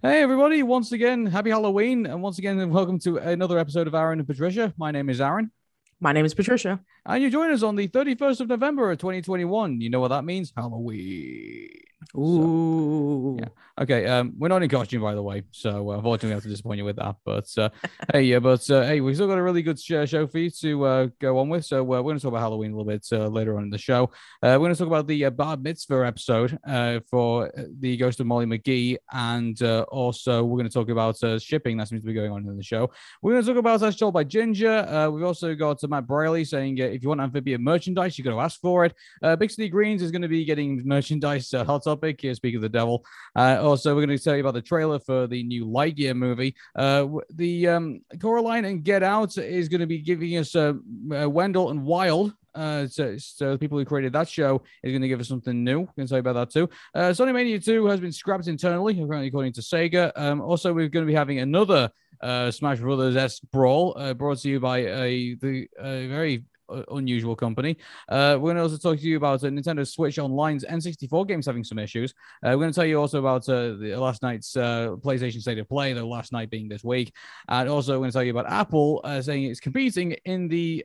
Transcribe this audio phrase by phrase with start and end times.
[0.00, 0.62] Hey, everybody.
[0.62, 2.06] Once again, happy Halloween.
[2.06, 4.72] And once again, welcome to another episode of Aaron and Patricia.
[4.78, 5.50] My name is Aaron.
[5.98, 6.78] My name is Patricia.
[7.04, 9.80] And you join us on the 31st of November of 2021.
[9.80, 10.52] You know what that means?
[10.56, 11.70] Halloween.
[12.16, 13.36] Ooh.
[13.38, 13.82] So, yeah.
[13.82, 14.06] Okay.
[14.06, 15.42] Um, we're not in costume, by the way.
[15.50, 17.16] So, uh, unfortunately, I have to disappoint you with that.
[17.24, 17.68] But uh,
[18.12, 20.50] hey, yeah, but uh, hey, we've still got a really good sh- show for you
[20.50, 21.64] to uh, go on with.
[21.64, 23.70] So, uh, we're going to talk about Halloween a little bit uh, later on in
[23.70, 24.04] the show.
[24.42, 27.96] Uh, we're going to talk about the uh, Bar Mitzvah episode uh, for uh, the
[27.96, 28.96] Ghost of Molly McGee.
[29.12, 32.32] And uh, also, we're going to talk about uh, shipping that seems to be going
[32.32, 32.90] on in the show.
[33.22, 34.70] We're going to talk about As Told by Ginger.
[34.70, 38.24] Uh, we've also got uh, Matt Braly saying uh, if you want amphibian merchandise, you
[38.24, 38.94] got to ask for it.
[39.22, 41.52] Uh, Big City Greens is going to be getting merchandise.
[41.52, 43.04] Uh, hot topic here, speak of the devil.
[43.34, 46.54] Uh, also, we're going to tell you about the trailer for the new Lightyear movie.
[46.76, 50.74] Uh, the um, Coraline and Get Out is going to be giving us uh,
[51.12, 52.34] uh, Wendell and Wild.
[52.54, 55.62] Uh, so, so the people who created that show is going to give us something
[55.62, 55.80] new.
[55.96, 56.68] We're tell you about that too.
[56.94, 60.10] Uh, Sonic Mania 2 has been scrapped internally, apparently according to Sega.
[60.16, 64.38] Um, also, we're going to be having another uh, Smash Brothers esque brawl uh, brought
[64.38, 66.44] to you by a the a very
[66.90, 67.76] unusual company.
[68.08, 71.46] Uh, we're going to also talk to you about uh, Nintendo Switch Online's N64 games
[71.46, 72.12] having some issues.
[72.44, 75.58] Uh, we're going to tell you also about uh, the last night's uh, PlayStation State
[75.58, 77.14] of Play, the last night being this week,
[77.48, 80.84] and also we're going to tell you about Apple uh, saying it's competing in the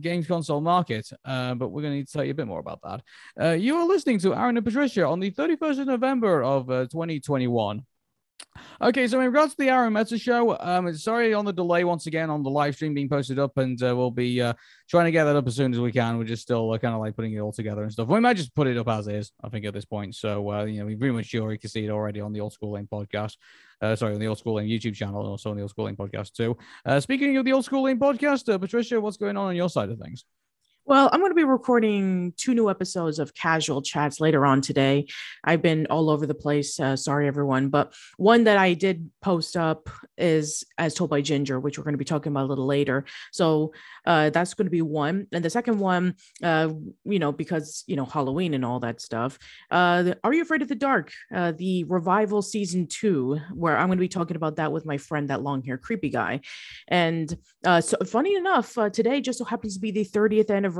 [0.00, 1.10] games console market.
[1.24, 2.80] But we're going to need to tell you a bit more about
[3.36, 3.60] that.
[3.60, 7.84] You are listening to Aaron and Patricia on the 31st of November of uh, 2021.
[8.82, 12.06] Okay, so in regards to the Aaron Meta show, um, sorry on the delay once
[12.06, 14.54] again on the live stream being posted up, and uh, we'll be uh,
[14.88, 16.16] trying to get that up as soon as we can.
[16.16, 18.08] We're just still uh, kind of like putting it all together and stuff.
[18.08, 20.14] We might just put it up as is, I think, at this point.
[20.14, 22.40] So, uh, you know, we pretty much sure you can see it already on the
[22.40, 23.36] Old School Lane podcast.
[23.82, 25.84] Uh, sorry, on the Old School Lane YouTube channel and also on the Old School
[25.84, 26.56] Lane podcast, too.
[26.86, 29.90] Uh, speaking of the Old School Lane podcast, Patricia, what's going on on your side
[29.90, 30.24] of things?
[30.90, 35.06] Well, I'm going to be recording two new episodes of Casual Chats later on today.
[35.44, 36.80] I've been all over the place.
[36.80, 37.68] Uh, sorry, everyone.
[37.68, 39.88] But one that I did post up
[40.18, 43.04] is As Told by Ginger, which we're going to be talking about a little later.
[43.30, 43.72] So
[44.04, 45.28] uh, that's going to be one.
[45.30, 46.70] And the second one, uh,
[47.04, 49.38] you know, because, you know, Halloween and all that stuff.
[49.70, 51.12] Uh, Are You Afraid of the Dark?
[51.32, 54.96] Uh, the revival season two, where I'm going to be talking about that with my
[54.96, 56.40] friend, that long hair creepy guy.
[56.88, 57.32] And
[57.64, 60.79] uh, so, funny enough, today just so happens to be the 30th anniversary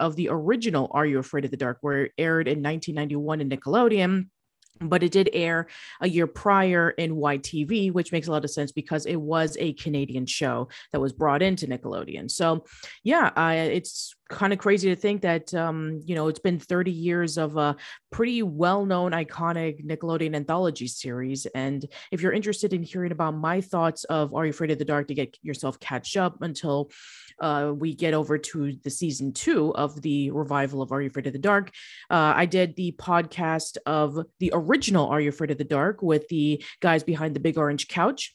[0.00, 3.48] of the original Are You Afraid of the Dark, where it aired in 1991 in
[3.48, 4.28] Nickelodeon.
[4.80, 5.68] But it did air
[6.00, 9.72] a year prior in YTV, which makes a lot of sense because it was a
[9.74, 12.28] Canadian show that was brought into Nickelodeon.
[12.28, 12.64] So,
[13.04, 16.90] yeah, I, it's kind of crazy to think that um, you know it's been 30
[16.90, 17.76] years of a
[18.10, 24.04] pretty well-known iconic nickelodeon anthology series and if you're interested in hearing about my thoughts
[24.04, 26.90] of are you afraid of the dark to get yourself catch up until
[27.40, 31.26] uh, we get over to the season two of the revival of are you afraid
[31.26, 31.70] of the dark?
[32.10, 36.26] Uh, i did the podcast of the original are you afraid of the dark with
[36.28, 38.32] the guys behind the big orange couch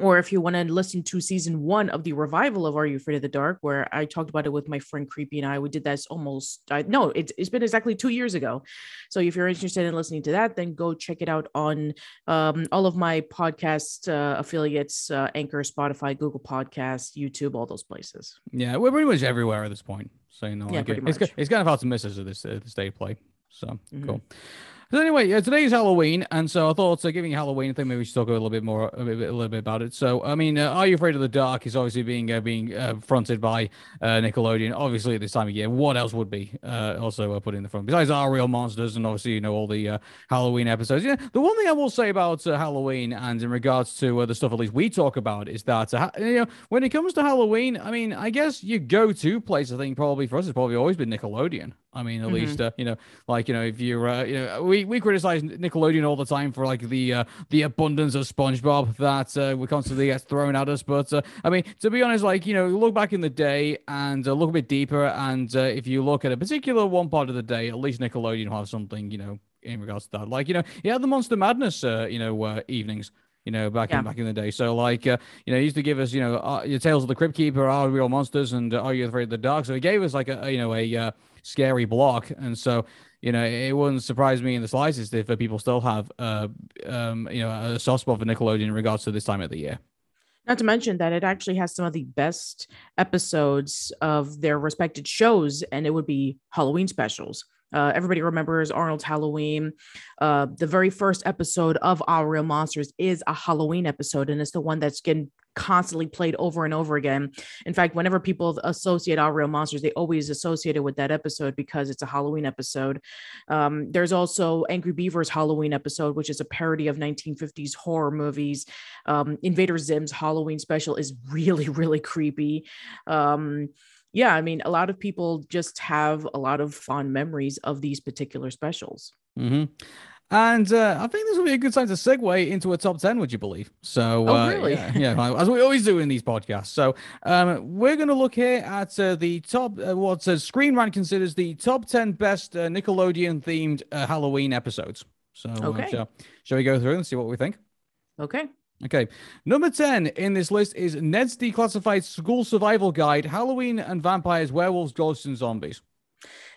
[0.00, 2.96] or if you want to listen to season one of the revival of Are You
[2.96, 5.58] Afraid of the Dark, where I talked about it with my friend Creepy and I,
[5.58, 8.62] we did that almost, I, no, it's, it's been exactly two years ago.
[9.10, 11.92] So if you're interested in listening to that, then go check it out on
[12.26, 17.82] um, all of my podcast uh, affiliates uh, Anchor, Spotify, Google Podcasts, YouTube, all those
[17.82, 18.38] places.
[18.50, 20.10] Yeah, we're pretty much everywhere at this point.
[20.30, 22.24] So, you know, Yeah, like, pretty it's, it's kind of hard to miss us at
[22.24, 23.16] this, at this day of play.
[23.50, 24.06] So, Mhm.
[24.06, 24.20] cool.
[24.92, 27.88] So anyway, yeah, today is Halloween, and so I thought, uh, giving Halloween, I think
[27.88, 29.94] maybe we should talk a little bit more, a, bit, a little bit about it.
[29.94, 32.74] So, I mean, uh, Are You Afraid of the Dark is obviously being uh, being
[32.74, 33.70] uh, fronted by
[34.02, 34.74] uh, Nickelodeon.
[34.76, 37.62] Obviously, at this time of year, what else would be uh, also uh, put in
[37.62, 38.30] the front besides Aaahh!!!
[38.30, 39.98] Real Monsters and obviously you know all the
[40.28, 41.06] Halloween episodes.
[41.06, 44.52] Yeah, the one thing I will say about Halloween and in regards to the stuff
[44.52, 47.90] at least we talk about is that you know when it comes to Halloween, I
[47.90, 51.08] mean, I guess your go-to place I think probably for us has probably always been
[51.08, 51.72] Nickelodeon.
[51.94, 52.32] I mean, at Mhm.
[52.32, 52.96] least uh, you know,
[53.28, 56.50] like you know, if you're, uh, you know, we we criticize Nickelodeon all the time
[56.52, 60.68] for like the uh, the abundance of SpongeBob that uh, we constantly gets thrown at
[60.68, 60.82] us.
[60.82, 63.78] But uh, I mean, to be honest, like you know, look back in the day
[63.88, 67.10] and uh, look a bit deeper, and uh, if you look at a particular one
[67.10, 70.12] part of the day, at least Nickelodeon will have something, you know, in regards to
[70.18, 70.28] that.
[70.28, 73.12] Like you know, yeah, the Monster Madness, uh, you know, uh, evenings.
[73.44, 73.98] You know, back Yeah.
[73.98, 74.52] in back in the day.
[74.52, 75.16] So, like, uh,
[75.46, 77.34] you know, he used to give us, you know, uh, your Tales of the Crypt
[77.34, 77.92] Keeper, Aaahh!!!
[77.92, 79.64] Real Monsters, and uh, Are You Afraid of the Dark?
[79.64, 81.10] So he gave us like a, a, you know, a uh,
[81.42, 82.86] scary block, and so
[83.22, 86.48] you know, it wouldn't surprise me in the slightest if uh, people still have, uh,
[86.86, 89.58] um, you know, a soft spot for Nickelodeon in regards to this time of the
[89.58, 89.78] year.
[90.48, 92.68] Not to mention that it actually has some of the best
[92.98, 97.44] episodes of their respected shows, and it would be Halloween specials.
[97.72, 99.72] Uh, everybody remembers Arnold's Halloween.
[100.20, 102.28] Uh, the very first episode of Aaahh!!!
[102.28, 106.64] Real Monsters is a Halloween episode, and it's the one that's getting constantly played over
[106.64, 107.32] and over again.
[107.66, 109.34] In fact, whenever people associate Aaahh!!!
[109.34, 113.00] Real Monsters, they always associate it with that episode because it's a Halloween episode.
[113.48, 118.66] Um, there's also Angry Beaver's Halloween episode, which is a parody of 1950s horror movies.
[119.06, 122.66] Um, Invader Zim's Halloween special is really, really creepy.
[123.06, 123.68] Um,
[124.12, 127.80] yeah, I mean, a lot of people just have a lot of fond memories of
[127.80, 129.12] these particular specials.
[129.38, 129.72] Mm-hmm.
[130.32, 132.98] And uh, I think this will be a good time to segue into a top
[132.98, 133.70] 10, would you believe?
[133.82, 134.72] So, oh, uh, really?
[134.72, 136.68] yeah, yeah, as we always do in these podcasts.
[136.68, 136.94] So,
[137.24, 140.94] um, we're going to look here at uh, the top, uh, what uh, Screen Rant
[140.94, 145.04] considers the top 10 best uh, Nickelodeon themed uh, Halloween episodes.
[145.34, 145.90] So, okay.
[145.90, 146.08] shall,
[146.44, 147.58] shall we go through and see what we think?
[148.18, 148.46] Okay.
[148.86, 149.08] Okay.
[149.44, 154.92] Number 10 in this list is Ned's Declassified School Survival Guide Halloween and Vampires, Werewolves,
[154.92, 155.82] Ghosts, and Zombies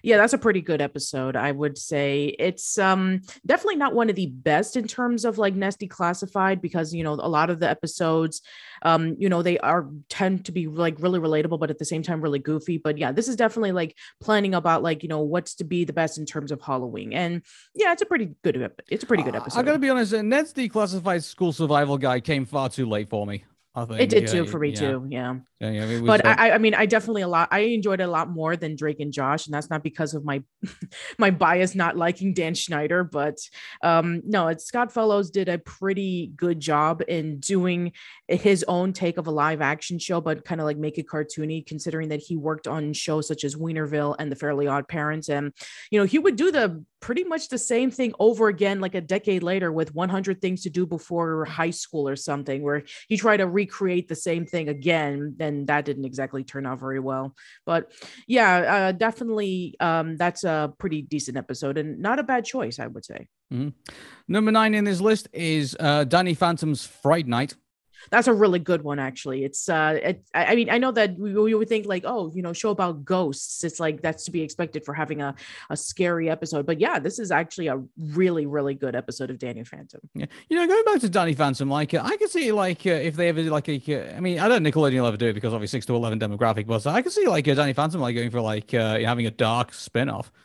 [0.05, 2.35] yeah that's a pretty good episode i would say.
[2.37, 6.93] It's um definitely not one of the best in terms of like Ned's Declassified because
[6.93, 8.41] you know a lot of the episodes
[8.81, 12.03] um you know they are tend to be like really relatable but at the same
[12.03, 12.77] time really goofy.
[12.77, 15.93] But yeah this is definitely like planning about like you know what's to be the
[15.93, 17.13] best in terms of halloween.
[17.13, 17.41] And
[17.73, 20.53] yeah it's a pretty good it's a pretty good episode i gotta be honest ned's
[20.53, 23.43] declassified school survival guide came far too late for me
[23.83, 24.79] think, it did yeah, too for me yeah.
[24.79, 25.07] too.
[25.09, 25.35] Yeah.
[25.59, 26.01] Yeah, yeah.
[26.01, 27.47] But uh, I, I mean, I definitely a lot.
[27.51, 30.25] I enjoyed it a lot more than Drake and Josh, and that's not because of
[30.25, 30.43] my
[31.17, 33.37] my bias not liking Dan Schneider, but
[33.81, 37.93] um, no, it's Scott Fellows did a pretty good job in doing
[38.27, 41.65] his own take of a live action show, but kind of like make it cartoony,
[41.65, 45.51] considering that he worked on shows such as Wienerville and The Fairly Odd Parents, and
[45.91, 49.01] you know he would do the pretty much the same thing over again, like a
[49.01, 53.37] decade later with 100 Things to Do Before High School or something, where he tried
[53.37, 55.35] to recreate the same thing again.
[55.39, 57.35] And that didn't exactly turn out very well.
[57.63, 57.91] But
[58.27, 62.87] yeah, uh, definitely um, that's a pretty decent episode and not a bad choice, I
[62.87, 63.27] would say.
[63.53, 63.69] Mm-hmm.
[64.27, 67.53] Number nine in this list is uh, Danny Phantom's Fright Night
[68.11, 69.43] that's a really good one actually.
[69.43, 72.41] It's uh it, i mean i know that we, we would think like oh you
[72.41, 73.63] know show about ghosts.
[73.63, 75.35] It's like that's to be expected for having a,
[75.69, 76.65] a scary episode.
[76.65, 80.01] But yeah this is actually a really really good episode of danny phantom.
[80.13, 80.25] Yeah.
[80.49, 83.15] You know going back to danny phantom like uh, i can see like uh, if
[83.15, 85.53] they ever like a, uh, i mean i don't nickelodeon will ever do it because
[85.53, 88.31] obviously 6 to 11 demographic but i can see like uh, danny phantom like going
[88.31, 90.27] for like uh, having a dark spin-off.
[90.27, 90.41] like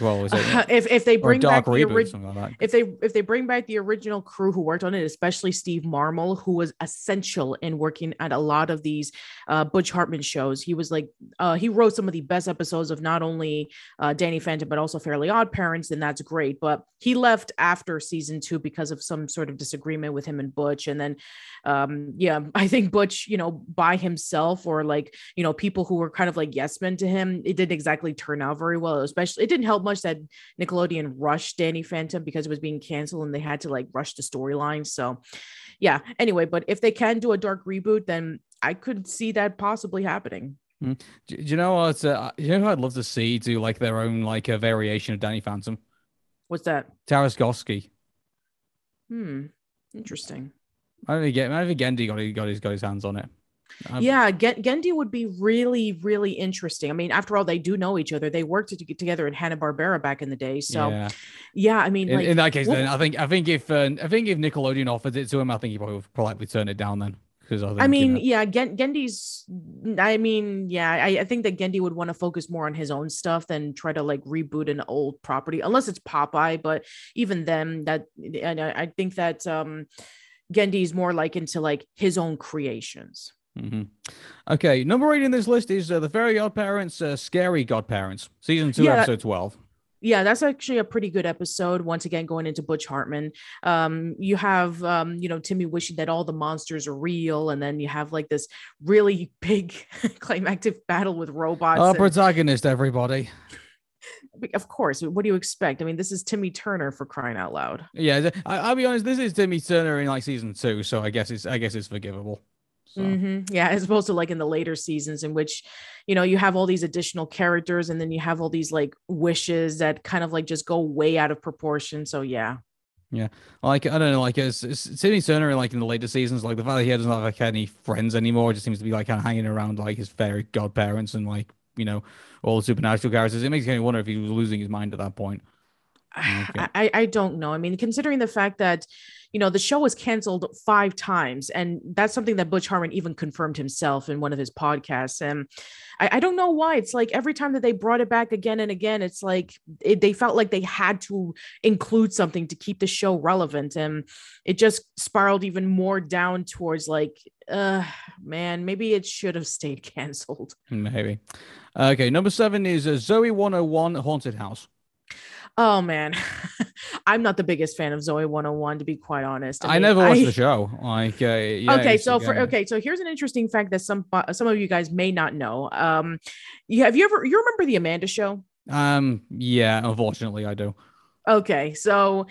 [0.00, 3.12] well, was it, uh, if if they bring back the original, like if they if
[3.12, 6.72] they bring back the original crew who worked on it, especially Steve Marmel, who was
[6.80, 9.10] essential in working at a lot of these
[9.48, 10.62] uh, Butch Hartman shows.
[10.62, 14.12] He was like uh, he wrote some of the best episodes of not only uh,
[14.12, 16.60] Danny Phantom but also Fairly Odd Parents, and that's great.
[16.60, 20.54] But he left after season two because of some sort of disagreement with him and
[20.54, 21.16] Butch, and then
[21.64, 25.96] um, yeah, I think Butch, you know, by himself or like you know people who
[25.96, 29.00] were kind of like yes men to him, it didn't exactly turn out very well.
[29.00, 30.18] Especially, it didn't help much that
[30.60, 34.14] Nickelodeon rushed Danny Phantom because it was being canceled and they had to like rush
[34.14, 34.86] the storyline.
[34.86, 35.22] So,
[35.78, 36.00] yeah.
[36.18, 40.02] Anyway, but if they can do a dark reboot, then I could see that possibly
[40.02, 40.58] happening.
[40.82, 41.00] Mm.
[41.26, 42.04] Do, do, you know what?
[42.04, 45.14] Uh, you know who I'd love to see do like their own like a variation
[45.14, 45.78] of Danny Phantom.
[46.48, 46.86] What's that?
[47.06, 47.90] Tartakovsky.
[49.08, 49.46] Hmm.
[49.94, 50.52] Interesting.
[51.06, 51.50] I don't get.
[51.50, 53.28] Maybe Genndy got got his got his hands on it.
[53.88, 56.90] Um, yeah, Genndy would be really, really interesting.
[56.90, 58.30] I mean, after all, they do know each other.
[58.30, 60.60] They worked to get together in Hanna Barbera back in the day.
[60.60, 61.08] So, yeah,
[61.54, 63.90] yeah I mean, in, like, in that case, then I think I think if uh,
[64.02, 66.68] I think if Nickelodeon offered it to him, I think he probably would politely turn
[66.68, 67.16] it down then.
[67.40, 69.44] Because I, think, I mean, you know, yeah, Genndy's.
[69.98, 72.92] I mean, yeah, I, I think that Genndy would want to focus more on his
[72.92, 76.62] own stuff than try to like reboot an old property, unless it's Popeye.
[76.62, 76.84] But
[77.16, 78.04] even then, that
[78.40, 79.86] and I, I think that um,
[80.52, 83.32] Genndy's more like into like his own creations.
[83.58, 83.82] Mm-hmm.
[84.50, 88.72] Okay, number eight in this list is uh, the Fairy Godparents, uh, Scary Godparents, season
[88.72, 89.56] two, Yeah, episode twelve.
[90.02, 91.82] Yeah, that's actually a pretty good episode.
[91.82, 93.32] Once again, going into Butch Hartman.
[93.62, 97.62] Um, you have um, you know, Timmy wishing that all the monsters are real, and
[97.62, 98.48] then you have like this
[98.82, 99.74] really big
[100.20, 101.80] climactic battle with robots.
[101.80, 103.28] Our and- protagonist, everybody.
[104.54, 105.82] of course, what do you expect?
[105.82, 107.84] I mean, this is Timmy Turner for crying out loud.
[107.92, 109.04] Yeah, I'll be honest.
[109.04, 111.88] This is Timmy Turner in like season two, so I guess it's I guess it's
[111.88, 112.40] forgivable.
[112.94, 113.02] So.
[113.02, 113.48] Mhm.
[113.52, 115.62] Yeah, as opposed to like in the later seasons in which,
[116.06, 118.94] you know, you have all these additional characters and then you have all these like
[119.08, 122.04] wishes that kind of like just go way out of proportion.
[122.04, 122.58] So yeah.
[123.12, 123.28] Yeah.
[123.62, 126.56] Like I don't know, like it's, it's Timmy Turner like in the later seasons, like
[126.56, 129.06] the fact that he doesn't have like any friends anymore, just seems to be like
[129.06, 132.02] kind of hanging around like his fairy godparents and like you know
[132.42, 133.42] all the supernatural characters.
[133.42, 135.42] It makes of wonder if he was losing his mind at that point.
[136.18, 136.66] Okay.
[136.74, 137.52] I, I don't know.
[137.52, 138.84] I mean, considering the fact that,
[139.32, 143.14] you know, the show was canceled five times, and that's something that Butch Hartman even
[143.14, 145.20] confirmed himself in one of his podcasts.
[145.20, 145.46] And
[146.00, 146.76] I, I don't know why.
[146.76, 150.00] It's like every time that they brought it back again and again, it's like it,
[150.00, 153.76] they felt like they had to include something to keep the show relevant.
[153.76, 154.08] And
[154.44, 157.16] it just spiraled even more down towards like,
[157.48, 157.84] uh,
[158.22, 160.54] man, maybe it should have stayed canceled.
[160.70, 161.20] Maybe.
[161.78, 162.10] Okay.
[162.10, 164.66] Number seven is uh, Zoey 101 Haunted House.
[165.58, 166.14] Oh man,
[167.06, 169.64] I'm not the biggest fan of Zoey 101 to be quite honest.
[169.64, 170.24] I, mean, I never watched I...
[170.24, 170.70] the show.
[170.82, 174.32] Like, uh, yeah, okay, so for okay, so here's an interesting fact that some uh,
[174.32, 175.68] some of you guys may not know.
[175.70, 176.18] Um,
[176.68, 178.42] you have you ever you remember the Amanda Show?
[178.70, 180.74] Um, yeah, unfortunately, I do.
[181.28, 182.26] Okay, so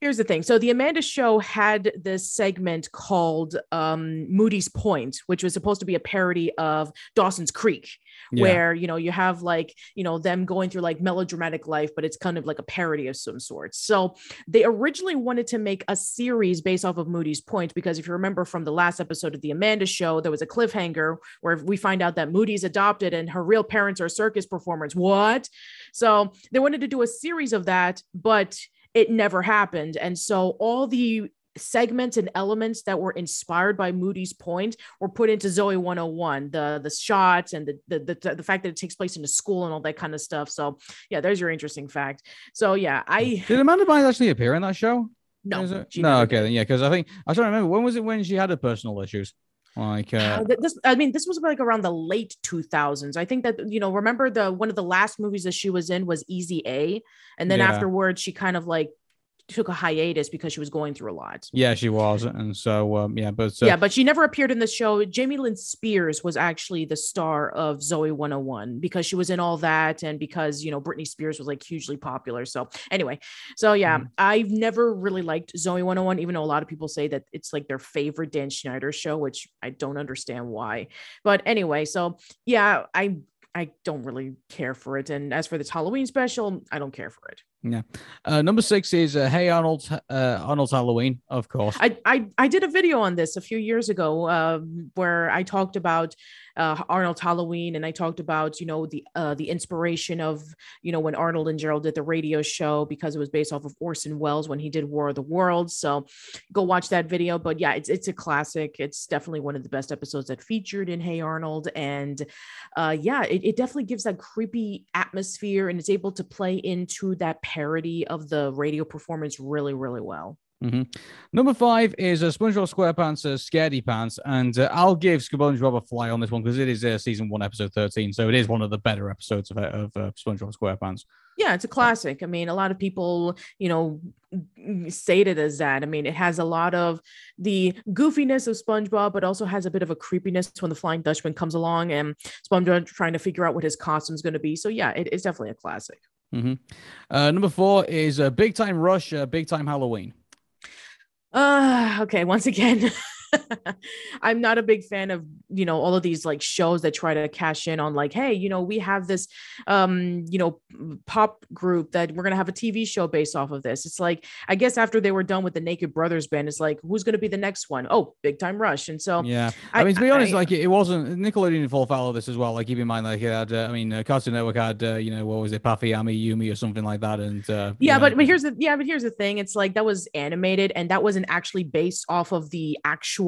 [0.00, 0.42] here's the thing.
[0.42, 5.86] So the Amanda Show had this segment called um, Moody's Point, which was supposed to
[5.86, 7.88] be a parody of Dawson's Creek
[8.32, 8.42] yeah.
[8.42, 12.04] where you know you have like you know them going through like melodramatic life but
[12.04, 14.14] it's kind of like a parody of some sort so
[14.46, 18.12] they originally wanted to make a series based off of moody's point because if you
[18.12, 21.76] remember from the last episode of the amanda show there was a cliffhanger where we
[21.76, 25.48] find out that moody's adopted and her real parents are circus performers what
[25.92, 28.58] so they wanted to do a series of that but
[28.96, 29.98] it never happened.
[29.98, 35.30] And so all the segments and elements that were inspired by Moody's Point were put
[35.30, 38.94] into Zoey 101, the the shots and the, the the the, fact that it takes
[38.94, 40.48] place in a school and all that kind of stuff.
[40.50, 40.78] So
[41.10, 42.22] yeah, there's your interesting fact.
[42.54, 45.08] So yeah, I did Amanda Bynes actually appear in that show?
[45.44, 45.64] No,
[45.96, 48.34] no, okay, then yeah, because I think I don't remember when was it when she
[48.34, 49.32] had her personal issues.
[49.76, 53.16] Like uh, this, I mean, this was like around the late 2000s.
[53.16, 55.90] I think that you know, remember the one of the last movies that she was
[55.90, 57.02] in was Easy A,
[57.38, 57.70] and then yeah.
[57.70, 58.90] afterwards she kind of like
[59.48, 61.48] took a hiatus because she was going through a lot.
[61.52, 64.58] Yeah, she was, and so um, yeah, but uh, yeah, but she never appeared in
[64.58, 65.04] the show.
[65.04, 69.56] Jamie Lynn Spears was actually the star of Zoey 101 because she was in all
[69.58, 72.44] that, and because you know Britney Spears was like hugely popular.
[72.44, 73.18] So anyway,
[73.56, 74.10] so yeah, mm.
[74.18, 77.52] I've never really liked Zoey 101, even though a lot of people say that it's
[77.52, 80.88] like their favorite Dan Schneider show, which I don't understand why.
[81.22, 83.16] But anyway, so yeah, I
[83.56, 85.08] I don't really care for it.
[85.08, 87.40] And as for this Halloween special, I don't care for it.
[87.68, 87.82] Yeah.
[88.24, 91.76] Uh, number six is uh, Hey Arnold, uh, Arnold's Halloween, of course.
[91.80, 94.60] I, I I did a video on this a few years ago uh,
[94.94, 96.14] where I talked about
[96.56, 100.42] uh, Arnold's Halloween, and I talked about you know the uh, the inspiration of
[100.82, 103.64] you know when Arnold and Gerald did the radio show because it was based off
[103.64, 105.76] of Orson Welles when he did War of the Worlds.
[105.76, 106.06] So
[106.52, 107.38] go watch that video.
[107.38, 108.76] But yeah, it's it's a classic.
[108.78, 112.20] It's definitely one of the best episodes that featured in Hey Arnold, and
[112.76, 117.14] uh, yeah, it, it definitely gives that creepy atmosphere, and it's able to play into
[117.16, 120.38] that parody of the radio performance really really well.
[120.64, 120.82] Mm-hmm.
[121.34, 125.80] Number five is uh, SpongeBob SquarePants uh, Scaredy Pants, and uh, I'll give SpongeBob a
[125.82, 128.48] fly on this one because it is uh, season one, episode thirteen, so it is
[128.48, 131.04] one of the better episodes of, of uh, SpongeBob SquarePants.
[131.36, 132.22] Yeah, it's a classic.
[132.22, 134.00] I mean, a lot of people, you know,
[134.88, 135.82] state it as that.
[135.82, 137.00] I mean, it has a lot of
[137.36, 141.02] the goofiness of SpongeBob, but also has a bit of a creepiness when the Flying
[141.02, 142.14] Dutchman comes along and
[142.50, 144.56] SpongeBob trying to figure out what his costume is going to be.
[144.56, 145.98] So yeah, it, it's definitely a classic.
[146.34, 146.54] Mm-hmm.
[147.10, 150.14] Uh, number four is uh, Big Time Rush, Big Time Halloween.
[151.36, 152.90] Uh, okay, once again,
[154.22, 157.14] I'm not a big fan of, you know, all of these like shows that try
[157.14, 159.28] to cash in on like, hey, you know, we have this
[159.66, 160.60] um, you know,
[161.06, 163.86] pop group that we're gonna have a TV show based off of this.
[163.86, 166.78] It's like, I guess after they were done with the Naked Brothers band, it's like,
[166.82, 167.86] who's gonna be the next one?
[167.90, 168.88] Oh, Big Time Rush.
[168.88, 171.86] And so yeah, I, I mean, to be honest, I, like it wasn't Nickelodeon fall
[171.86, 172.52] foul of this as well.
[172.54, 174.94] Like keep in mind, like it had, uh, I mean, uh, Cartoon Network had, uh,
[174.96, 177.20] you know, what was it, Puffy, Ami, Yumi, or something like that.
[177.20, 179.38] And uh, yeah, but but here's the yeah, but here's the thing.
[179.38, 183.25] It's like that was animated, and that wasn't actually based off of the actual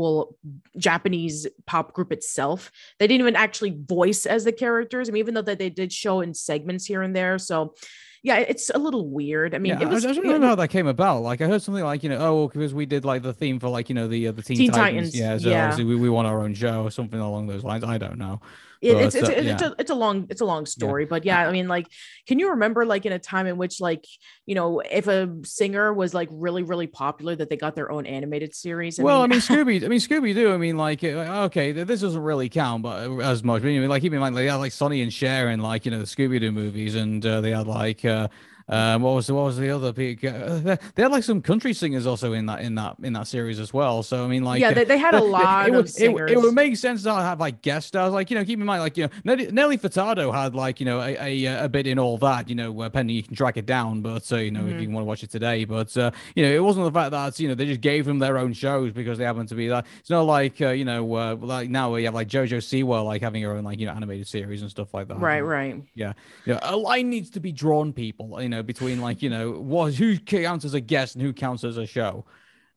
[0.77, 2.71] Japanese pop group itself.
[2.99, 5.09] They didn't even actually voice as the characters.
[5.09, 7.39] I mean, even though that they did show in segments here and there.
[7.39, 7.75] So
[8.23, 9.55] yeah, it's a little weird.
[9.55, 10.05] I mean, yeah, it was.
[10.05, 11.23] I don't know how that came about.
[11.23, 13.69] Like, I heard something like, you know, oh, because we did like the theme for
[13.69, 15.13] like, you know, the uh, the Teen, Teen Titans.
[15.13, 15.17] Titans.
[15.17, 15.65] Yeah, so yeah.
[15.65, 17.85] obviously we, we want our own show or something along those lines.
[17.85, 18.41] I don't know
[18.81, 19.53] it's it's, it's, yeah.
[19.53, 21.09] it's, a, it's a long it's a long story yeah.
[21.09, 21.87] but yeah i mean like
[22.27, 24.05] can you remember like in a time in which like
[24.47, 28.07] you know if a singer was like really really popular that they got their own
[28.07, 29.33] animated series I well mean...
[29.33, 29.41] i mean
[29.81, 33.09] scooby i mean scooby doo i mean like uh, okay this doesn't really count but
[33.09, 35.13] uh, as much but anyway, like keep in mind like they had like sonny and
[35.13, 38.29] cher like you know the scooby doo movies and uh, they had like uh
[38.71, 39.89] um, what was the, what was the other?
[39.89, 43.59] Uh, they had like some country singers also in that in that in that series
[43.59, 44.03] as well.
[44.03, 46.31] So I mean, like yeah, they, they had a lot it, of singers.
[46.31, 48.13] It, it, would make sense to have like guest stars.
[48.13, 50.87] Like you know, keep in mind, like you know, Nelly, Nelly Furtado had like you
[50.87, 52.51] know a, a, a bit in all that.
[52.51, 54.77] You know, uh, pending you can track it down, but uh, you know mm-hmm.
[54.77, 55.65] if you want to watch it today.
[55.65, 58.19] But uh, you know, it wasn't the fact that you know they just gave them
[58.19, 59.87] their own shows because they happen to be that.
[60.01, 63.23] It's not like uh, you know uh, like now we have like JoJo Siwa like
[63.23, 65.19] having her own like you know animated series and stuff like that.
[65.19, 65.83] Right, right.
[65.95, 66.13] Yeah,
[66.45, 66.53] yeah.
[66.53, 68.43] You know, a line needs to be drawn, people.
[68.43, 71.33] You know know, between like you know what who counts as a guest and who
[71.33, 72.25] counts as a show,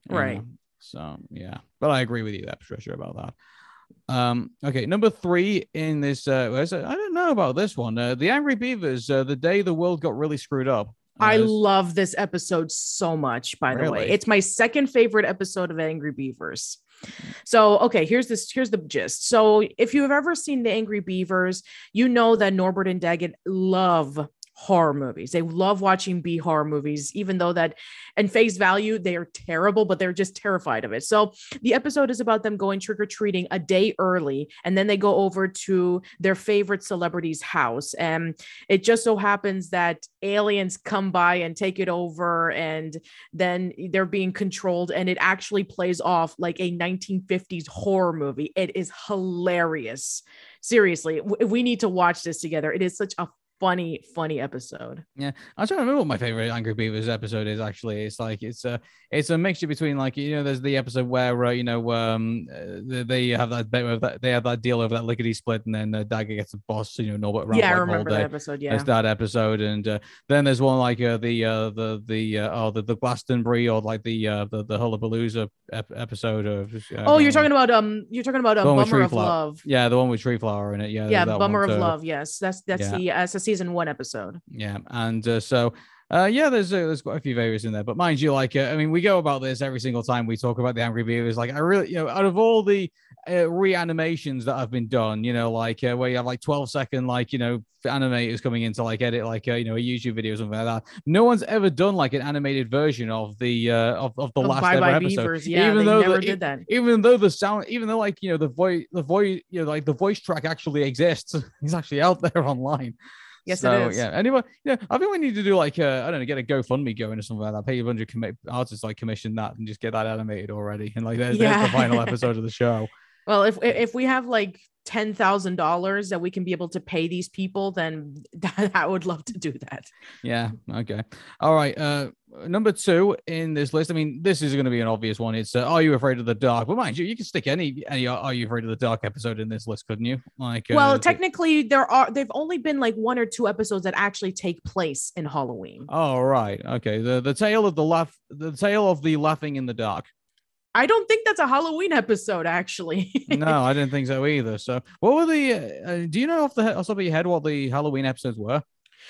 [0.09, 0.37] Right.
[0.37, 0.45] know?
[0.79, 3.33] So yeah, but I agree with you there, Patricia, about that.
[4.13, 6.51] Um, okay, number three in this, uh.
[6.53, 7.97] I don't know about this one.
[7.97, 10.87] Uh, the Angry Beavers, uh, the day the world got really screwed up.
[11.19, 14.09] Uh, I love this episode so much, by the way.
[14.09, 16.79] It's my second favorite episode of Angry Beavers.
[17.45, 19.27] So, okay, here's this here's the gist.
[19.27, 23.35] So, if you have ever seen the Angry Beavers, you know that Norbert and Daggett
[23.45, 24.27] love
[24.61, 25.31] horror movies.
[25.31, 27.79] They love watching B horror movies, even though that
[28.15, 31.03] in face value they are terrible, but they're just terrified of it.
[31.03, 34.85] So the episode is about them going trick or treating a day early, and then
[34.85, 37.95] they go over to their favorite celebrity's house.
[37.95, 38.39] And
[38.69, 42.95] it just so happens that aliens come by and take it over, and
[43.33, 48.53] then they're being controlled, and it actually plays off like a 1950s horror movie.
[48.55, 50.21] It is hilarious.
[50.61, 52.71] Seriously, we need to watch this together.
[52.71, 53.27] It is such a
[53.61, 55.05] funny, funny episode.
[55.15, 57.59] Yeah, I'm trying to remember what my favorite Angry Beavers episode is.
[57.61, 61.07] Actually, it's like it's a it's a mixture between like you know there's the episode
[61.07, 64.61] where uh, you know um uh, they- they have that bit that they have that
[64.61, 67.55] deal over that lickety split and then uh, Daggett gets a boss you know Norbert
[67.55, 68.61] yeah, I like, remember that episode.
[68.61, 68.71] Yeah.
[68.71, 72.49] There's that episode, and uh, then there's one like uh, the uh, the the uh,
[72.51, 76.73] oh the the Glastonbury or like the uh, the the Hullabalooza ep- episode of.
[76.75, 79.61] Uh, oh, you're talking about um, you're talking about a The bummer of love.
[79.65, 80.89] yeah, the one with Tree Flower in it.
[80.91, 81.81] Yeah, Yeah, bummer one of too.
[81.81, 82.03] love.
[82.03, 82.97] Yes, that's that's Yeah.
[82.97, 84.41] the that's a season one episode.
[84.49, 85.73] Yeah, and uh, so
[86.11, 88.55] uh, yeah, there's uh, there's quite a few favorites in there, but mind you, like
[88.55, 91.03] uh, I mean, we go about this every single time we talk about the Angry
[91.03, 91.37] Beavers.
[91.37, 92.91] Like I really, you know, out of all the
[93.29, 96.69] uh, reanimations that have been done, you know, like uh, where you have like 12
[96.69, 99.79] second, like you know, animators coming in to like edit like uh, you know a
[99.79, 100.83] YouTube video or something like that.
[101.05, 104.61] No one's ever done like an animated version of the uh, of of the last
[104.61, 105.21] Bye ever Bye episode.
[105.21, 105.47] Beavers.
[105.47, 106.59] Yeah, even they though never the, did that.
[106.67, 109.67] even though the sound, even though like you know the voice, the voice, you know,
[109.69, 112.95] like the voice track actually exists, it's actually out there online.
[113.45, 113.97] Yes, so, it is.
[113.97, 114.11] Yeah.
[114.11, 116.43] Anyone, yeah, I think we need to do like uh, I don't know, get a
[116.43, 117.65] GoFundMe going or something like that.
[117.65, 120.93] Pay a bunch of commi- artists like commission that and just get that animated already.
[120.95, 122.87] And like there's, there's the final episode of the show.
[123.25, 126.79] Well, if if we have like ten thousand dollars that we can be able to
[126.79, 128.23] pay these people, then
[128.73, 129.85] I would love to do that.
[130.23, 130.51] Yeah.
[130.71, 131.01] Okay.
[131.39, 131.77] All right.
[131.77, 132.11] Uh,
[132.47, 133.91] number two in this list.
[133.91, 135.35] I mean, this is going to be an obvious one.
[135.35, 136.67] It's uh, Are You Afraid of the Dark?
[136.67, 139.39] But mind you, you can stick any any Are You Afraid of the Dark episode
[139.39, 140.19] in this list, couldn't you?
[140.37, 143.83] Like, uh, well, the- technically, there are they've only been like one or two episodes
[143.83, 145.85] that actually take place in Halloween.
[145.89, 147.01] Oh right, okay.
[147.01, 150.05] The the tale of the laugh, the tale of the laughing in the dark.
[150.73, 153.11] I don't think that's a Halloween episode, actually.
[153.29, 154.57] No, I didn't think so either.
[154.57, 155.53] So, what were the?
[155.53, 157.69] Uh, uh, do you know off the off the top of your head what the
[157.69, 158.61] Halloween episodes were?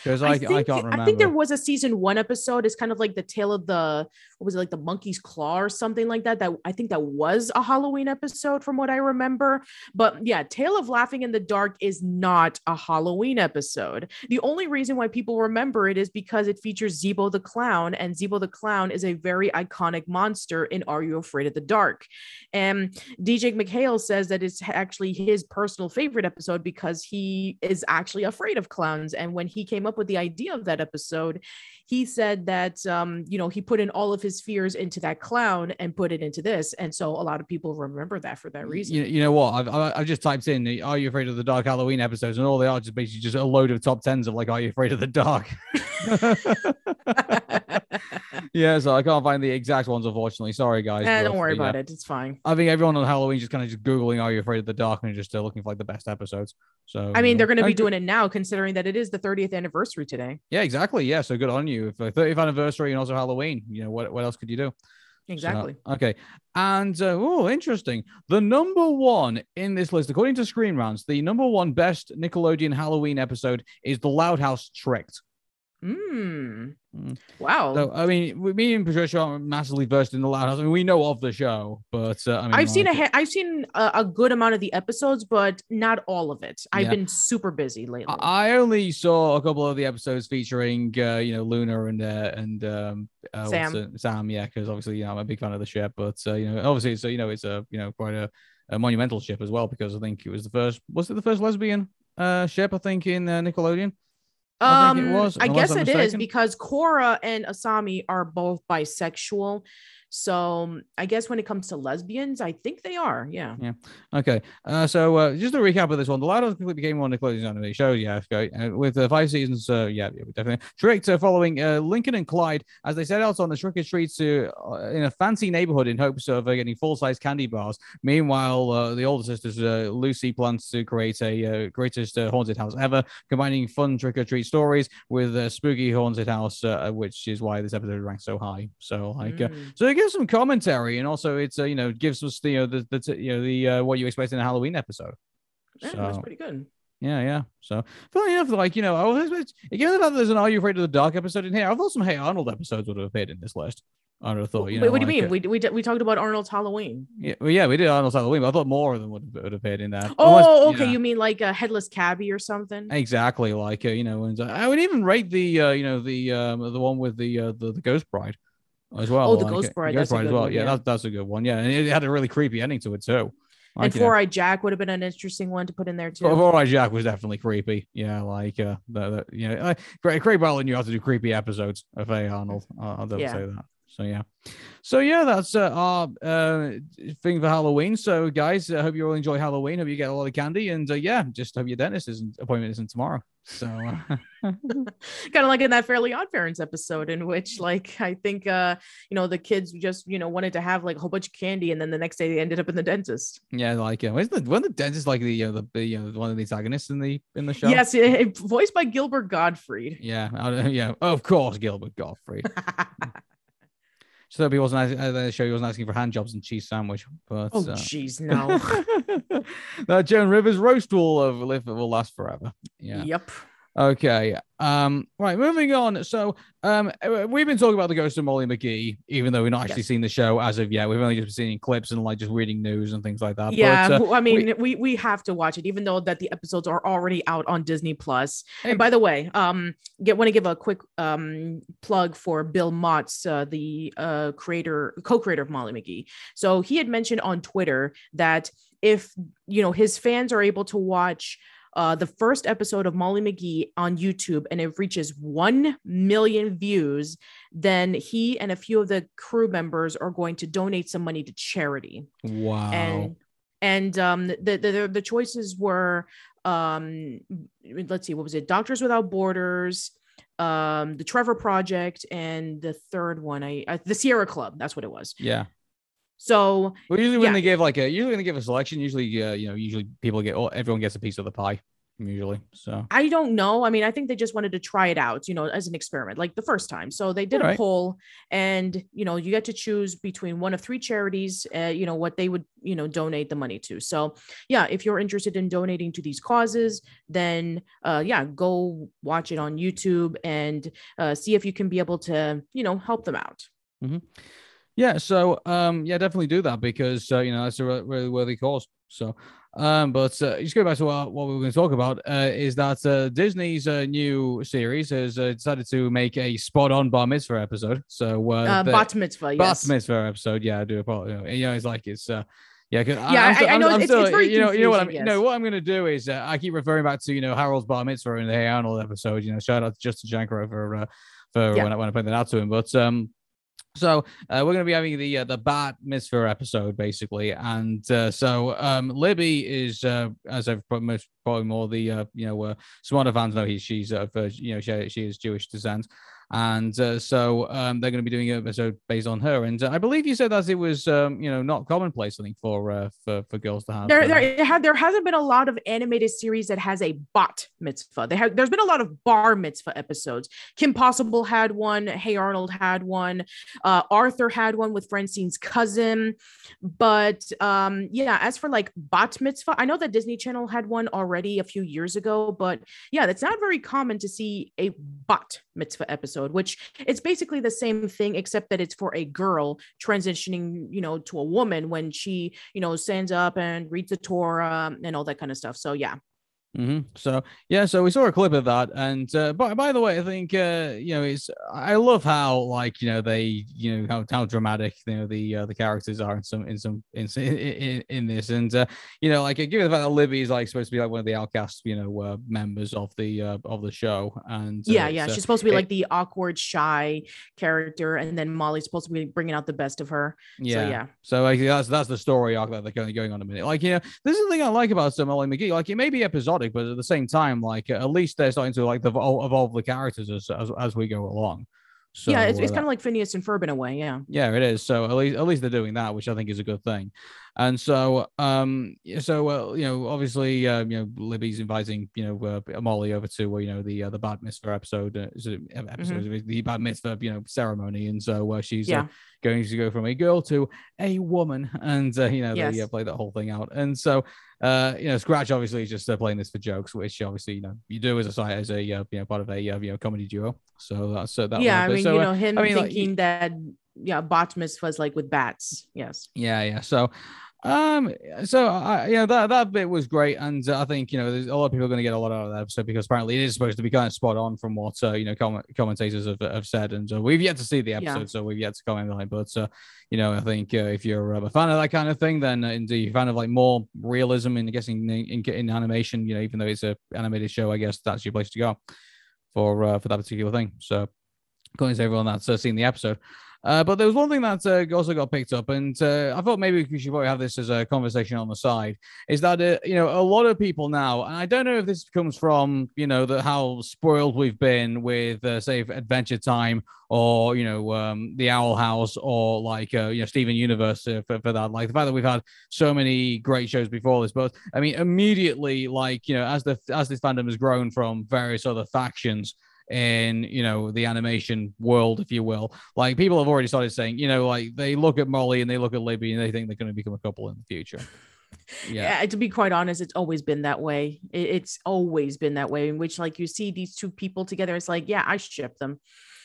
[0.04, 1.02] Because I, I, think, can't remember.
[1.02, 2.66] I think there was a season one episode.
[2.66, 5.60] It's kind of like the tale of the what was it like the monkey's claw
[5.60, 6.40] or something like that.
[6.40, 9.64] That I think that was a Halloween episode from what I remember.
[9.94, 14.12] But yeah, Tale of Laughing in the Dark is not a Halloween episode.
[14.30, 18.16] The only reason why people remember it is because it features Zeebo the clown, and
[18.16, 22.06] Zeebo the clown is a very iconic monster in Are You Afraid of the Dark?
[22.54, 28.24] And DJ MacHale says that it's actually his personal favorite episode because he is actually
[28.24, 29.14] afraid of clowns.
[29.14, 31.42] And when he came up with the idea of that episode,
[31.86, 35.20] he said that um, you know he put in all of his fears into that
[35.20, 38.50] clown and put it into this, and so a lot of people remember that for
[38.52, 38.96] that reason.
[38.96, 39.54] You, you know what?
[39.54, 42.48] I've I've just typed in the "Are you afraid of the dark?" Halloween episodes, and
[42.48, 44.70] all they are just basically just a load of top tens of like "Are you
[44.70, 45.50] afraid of the dark?"
[48.54, 50.52] yeah, so I can't find the exact ones, unfortunately.
[50.54, 51.06] Sorry, guys.
[51.06, 51.62] Eh, don't worry uh, yeah.
[51.62, 52.40] about it; it's fine.
[52.46, 54.74] I think everyone on Halloween just kind of just googling "Are you afraid of the
[54.74, 56.56] dark?" and just uh, looking for like the best episodes.
[56.86, 59.20] So I mean, they're going to be doing it now, considering that it is the
[59.20, 60.40] 30th anniversary today.
[60.50, 61.06] Yeah, exactly.
[61.06, 61.90] Yeah, so good on you.
[61.90, 64.12] If uh, 30th anniversary and also Halloween, you know what?
[64.12, 64.74] What else could you do?
[65.28, 65.76] So, Exactly.
[65.88, 66.16] okay.
[66.56, 68.04] And uh, oh, interesting.
[68.28, 72.74] The number one in this list, according to Screen Rants, the number one best Nickelodeon
[72.74, 75.22] Halloween episode is The Loud House Tricked.
[75.84, 76.76] Mm.
[76.96, 77.18] Mm.
[77.40, 77.74] Wow.
[77.74, 80.60] So, I mean, me and Patricia aren't massively versed in The Loud House.
[80.60, 83.00] I mean, we know of the show, but uh, I mean, I've seen a like,
[83.00, 86.62] ha- I've seen a, a good amount of the episodes, but not all of it.
[86.72, 86.90] I've Yeah.
[86.92, 88.14] been super busy lately.
[88.20, 92.02] I I only saw a couple of the episodes featuring, uh, you know, Luna and
[92.02, 93.98] uh, and um, uh, Sam.
[93.98, 96.34] Sam, yeah, because obviously, you know, I'm a big fan of the ship, but uh,
[96.34, 98.30] you know, obviously, so you know, it's a you know quite a,
[98.70, 101.22] a monumental ship as well because I think it was the first, was it the
[101.22, 102.74] first lesbian uh ship?
[102.74, 103.94] I think in uh, Nickelodeon.
[104.62, 106.20] I Um, was, I guess I'm it is mistaken.
[106.20, 109.64] because Korra and Asami are both bisexual.
[110.14, 113.28] So I guess when it comes to lesbians, I think they are.
[113.32, 113.56] Yeah.
[113.62, 113.72] Yeah.
[114.14, 114.42] Okay.
[114.66, 116.20] Uh, so uh, just a recap of this one.
[116.20, 117.98] The completely became one of the closing anime shows.
[117.98, 118.20] Yeah.
[118.32, 118.52] Okay.
[118.52, 119.70] Uh, with uh, five seasons.
[119.70, 120.68] Uh, yeah, yeah definitely.
[120.78, 124.18] Tricked uh, following uh, Lincoln and Clyde as they set out on the crooked streets
[124.18, 127.78] to, uh, in a fancy neighborhood in hopes of uh, getting full size candy bars.
[128.04, 132.58] Meanwhile, uh, the older sisters, uh, Lucy, plans to create a uh, greatest uh, haunted
[132.58, 137.30] house ever, combining fun trick or treat stories with a spooky haunted house, uh, which
[137.30, 138.68] is why this episode ranks so high.
[138.80, 139.72] So, like, uh, Mm.
[139.76, 142.58] so it gives some commentary and also it's, uh, you know, gives us the, you
[142.60, 145.14] know, the, the you know, the, uh, what you expect in a Halloween episode.
[145.82, 146.66] Yeah, So- that's pretty good.
[147.04, 147.42] Yeah, yeah.
[147.62, 150.76] So funny enough, like you know, I was given that there's an Are You Afraid
[150.76, 153.32] of the Dark episode in here, I thought some Hey Arnold episodes would have appeared
[153.32, 153.82] in this list.
[154.22, 155.26] I would have thought, you know, Wait, what do you mean?
[155.26, 157.08] uh, We, we, we talked about Arnold's Halloween.
[157.18, 159.44] yeah, well, yeah, we did Arnold's Halloween, but I thought more of them would have,
[159.46, 160.14] would have appeared in that.
[160.20, 160.86] Oh, Unless, okay.
[160.86, 162.88] know, You mean like a headless cabbie or something?
[162.92, 166.02] exactly like uh, you know, and uh, I would even rate the uh, you know
[166.02, 168.38] the um the one with the uh, the, the Ghost Bride
[169.00, 169.32] as well.
[169.32, 170.42] Oh, the Ghost uh, Bride, Ghost Bride as well.
[170.44, 170.66] one, yeah, yeah.
[170.66, 171.46] that's that's a good one.
[171.46, 173.14] Yeah, and it had a really creepy ending to it too.
[173.14, 173.32] and
[173.76, 175.98] Like, you know, Four Eyed Jack would have been an interesting one to put in
[175.98, 176.28] there too.
[176.28, 177.88] Right Jack was definitely creepy.
[177.94, 181.00] Yeah, like uh, the, the, you know, uh, Craig, Craig Bartlett knew how to do
[181.00, 182.66] creepy episodes of Hey Arnold.
[182.80, 183.34] Uh, I'll Yeah.
[183.34, 183.66] say that.
[183.92, 184.22] So yeah,
[184.82, 186.72] so yeah, that's uh, our uh,
[187.22, 187.98] thing for Halloween.
[187.98, 189.80] So guys, I hope you all enjoy Halloween.
[189.80, 192.38] Hope you get a lot of candy, and uh, yeah, just hope your dentist isn't
[192.40, 193.22] appointment isn't tomorrow.
[193.44, 194.00] So uh,
[194.44, 194.88] kind
[195.36, 198.78] of like in that Fairly Odd Parents episode, in which like I think uh
[199.10, 201.34] you know the kids just you know wanted to have like a whole bunch of
[201.34, 203.42] candy, and then the next day they ended up in the dentist.
[203.52, 206.18] yeah, like uh, isn't the one the dentist like the uh, the, the you know
[206.18, 207.68] one of the antagonists in the in the show?
[207.68, 209.98] Yes, eh, voiced by Gilbert Gottfried.
[210.02, 212.46] Yeah, I, yeah, of course, Gilbert Gottfried.
[214.32, 217.06] So he wasn't uh, the show he wasn't asking for hand jobs and cheese sandwich,
[217.28, 218.48] but oh uh, jeez, no.
[219.88, 221.34] that Joan Rivers roast will uh,
[221.66, 222.54] will last forever.
[222.80, 223.04] Yeah.
[223.04, 223.30] Yep.
[223.78, 224.38] Okay.
[224.60, 225.08] Um.
[225.18, 225.40] Right.
[225.40, 226.04] Moving on.
[226.04, 226.92] So, um,
[227.30, 229.88] we've been talking about the ghost of Molly McGee, even though we've not actually Yes.
[229.88, 230.88] seen the show as of yet.
[230.90, 233.54] We've only just been seeing clips and like just reading news and things like that.
[233.54, 236.32] Yeah, But, uh, I mean, we, we have to watch it, even though that the
[236.32, 238.44] episodes are already out on Disney Plus.
[238.62, 238.72] Hey.
[238.72, 242.72] And by the way, um, get want to give a quick um plug for Bill
[242.72, 246.06] Motz, uh, the uh creator, co-creator of Molly McGee.
[246.36, 249.14] So he had mentioned on Twitter that if
[249.48, 251.40] you know his fans are able to watch
[251.74, 257.18] uh, the first episode of Molly McGee on YouTube and it reaches 1 million views,
[257.52, 261.24] then he and a few of the crew members are going to donate some money
[261.24, 262.72] to charity wow.
[262.72, 263.16] and
[263.62, 266.08] and um the, the the choices were
[266.46, 267.20] um
[267.88, 269.92] let's see what was it doctors without borders
[270.40, 274.84] um the trevor project and the third one i, I the sierra club that's what
[274.84, 275.46] it was yeah.
[276.22, 279.24] So Well, usually when they give like a usually when they give a selection, usually
[279.24, 281.60] uh, you know usually people get oh, everyone gets a piece of the pie.
[281.98, 282.86] Usually, so.
[282.90, 283.64] I don't know.
[283.64, 285.74] I mean i think they just wanted to try it out you know as an
[285.74, 286.92] experiment like the first time.
[286.92, 287.58] So they did a Alright.
[287.58, 287.98] poll
[288.30, 291.96] and you know you get to choose between one of three charities uh, you know
[291.96, 293.80] what they would you know donate the money to.
[293.80, 294.14] So
[294.48, 299.40] yeah if you're interested in donating to these causes then uh yeah go watch it
[299.40, 303.16] on youtube and uh, see if you can be able to you know help them
[303.16, 303.42] out
[304.76, 308.10] Yeah, so um, yeah, definitely do that because uh, you know that's a re- really
[308.10, 308.68] worthy cause.
[308.88, 309.16] So,
[309.58, 312.00] um, but uh, just going back to what, what we were going to talk about
[312.08, 316.90] uh, is that uh, Disney's uh, new series has uh, decided to make a spot-on
[316.90, 317.84] bar mitzvah episode.
[317.88, 320.44] So, uh, uh, the- bat mitzvah bar yes mitzvah episode.
[320.44, 321.38] Yeah, I do apologize.
[321.38, 322.24] You know, it's like it's uh,
[322.70, 324.52] yeah, Yeah, I'm I- still- I I'm- know I'm it's- still- it's very you know,
[324.52, 326.54] you know what I'm, you know what I'm going to do is uh, I keep
[326.54, 329.24] referring back to you know Harold's bar mitzvah in the Hey Arnold episode.
[329.24, 330.86] You know, shout out to Justin Shenkarow for uh,
[331.34, 331.64] for Yeah.
[331.64, 333.10] when I when I pointed that out to him, but um.
[333.76, 337.90] So uh, we're going to be having the uh, the Bat Mitzvah episode basically, and
[337.90, 342.26] uh, so um, Libby is uh, as I've put most, probably more the uh, you
[342.26, 345.48] know uh, smarter fans know he, she's of uh, you know she, she is Jewish
[345.48, 345.88] descent,
[346.32, 349.44] and uh, so um, they're going to be doing an episode based on her.
[349.44, 352.24] And uh, I believe you said that it was um, you know not commonplace I
[352.24, 353.88] think for uh, for for girls to have.
[353.90, 356.98] there, there, it had, there hasn't been a lot of animated series that has a
[357.14, 358.08] bat mitzvah.
[358.08, 360.30] They have, there's been a lot of bar mitzvah episodes.
[360.56, 361.88] Kim Possible had one.
[361.88, 363.26] Hey Arnold had one.
[363.64, 366.16] Uh, Arthur had one with Francine's cousin.
[366.62, 370.88] But um, yeah, as for like bat mitzvah, I know that Disney Channel had one
[370.90, 372.32] already a few years ago.
[372.32, 374.72] But yeah, it's not very common to see a
[375.08, 379.60] bat mitzvah episode, which it's basically the same thing except that it's for a girl
[379.84, 383.98] transitioning, you know, to a woman when she, you know, stands up and reads the
[383.98, 385.58] Torah and all that kind of stuff.
[385.58, 385.96] So yeah.
[386.58, 386.80] Mm-hmm.
[386.96, 389.98] So yeah, so we saw a clip of that, and uh, by by the way,
[389.98, 393.88] I think uh, you know it's I love how like you know they you know
[393.88, 397.08] how, how dramatic you know the uh, the characters are in some in some in
[397.16, 398.66] in, in this, and uh,
[399.00, 401.00] you know like given the fact that Libby is like supposed to be like one
[401.00, 404.90] of the outcast you know uh, members of the uh, of the show, and yeah,
[404.90, 407.04] yeah, she's supposed to be it, like the awkward, shy
[407.38, 410.18] character, and then Molly's supposed to be bringing out the best of her.
[410.38, 410.86] Yeah, so, yeah.
[411.02, 413.46] So like that's that's the story arc that they're going going on a minute.
[413.46, 415.54] Like you know, this is the thing I like about Sir Molly McGee.
[415.54, 418.54] Like it may be episodic but at the same time, like at least they're starting
[418.54, 421.46] to like evolve the characters as as, as we go along.
[421.94, 423.78] So, yeah, it's, it's uh, kind of like Phineas and Ferb in a way.
[423.78, 424.00] Yeah.
[424.08, 424.64] Yeah, it is.
[424.64, 426.92] So at least at least they're doing that, which I think is a good thing.
[427.38, 432.42] And so, um, so uh, you know, obviously, uh, you know, Libby's inviting you know
[432.54, 435.08] uh, Molly over to uh, you know the uh, the Bat Mitzvah episode, uh,
[435.56, 436.28] episode mm-hmm.
[436.28, 438.88] the Bat Mitzvah you know ceremony, and so uh, she's uh, yeah.
[439.24, 442.54] going to go from a girl to a woman, and uh, you know yes.
[442.54, 444.04] they uh, play that whole thing out, and so
[444.42, 447.42] uh, you know, Scratch obviously is just uh, playing this for jokes, which obviously you
[447.42, 449.60] know you do as a side as a uh, you know part of a uh,
[449.60, 450.36] you know comedy duo.
[450.58, 451.42] So that's uh, that.
[451.42, 453.32] Yeah, I mean, so, you know, him I mean, thinking like, that
[453.76, 455.68] yeah, bat was like with bats.
[455.74, 456.10] Yes.
[456.16, 456.62] Yeah, yeah.
[456.62, 456.92] So
[457.44, 457.92] um,
[458.24, 461.12] so I, you know that that bit was great, and uh, I think you know
[461.12, 462.68] there's a lot of people are going to get a lot out of that episode
[462.68, 465.06] because apparently it is supposed to be kind of spot on from what uh, you
[465.06, 468.06] know com- commentators have, have said, and uh, we've yet to see the episode, yeah.
[468.06, 469.10] so we've yet to comment on it.
[469.10, 469.48] But uh,
[469.90, 472.44] you know, I think uh, if you're a fan of that kind of thing, then
[472.44, 476.06] uh, indeed you're a fan of like more realism in guessing in, in, in, animation,
[476.06, 478.60] you know, even though it's a animated show, I guess that's your place to go
[479.34, 480.52] for uh, for that particular thing.
[480.60, 480.88] So,
[481.58, 483.00] going to everyone that's uh, seen the episode.
[483.44, 486.22] Uh, but there was one thing that uh, also got picked up, and uh, I
[486.22, 488.78] thought maybe we should probably have this as a conversation on the side.
[489.10, 491.66] Is that uh, you know a lot of people now, and I don't know if
[491.66, 496.62] this comes from you know the how spoiled we've been with uh, say Adventure Time
[496.90, 501.20] or you know um, the Owl House or like uh, you know Steven Universe for,
[501.20, 501.52] for that.
[501.52, 504.76] Like the fact that we've had so many great shows before this, but I mean
[504.76, 509.34] immediately like you know as the as this fandom has grown from various other factions
[509.70, 512.54] in you know the animation world, if you will.
[512.76, 515.58] Like people have already started saying, you know, like they look at Molly and they
[515.58, 517.80] look at Libby and they think they're going to become a couple in the future.
[518.70, 519.02] Yeah.
[519.02, 519.06] yeah.
[519.06, 521.02] to be quite honest, it's always been that way.
[521.12, 522.70] It's always been that way.
[522.70, 525.80] In which, like, you see these two people together, it's like, yeah, I ship them.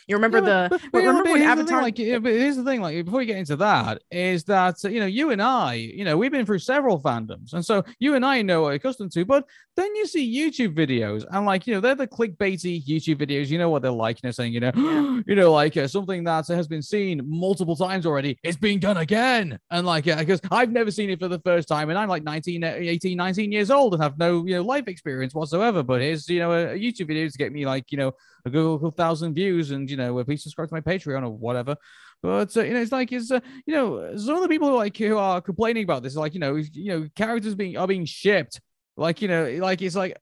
[0.09, 1.83] You remember yeah, the but, remember when Avatar?
[1.83, 5.01] Like, yeah, but here's the thing, like before we get into that, is that you
[5.01, 8.25] know you and I, you know, we've been through several fandoms, and so you and
[8.25, 9.25] I know what we're accustomed to.
[9.25, 13.49] But then you see YouTube videos, and like you know they're the clickbaity YouTube videos.
[13.49, 14.71] You know what they're like, you know, saying you know,
[15.27, 18.38] you know, like uh, something that has been seen multiple times already.
[18.45, 21.66] It's being done again, and like yeah, because I've never seen it for the first
[21.66, 24.87] time, and I'm like 19, 18, 19 years old and have no you know life
[24.87, 25.83] experience whatsoever.
[25.83, 28.12] But here's you know a, a YouTube video to get me like you know
[28.46, 31.76] a Google thousand views, and you know, please subscribe to my Patreon or whatever.
[32.22, 34.76] But uh, you know, it's like it's uh, you know, some of the people who
[34.76, 38.04] like who are complaining about this, like you know, you know, characters being are being
[38.06, 38.61] shipped,
[38.96, 40.16] like you know, like it's like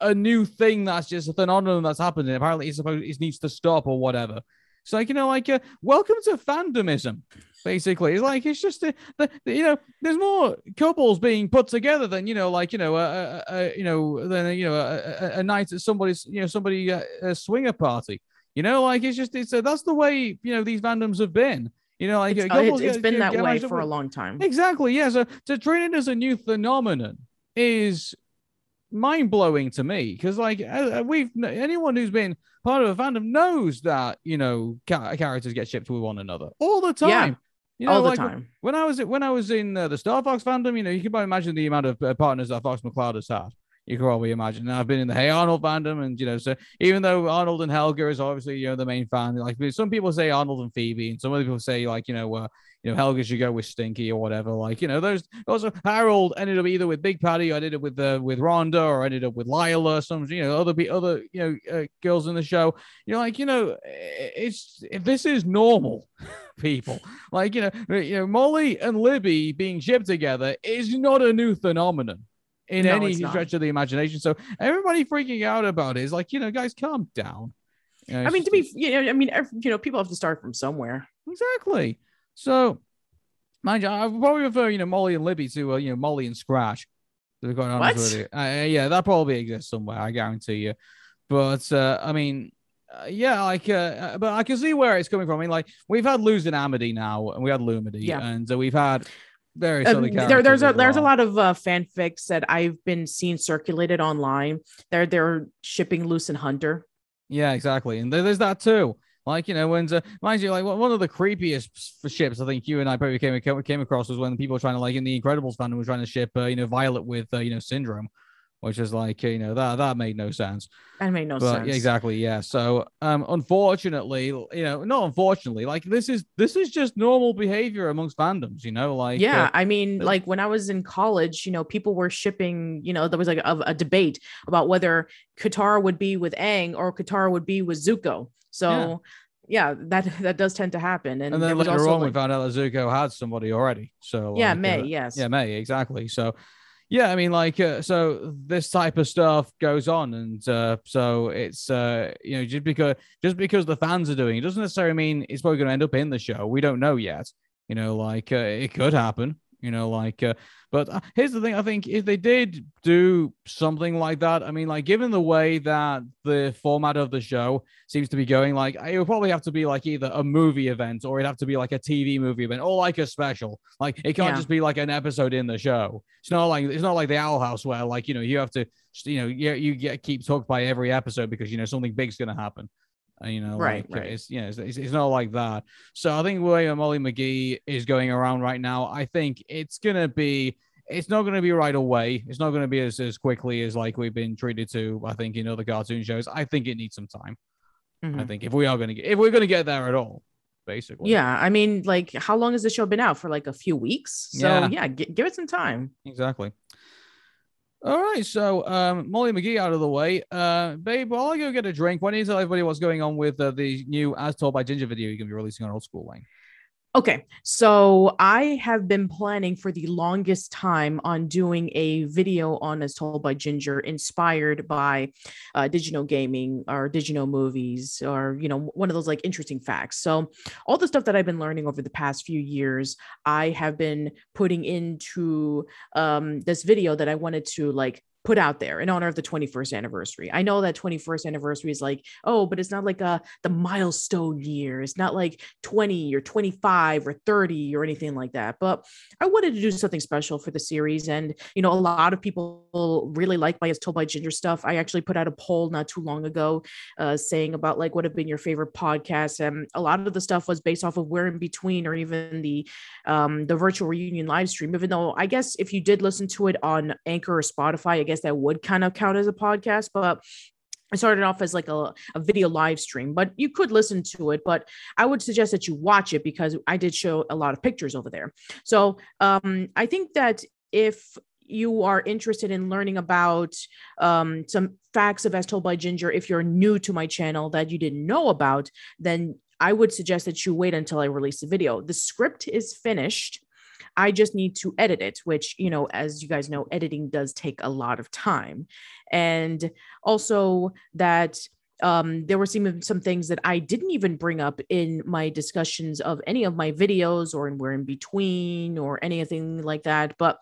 [0.00, 2.34] a new thing that's just a phenomenon that's happening.
[2.34, 4.40] Apparently, it's supposed it needs to stop or whatever.
[4.82, 7.22] It's like you know, like uh, welcome to fandomism.
[7.64, 12.06] Basically, it's like it's just the, the, you know, there's more couples being put together
[12.06, 15.38] than you know, like you know, a, a, a you know, than you know, a,
[15.38, 18.20] a, night at somebody's you know somebody uh, a swinger party.
[18.54, 21.32] You know, like it's just it's uh, that's the way you know these fandoms have
[21.32, 21.70] been.
[21.98, 24.40] You know, like it's, uh, it's, it's been that way for a long time.
[24.40, 24.94] Exactly.
[24.94, 25.08] Yeah.
[25.10, 27.18] So to treat it as a new phenomenon
[27.56, 28.14] is
[28.92, 33.02] mind blowing to me because, like, uh, uh, we've anyone who's been part of a
[33.02, 37.36] fandom knows that you know characters get shipped with one another all the time.
[37.78, 38.48] You know, all the like, time.
[38.60, 41.00] When I was when I was in uh, the Star Fox fandom, you know, you
[41.00, 43.50] can probably imagine the amount of uh, partners that Fox McCloud has had.
[43.88, 44.68] You can probably imagine.
[44.68, 47.62] And I've been in the Hey Arnold fandom, and you know, so even though Arnold
[47.62, 50.74] and Helga is obviously you know the main fan, like some people say Arnold and
[50.74, 52.48] Phoebe, and some other people say like you know, uh,
[52.82, 54.50] you know, Helga should go with Stinky or whatever.
[54.52, 57.80] Like you know, those also Harold ended up either with Big Patty, or ended up
[57.80, 60.02] with uh, with Rhonda, or ended up with Lila.
[60.02, 62.74] Some you know other other you know uh, girls in the show.
[63.06, 66.06] You're like you know, it's if this is normal.
[66.58, 66.98] people.
[67.30, 71.54] Like you know, you know, Molly and Libby being shipped together is not a new
[71.54, 72.24] phenomenon
[72.68, 74.20] in no, any stretch of the imagination.
[74.20, 77.52] So everybody freaking out about it is like, you know, guys, calm down.
[78.06, 80.16] You know, I mean, to be, you know, I mean, you know, people have to
[80.16, 81.08] start from somewhere.
[81.30, 81.98] Exactly.
[82.34, 82.80] So,
[83.62, 85.96] mind you, I would probably prefer, you know, Molly and Libby to, uh, you know,
[85.96, 86.86] Molly and Scratch.
[87.42, 87.96] To be quite honest what?
[87.96, 88.38] with you.
[88.38, 89.98] Uh, yeah, that probably exists somewhere.
[89.98, 90.74] I guarantee you.
[91.28, 92.50] But uh, I mean,
[92.92, 95.38] uh, yeah, like, uh, uh, but I can see where it's coming from.
[95.38, 98.20] I mean, like, we've had Luz and Amity now, and we had Lumity, yeah.
[98.20, 99.06] and uh, we've had
[99.58, 103.36] various um, there, there's a there's a lot of uh, fanfics that I've been seeing
[103.36, 104.60] circulated online.
[104.90, 106.86] They're they're shipping Luz and Hunter.
[107.28, 108.96] Yeah, exactly, and there's that too.
[109.26, 111.68] Like you know, when uh, mind you, like one of the creepiest
[112.08, 114.74] ships I think you and I probably came came across was when people were trying
[114.74, 117.26] to like in the Incredibles fandom was trying to ship uh, you know Violet with
[117.34, 118.08] uh, you know Syndrome
[118.60, 120.68] which is like you know that that made no sense.
[120.98, 121.68] That made no But sense.
[121.68, 122.40] yeah, exactly, yeah.
[122.40, 127.88] So um, unfortunately, you know, not unfortunately, like this is this is just normal behavior
[127.88, 128.64] amongst fandoms.
[128.64, 131.62] You know, like yeah, uh, I mean, like when I was in college, you know,
[131.64, 135.98] people were shipping, you know, there was like a, a debate about whether Katara would
[135.98, 138.30] be with Aang or Katara would be with Zuko.
[138.50, 139.02] So
[139.48, 141.22] yeah, that that does tend to happen.
[141.22, 143.92] And, and then later on, we found out that Zuko had somebody already.
[144.00, 145.16] So yeah, like, Mai, uh, yes.
[145.16, 146.08] Yeah, Mai, exactly.
[146.08, 146.34] So,
[146.90, 151.28] yeah, I mean, like, uh, so this type of stuff goes on, and uh, so
[151.28, 154.94] it's, uh, you know, just because just because the fans are doing it doesn't necessarily
[154.94, 156.46] mean it's probably going to end up in the show.
[156.46, 157.30] We don't know yet.
[157.68, 159.36] You know, like uh, it could happen.
[159.60, 160.34] You know, like, uh,
[160.70, 164.52] but uh, here's the thing: I think if they did do something like that, I
[164.52, 168.54] mean, like, given the way that the format of the show seems to be going,
[168.54, 171.38] like, it would probably have to be like either a movie event or it'd have
[171.38, 173.58] to be like a TV movie event or like a special.
[173.80, 174.36] Like, it can't Yeah.
[174.36, 176.04] just be like an episode in the show.
[176.20, 178.52] It's not like it's not like the Owl House where like you know you have
[178.52, 178.64] to
[179.04, 182.16] you know you you get keep hooked by every episode because you know something big's
[182.16, 182.68] gonna happen.
[183.24, 184.12] Uh, you know, Right, like, uh, right.
[184.12, 185.64] It's you know, it's, it's, it's not like that.
[185.92, 190.08] So I think william Molly McGee is going around right now, I think it's gonna
[190.08, 190.56] be.
[190.90, 192.24] It's not going to be right away.
[192.28, 195.02] It's not going to be as, as quickly as like we've been treated to.
[195.04, 196.26] I think in other cartoon shows.
[196.26, 197.36] I think it needs some time.
[198.02, 198.26] I Mhm.
[198.26, 200.22] think if we are going to get, if we're going to get there at all,
[200.66, 201.10] basically.
[201.10, 203.28] Yeah, I mean, like, how long has the show been out for?
[203.28, 204.28] Like a few weeks.
[204.32, 204.68] So Yeah.
[204.70, 205.90] yeah, gi- give it some time.
[206.06, 206.52] exactly.
[207.84, 210.22] All right, so um, Molly McGee out of the way.
[210.32, 213.02] Uh, babe, while I go get a drink, why don't you tell everybody what's going
[213.02, 215.64] on with uh, the new As Told by Ginger video you're going to be releasing
[215.64, 216.24] on Old School Lane?
[216.94, 222.82] Okay, so I have been planning for the longest time on doing a video on
[222.82, 225.12] As Told by Ginger, inspired by
[225.54, 229.20] uh, Did You Know Gaming or digital movies, or you know, one of those like
[229.22, 229.98] interesting facts.
[229.98, 230.30] So
[230.66, 234.12] all the stuff that I've been learning over the past few years, I have been
[234.34, 239.06] putting into um, this video that I wanted to like put out there in honor
[239.06, 240.30] of the 21st anniversary.
[240.30, 244.38] I know that 21st anniversary is like, oh, but it's not like a the milestone
[244.38, 244.82] year.
[244.82, 248.56] It's not like 20 or 25 or 30 or anything like that.
[248.60, 248.84] But
[249.18, 251.08] I wanted to do something special for the series.
[251.08, 252.66] And, you know, a lot of people
[253.16, 254.62] really like my As Told by Ginger stuff.
[254.62, 256.62] I actually put out a poll not too long ago
[256.98, 259.40] uh, saying about like what have been your favorite podcasts.
[259.40, 262.42] And a lot of the stuff was based off of Where in Between or even
[262.42, 262.68] the
[263.06, 266.48] um, the virtual reunion live stream, even though I guess if you did listen to
[266.48, 269.90] it on Anchor or Spotify, I guess that would kind of count as a podcast.
[269.92, 270.22] But
[270.92, 274.30] I started off as like a, a video live stream, but you could listen to
[274.30, 274.42] it.
[274.44, 277.62] But I would suggest that you watch it because I did show a lot of
[277.62, 278.32] pictures over there.
[278.64, 283.54] So um, I think that if you are interested in learning about
[283.98, 287.70] um, some facts of As Told by Ginger, if you're new to my channel that
[287.70, 291.46] you didn't know about, then I would suggest that you wait until I release the
[291.46, 291.80] video.
[291.80, 293.42] The script is finished.
[293.98, 297.32] I just need to edit it, which, you know, as you guys know, editing does
[297.34, 298.68] take a lot of time.
[299.10, 299.72] And
[300.04, 301.36] also that
[301.82, 306.00] um, there were some some things that I didn't even bring up in my discussions
[306.00, 310.16] of any of my videos or in where in between or anything like that.
[310.18, 310.38] But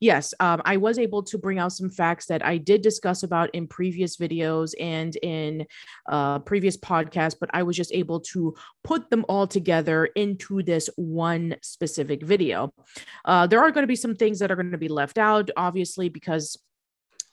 [0.00, 3.54] yes, um, I was able to bring out some facts that I did discuss about
[3.54, 5.66] in previous videos and in
[6.08, 10.90] uh, previous podcasts, but I was just able to put them all together into this
[10.96, 12.72] one specific video.
[13.24, 15.50] Uh, there are going to be some things that are going to be left out,
[15.56, 16.58] obviously, because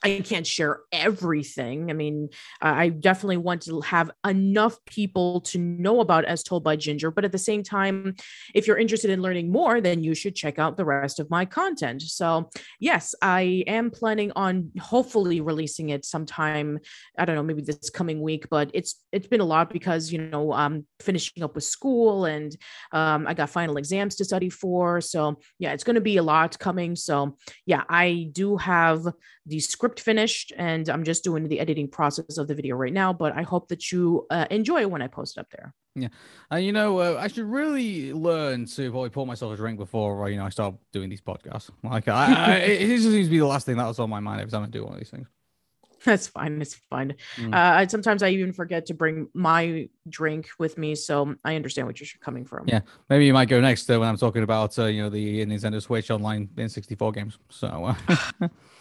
[0.04, 1.92] I can't share everything.
[1.92, 2.30] I mean,
[2.62, 7.24] I definitely want to have enough people to know about As Told by Ginger, but
[7.24, 8.16] at the same time,
[8.56, 11.46] if you're interested in learning more, then you should check out the rest of my
[11.46, 12.02] content.
[12.02, 16.80] So, yes, I am planning on hopefully releasing it sometime.
[17.18, 20.20] I don't know, maybe this coming week, but it's it's been a lot because you
[20.20, 22.56] know I'm finishing up with school and
[22.92, 25.00] um, I got final exams to study for.
[25.02, 26.96] So, yeah, it's going to be a lot coming.
[26.96, 29.06] So, yeah, I do have
[29.45, 33.12] the script finished and I'm just doing the editing process of the video right now.
[33.13, 35.73] But I hope that you uh, enjoy when I post up there.
[35.95, 36.08] Yeah,
[36.49, 40.23] and you know, uh, I should really learn to probably pour myself a drink before
[40.23, 41.69] uh, you know I start doing these podcasts.
[41.84, 44.21] Like, I, I, it just seems to be the last thing that was on my
[44.21, 45.27] mind every time I do one of these things.
[46.04, 46.62] That's fine.
[46.62, 47.15] It's fine.
[47.36, 47.54] Mm.
[47.54, 51.99] Uh, sometimes I even forget to bring my drink with me, so I understand what
[51.99, 52.67] you're coming from.
[52.67, 52.82] Yeah.
[53.10, 55.82] Maybe you might go next uh, when I'm talking about uh, you know the Nintendo
[55.82, 57.38] Switch online N64 games.
[57.49, 57.95] So uh,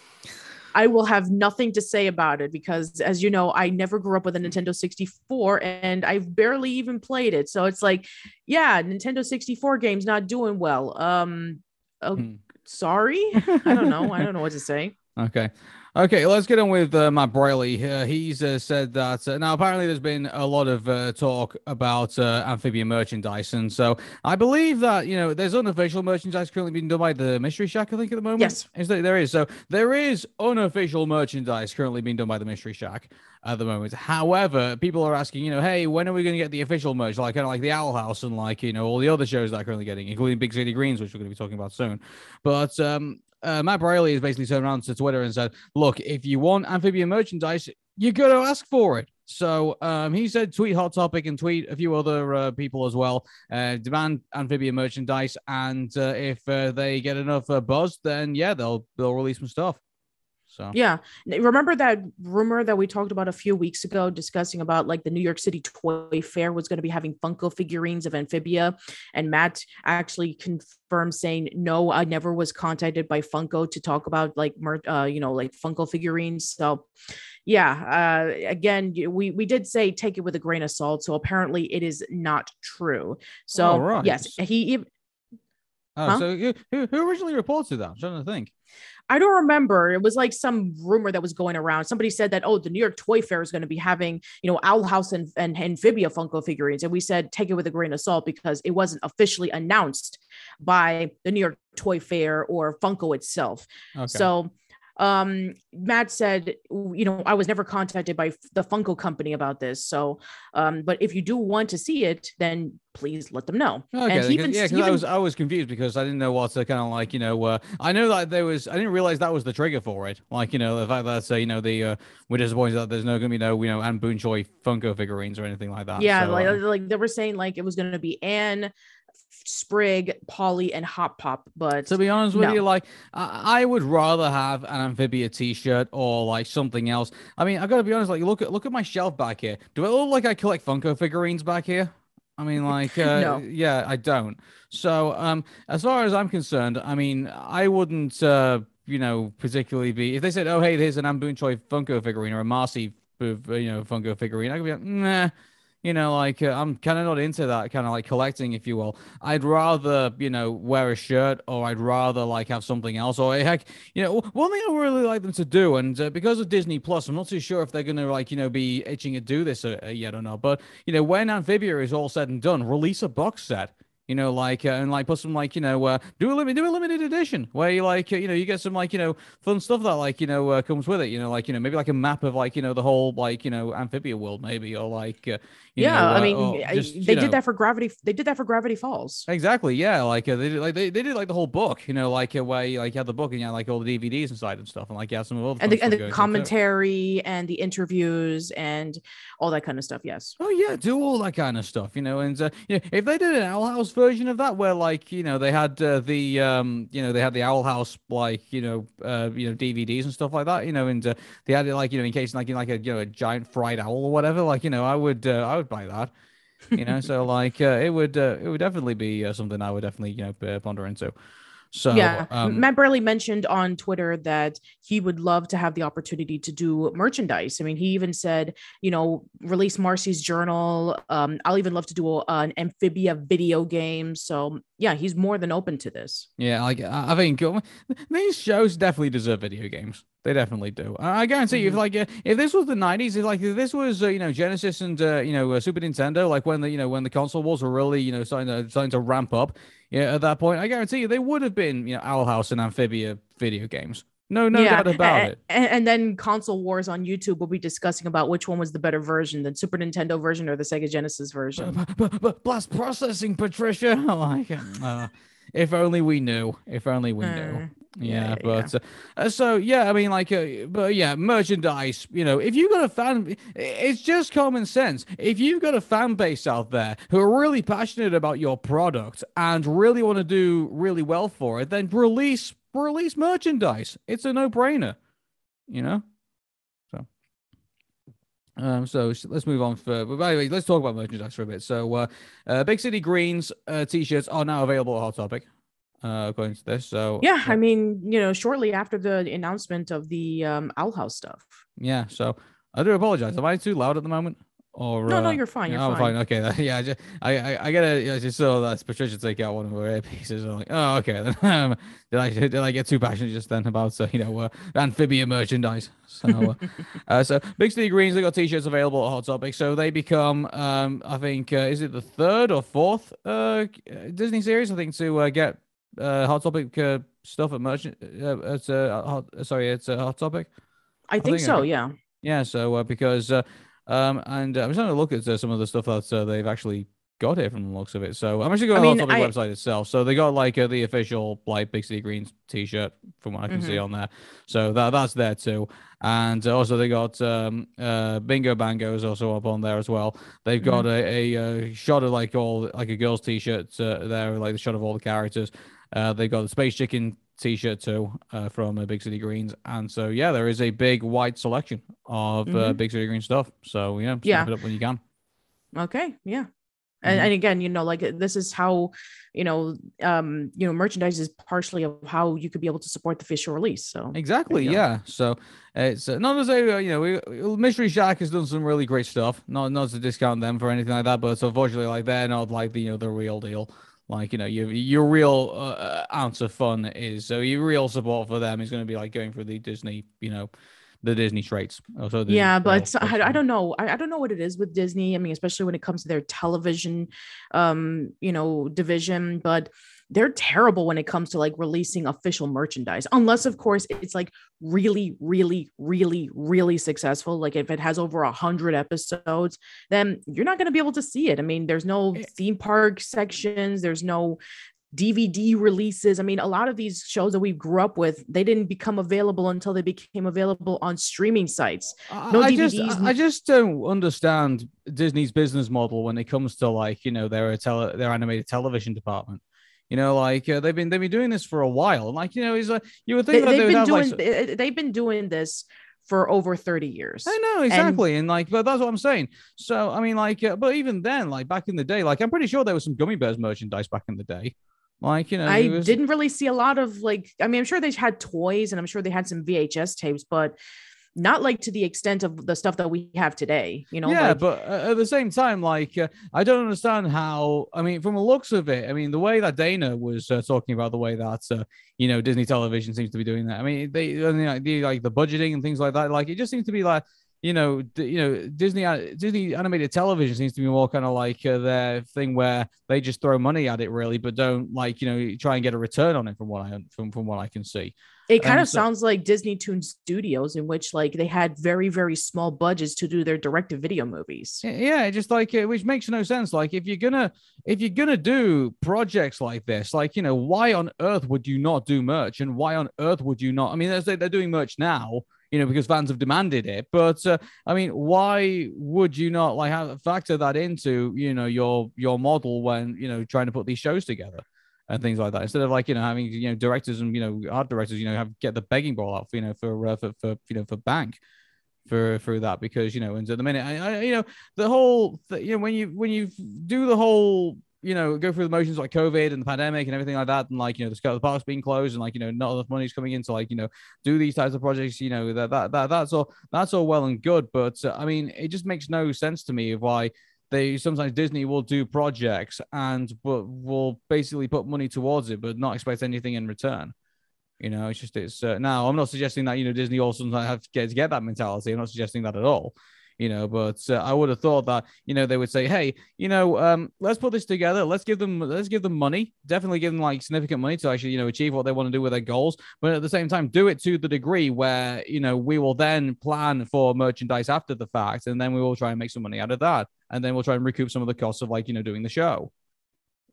[0.73, 4.17] I will have nothing to say about it because, as you know, I never grew
[4.17, 7.49] up with a Nintendo 64 and I've barely even played it.
[7.49, 8.05] So it's like,
[8.45, 10.99] yeah, Nintendo 64 games not doing well.
[11.01, 11.59] Um,
[12.01, 12.35] oh, Hmm.
[12.65, 13.21] sorry.
[13.65, 14.11] I don't know.
[14.11, 14.95] I don't know what to say.
[15.17, 15.49] Okay.
[15.93, 17.83] Okay, let's get on with uh, Matt Braly.
[17.83, 21.57] Uh, he's uh, said that uh, now apparently there's been a lot of uh, talk
[21.67, 26.71] about uh, amphibian merchandise, and so I believe that you know there's unofficial merchandise currently
[26.71, 27.91] being done by the Mystery Shack.
[27.91, 28.69] I think at the moment, Yes.
[28.73, 29.31] is there, there is.
[29.31, 33.09] So there is unofficial merchandise currently being done by the Mystery Shack
[33.43, 33.91] at the moment.
[33.91, 36.95] However, people are asking, you know, hey, when are we going to get the official
[36.95, 39.25] merch, like kind of like the Owl House and like you know all the other
[39.25, 41.55] shows that are currently getting, including Big City Greens, which we're going to be talking
[41.55, 41.99] about soon.
[42.43, 46.25] But um, uh, Matt Braly has basically turned around to Twitter and said, "Look, if
[46.25, 50.75] you want amphibian merchandise, you got to ask for it." So um, he said, "Tweet
[50.75, 53.25] Hot Topic and tweet a few other uh, people as well.
[53.51, 58.53] Uh, demand amphibian merchandise, and uh, if uh, they get enough uh, buzz, then yeah,
[58.53, 59.77] they'll they'll release some stuff."
[60.51, 60.97] So Yeah.
[61.25, 65.09] Remember that rumor that we talked about a few weeks ago discussing about like the
[65.09, 68.75] New York City Toy Fair was going to be having Funko figurines of Amphibia
[69.13, 74.35] and Matt actually confirmed saying no, I never was contacted by Funko to talk about
[74.35, 76.49] like mer- uh you know like Funko figurines.
[76.49, 76.85] So
[77.45, 77.71] yeah,
[78.29, 81.03] uh again we we did say take it with a grain of salt.
[81.03, 83.17] So apparently it is not true.
[83.45, 84.05] So right.
[84.05, 84.85] yes, he ev-
[85.97, 86.19] Oh, Huh?
[86.19, 87.89] so who, who who originally reported that?
[87.89, 88.49] I'm trying to think.
[89.09, 89.91] I don't remember.
[89.91, 91.85] It was like some rumor that was going around.
[91.85, 94.51] Somebody said that, oh, the New York Toy Fair is going to be having, you
[94.51, 96.83] know, Owl House and, and Amphibia Funko figurines.
[96.83, 100.19] And we said, take it with a grain of salt because it wasn't officially announced
[100.59, 103.67] by the New York Toy Fair or Funko itself.
[103.95, 104.07] Okay.
[104.07, 104.51] So
[105.01, 109.83] um matt said you know i was never contacted by the funko company about this.
[109.83, 110.19] So
[110.53, 113.83] um but if you do want to see it then please let them know.
[113.95, 116.51] Okay, and even, yeah, because I was I was confused because I didn't know what
[116.51, 119.19] to kind of like you know uh, I know that there was I didn't realize
[119.19, 120.21] that was the trigger for it.
[120.29, 121.95] Like you know the fact that uh, you know the uh,
[122.29, 125.45] we're disappointed that there's no gonna be no you know Anne Boon Funko figurines or
[125.45, 126.01] anything like that.
[126.01, 128.71] yeah So, like, uh, like they were saying like it was going to be anne
[129.45, 132.53] sprig polly and hop pop but to be honest with No.
[132.53, 137.11] you, like I, I would rather have an amphibia T-shirt or like something else.
[137.37, 138.09] I mean, I gotta be honest.
[138.09, 139.57] Like, look at look at my shelf back here.
[139.75, 141.91] Do I look like I collect Funko figurines back here?
[142.37, 143.37] I mean, like, uh, No.
[143.37, 144.37] yeah, I don't.
[144.69, 149.91] So, um, as far as I'm concerned, I mean, I wouldn't, uh, you know, particularly
[149.91, 152.93] be if they said, "Oh, hey, there's an Anne Boonchuy Funko figurine or a Marcy,
[153.21, 155.29] uh, you know, Funko figurine," I could be like, nah.
[155.83, 158.67] You know, like uh, I'm kind of not into that kind of like collecting, if
[158.67, 158.95] you will.
[159.19, 163.35] I'd rather, you know, wear a shirt, or I'd rather like have something else, or
[163.35, 163.65] heck,
[163.95, 166.77] you know, one thing I really like them to do, and uh, because of Disney
[166.77, 169.43] Plus, I'm not too sure if they're gonna like, you know, be itching to do
[169.43, 170.41] this uh, uh, yet or not.
[170.41, 173.73] But you know, when Amphibia is all said and done, release a box set.
[174.07, 176.55] You know, like uh, and like put some like you know uh, do a limit
[176.55, 178.99] do a limited edition where you like uh, you know you get some like you
[178.99, 181.07] know fun stuff that like you know uh, comes with it.
[181.07, 183.13] You know, like you know maybe like a map of like you know the whole
[183.15, 185.37] like you know amphibia world maybe or like uh,
[185.75, 188.25] you yeah know, i uh, mean just, they know- did that for gravity they did
[188.25, 189.75] that for gravity falls Exactly.
[189.75, 190.01] Yeah.
[190.03, 191.87] Like uh, they did, like they, they did like the whole book.
[191.87, 193.79] You know, like uh, where you, like had the book and you had like all
[193.79, 195.81] the DVDs inside and stuff, and like you had some of all the and the,
[195.81, 196.55] and the going on, too.
[196.55, 198.97] commentary and the interviews and
[199.39, 202.01] all that kind of stuff yes Oh yeah, do all that kind of stuff, you
[202.01, 202.19] know.
[202.19, 205.11] And uh, you know, if they did an Owl House version of that, where like
[205.11, 208.51] you know they had uh, the um, you know they had the Owl House like
[208.51, 211.13] you know uh, you know DVDs and stuff like that, you know, and uh,
[211.45, 213.05] they had it like you know in case like in like a you know a
[213.05, 216.11] giant fried owl or whatever, like you know I would uh, I would buy that,
[216.75, 217.01] you know.
[217.01, 220.11] so like uh, it would uh, it would definitely be uh, something I would definitely
[220.11, 221.13] you know ponder into.
[221.71, 222.25] So yeah.
[222.29, 226.51] um, matt braly mentioned on twitter that he would love to have the opportunity to
[226.51, 227.59] do merchandise.
[227.59, 230.99] I mean he even said you know release marcy's journal.
[231.09, 234.15] Um, i'll even love to do a, an amphibia video game.
[234.15, 237.61] So yeah he's more than open to this Yeah, like I I think uh,
[238.09, 240.03] these shows definitely deserve video games.
[240.23, 240.95] They definitely do.
[240.99, 241.83] I guarantee you, if Mhm.
[241.83, 244.31] like uh, if this was the '90s, if like if this was uh, you know
[244.31, 247.09] Genesis and uh, you know uh, Super Nintendo, like when the you know when the
[247.19, 249.57] console wars were really you know starting to starting to ramp up,
[249.89, 252.51] yeah, at that point, I guarantee you they would have been you know Owl House
[252.51, 254.03] and Amphibia video games.
[254.31, 255.39] No, no doubt about a- it.
[255.49, 258.79] And, and then console wars on YouTube will be discussing about which one was the
[258.79, 261.85] better version, the Super Nintendo version or the Sega Genesis version.
[261.97, 263.95] But, blast processing, Patricia.
[264.07, 264.49] like,
[264.81, 265.09] uh,
[265.53, 266.53] if only we knew.
[266.65, 267.31] If only we knew.
[267.31, 267.67] Uh,
[267.99, 268.79] Yeah, yeah, yeah, but uh,
[269.17, 272.07] uh, so yeah, I mean, like, uh, but yeah, merchandise.
[272.09, 275.05] You know, if you've got a fan, it's just common sense.
[275.17, 279.25] If you've got a fan base out there who are really passionate about your product
[279.35, 283.97] and really want to do really well for it, then release release merchandise.
[284.07, 284.95] It's a no brainer.
[285.67, 286.03] You know.
[286.91, 287.05] So.
[288.57, 291.43] Um, so let's move on for, but by the way, let's talk about merchandise for
[291.43, 291.63] a bit.
[291.63, 292.07] So, uh,
[292.47, 295.43] uh, Big City Greens uh, t-shirts are now available at Hot Topic,
[296.03, 296.85] uh, according to this.
[296.85, 301.15] So, Yeah, I mean, you know, shortly after the announcement of the um, Owl House
[301.15, 301.45] stuff.
[301.77, 302.35] Yeah, so
[302.73, 303.37] I do apologize.
[303.37, 304.37] Am I too loud at the moment?
[304.73, 305.71] Or No, no, uh, you're fine.
[305.71, 306.15] You're I'm fine.
[306.17, 308.15] Okay, yeah, I, just, I, I, I gotta.
[308.15, 310.45] I just saw that Patricia take out one of her earpieces.
[310.45, 311.21] I'm like, oh, okay.
[311.23, 311.75] Then um,
[312.09, 315.29] did I did I get too passionate just then about uh, you know uh, amphibian
[315.29, 315.89] merchandise?
[316.11, 316.67] So, uh,
[317.07, 319.55] uh, so Big City Greens they got t-shirts available at Hot Topic.
[319.55, 323.65] So they become, um, I think, uh, is it the third or fourth uh
[324.13, 324.71] Disney series?
[324.71, 325.57] I think to uh, get
[325.97, 327.97] uh Hot Topic uh, stuff at merchant.
[328.03, 330.47] Uh, it's uh, hot, sorry, it's a Hot Topic.
[331.09, 331.61] I think think so.
[331.61, 331.91] Yeah.
[332.21, 333.41] Yeah, so uh, because uh,
[333.91, 336.11] um, and uh, I'm just trying to look at uh, some of the stuff that
[336.13, 336.87] uh, they've actually
[337.19, 338.15] got here from the looks of it.
[338.15, 339.87] So I'm actually going I mean, the I- website itself.
[339.87, 343.47] So they got like uh, the official like Big City Greens T-shirt from what I
[343.47, 343.83] can see Mm-hmm.
[343.83, 344.09] on there.
[344.47, 345.67] So that that's there too.
[346.01, 349.87] And uh, also they got um, uh, Bingo Bango is also up on there as
[349.87, 350.17] well.
[350.45, 351.37] They've got Mm-hmm.
[351.37, 354.73] a, a shot of like all like a girl's T-shirt uh, there, like the shot
[354.73, 355.51] of all the characters.
[355.93, 359.89] Uh, they got the Space Chicken T-shirt too uh, from uh, Big City Greens, and
[359.91, 362.77] so yeah, there is a big wide selection of uh, Mhm.
[362.77, 363.51] Big City Green stuff.
[363.63, 364.45] So yeah, Yeah.
[364.47, 364.99] it up when you can.
[365.75, 366.15] Okay.
[366.23, 366.45] Yeah.
[367.03, 367.23] And, Mhm.
[367.23, 368.91] and again, you know, like this is how,
[369.33, 372.89] you know, um, you know, merchandise is partially of how you could be able to
[372.89, 373.85] support the official release.
[373.87, 374.99] So Exactly, yeah.
[375.05, 375.35] So
[375.73, 378.85] it's uh, not to say uh, you know we, Mystery Shack has done some really
[378.85, 379.41] great stuff.
[379.47, 382.71] Not not to discount them for anything like that, but unfortunately, like they're not like
[382.73, 383.67] the you know the real deal.
[384.11, 388.27] Like you know your your real uh, ounce of fun is so your real support
[388.27, 390.49] for them is going to be like going for the Disney you know
[391.03, 391.81] the Disney traits.
[391.99, 393.73] Also, Disney yeah, but I, I don't know.
[393.79, 395.15] I, I don't know what it is with Disney.
[395.15, 397.07] I mean, especially when it comes to their television,
[397.53, 399.69] um, you know, division, but
[400.13, 404.29] they're terrible when it comes to like releasing official merchandise, unless of course it's like
[404.59, 407.39] really, really, really, really successful.
[407.39, 409.57] Like if it has over a hundred episodes,
[409.89, 411.39] then you're not going to be able to see it.
[411.39, 412.23] I mean, there's no Eh.
[412.37, 413.81] theme park sections.
[413.81, 414.37] There's no
[414.93, 416.19] DVD releases.
[416.19, 418.99] I mean, a lot of these shows that we grew up with, they didn't become
[418.99, 421.95] available until they became available on streaming sites.
[422.11, 426.67] I- No I just I just don't understand Disney's business model when it comes to
[426.67, 429.41] like you know their tele their animated television department.
[429.91, 432.33] You know, like uh, they've been they've been doing this for a while, and like
[432.37, 434.57] you know, he's like you would think they have been doing like.
[434.57, 435.65] they've been doing this
[436.05, 437.25] for over 30 years.
[437.27, 439.27] I know exactly, and, like, but that's what I'm saying.
[439.57, 442.29] So I mean, like, uh, but even then, like back in the day, like I'm
[442.29, 444.55] pretty sure there was some Gummi Bears merchandise back in the day.
[445.01, 447.65] Like you know, I was- didn't really see a lot of like I mean I'm
[447.65, 450.57] sure they had toys and I'm sure they had some VHS tapes but
[451.15, 454.09] not like to the extent of the stuff that we have today, you know.
[454.09, 457.67] yeah, like, but uh, at the same time, like uh, I don't understand how.
[457.73, 460.41] I mean, from the looks of it, I mean, the way that Dana was uh,
[460.41, 461.63] talking about the way that uh,
[461.97, 463.59] you know Disney Television seems to be doing that.
[463.59, 466.11] I mean, they like, the like the budgeting and things like that.
[466.11, 467.03] Like it just seems to be like
[467.41, 471.13] you know, you know, Disney uh, Disney animated television seems to be more kind of
[471.13, 475.01] like uh, their thing where they just throw money at it, really, but don't like
[475.01, 477.39] you know try and get a return on it from what I from from what
[477.39, 477.95] I can see.
[478.31, 481.57] It kind um, of so- sounds like Disney Toon Studios in which like they had
[481.57, 484.61] very very small budgets to do their direct to video movies.
[484.63, 486.53] Yeah, just like which makes no sense.
[486.53, 487.31] Like if you're gonna
[487.65, 491.59] if you're gonna do projects like this, like you know, why on earth would you
[491.59, 493.73] not do merch, and why on earth would you not?
[493.73, 495.21] I mean, they're they're doing merch now,
[495.51, 496.87] you know, because fans have demanded it.
[496.91, 501.45] But uh, I mean, why would you not like have factor that into you know
[501.45, 504.39] your your model when you know trying to put these shows together?
[504.91, 507.21] And things like that, instead of like you know having you know directors and you
[507.21, 509.87] know art directors, you know have get the begging ball out, for, you know for
[509.87, 511.17] uh, for for you know for bank,
[511.87, 514.23] for for that because you know and at the minute I, I you know
[514.57, 516.29] the whole th- you know when you when you
[516.65, 519.95] do the whole you know go through the motions like covid and the pandemic and
[519.95, 522.19] everything like that and like you know the, the parks being closed and like you
[522.19, 523.67] know not enough money's coming in to like you know
[524.03, 527.05] do these types of projects you know that that, that that's all that's all well
[527.05, 530.11] and good but uh, i mean it just makes no sense to me of why
[530.51, 535.57] they sometimes disney will do projects and but will basically put money towards it but
[535.57, 536.93] not expect anything in return
[537.61, 538.89] you know, it's just it's uh, now.
[538.89, 541.21] I'm not suggesting that you know Disney also sometimes have to get to get that
[541.21, 541.71] mentality.
[541.71, 542.73] I'm not suggesting that at all.
[543.19, 545.93] You know, but uh, I would have thought that you know they would say, hey,
[546.17, 547.83] you know, um, let's put this together.
[547.83, 549.35] Let's give them let's give them money.
[549.45, 551.91] Definitely give them like significant money to actually you know achieve what they want to
[551.91, 552.57] do with their goals.
[552.81, 555.75] But at the same time, do it to the degree where you know we will
[555.75, 559.21] then plan for merchandise after the fact, and then we will try and make some
[559.21, 561.49] money out of that, and then we'll try and recoup some of the costs of
[561.49, 562.51] like you know doing the show.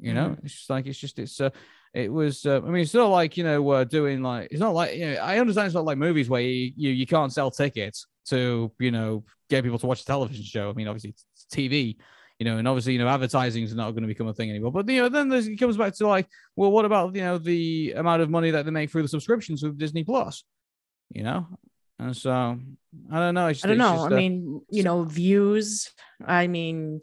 [0.00, 1.50] You know, it's just like it's just it's uh,
[1.94, 4.74] it was uh, i mean it's not like you know uh, doing like it's not
[4.74, 7.50] like you know i understand it's not like movies where you, you you can't sell
[7.50, 10.70] tickets to you know get people to watch a television show.
[10.70, 11.96] I mean obviously it's tv
[12.38, 14.70] you know and obviously you know advertising is not going to become a thing anymore.
[14.70, 17.38] But you know then there's, it comes back to like well what about you know
[17.38, 20.44] the amount of money that they make through the subscriptions with disney plus?
[21.10, 21.46] You know
[21.98, 22.58] and so
[23.10, 24.04] i don't know just, I don't know.
[24.04, 25.90] I uh, mean, you know, views.
[26.24, 27.00] I mean,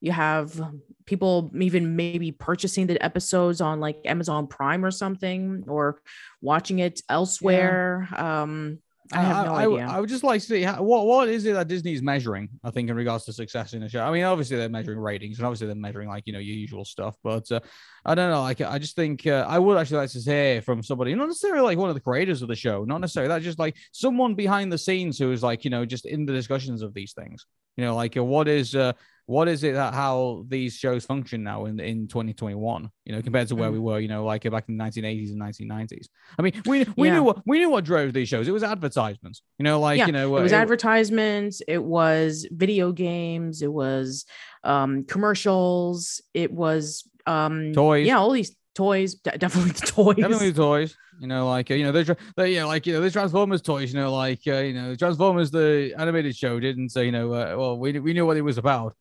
[0.00, 0.60] you have
[1.06, 6.00] people even maybe purchasing the episodes on like Amazon Prime or something, or
[6.40, 8.08] watching it elsewhere.
[8.16, 8.78] Um,
[9.12, 9.86] I have no I, idea.
[9.86, 12.48] I would just like to see how, what what is it that Disney's measuring.
[12.62, 14.02] I think in regards to success in the show.
[14.02, 16.86] I mean, obviously they're measuring ratings, and obviously they're measuring like you know your usual
[16.86, 17.16] stuff.
[17.22, 17.60] But uh,
[18.06, 18.40] I don't know.
[18.40, 21.62] Like I just think uh, I would actually like to hear from somebody, not necessarily
[21.62, 24.72] like one of the creators of the show, not necessarily that, just like someone behind
[24.72, 27.44] the scenes who is like you know just in the discussions of these things.
[27.76, 28.94] You know, like uh, what is uh,
[29.26, 33.48] what is it that how these shows function now in in 2021 you know compared
[33.48, 33.72] to where Mm.
[33.72, 36.08] we were you know like back in the 1980s and 1990s
[36.38, 37.14] i mean we we Yeah.
[37.14, 40.06] knew what we knew what drove these shows it was advertisements you know like Yeah,
[40.06, 44.26] you know it was uh, advertisements it was video games it was
[44.62, 48.06] um commercials it was um Toys.
[48.06, 51.84] yeah all these toys definitely the toys definitely the toys you know like uh, you
[51.84, 54.54] know they're, they you know like you know the transformers toys you know like uh,
[54.58, 58.26] you know transformers the animated show didn't say you know uh, well we, we knew
[58.26, 58.94] what it was about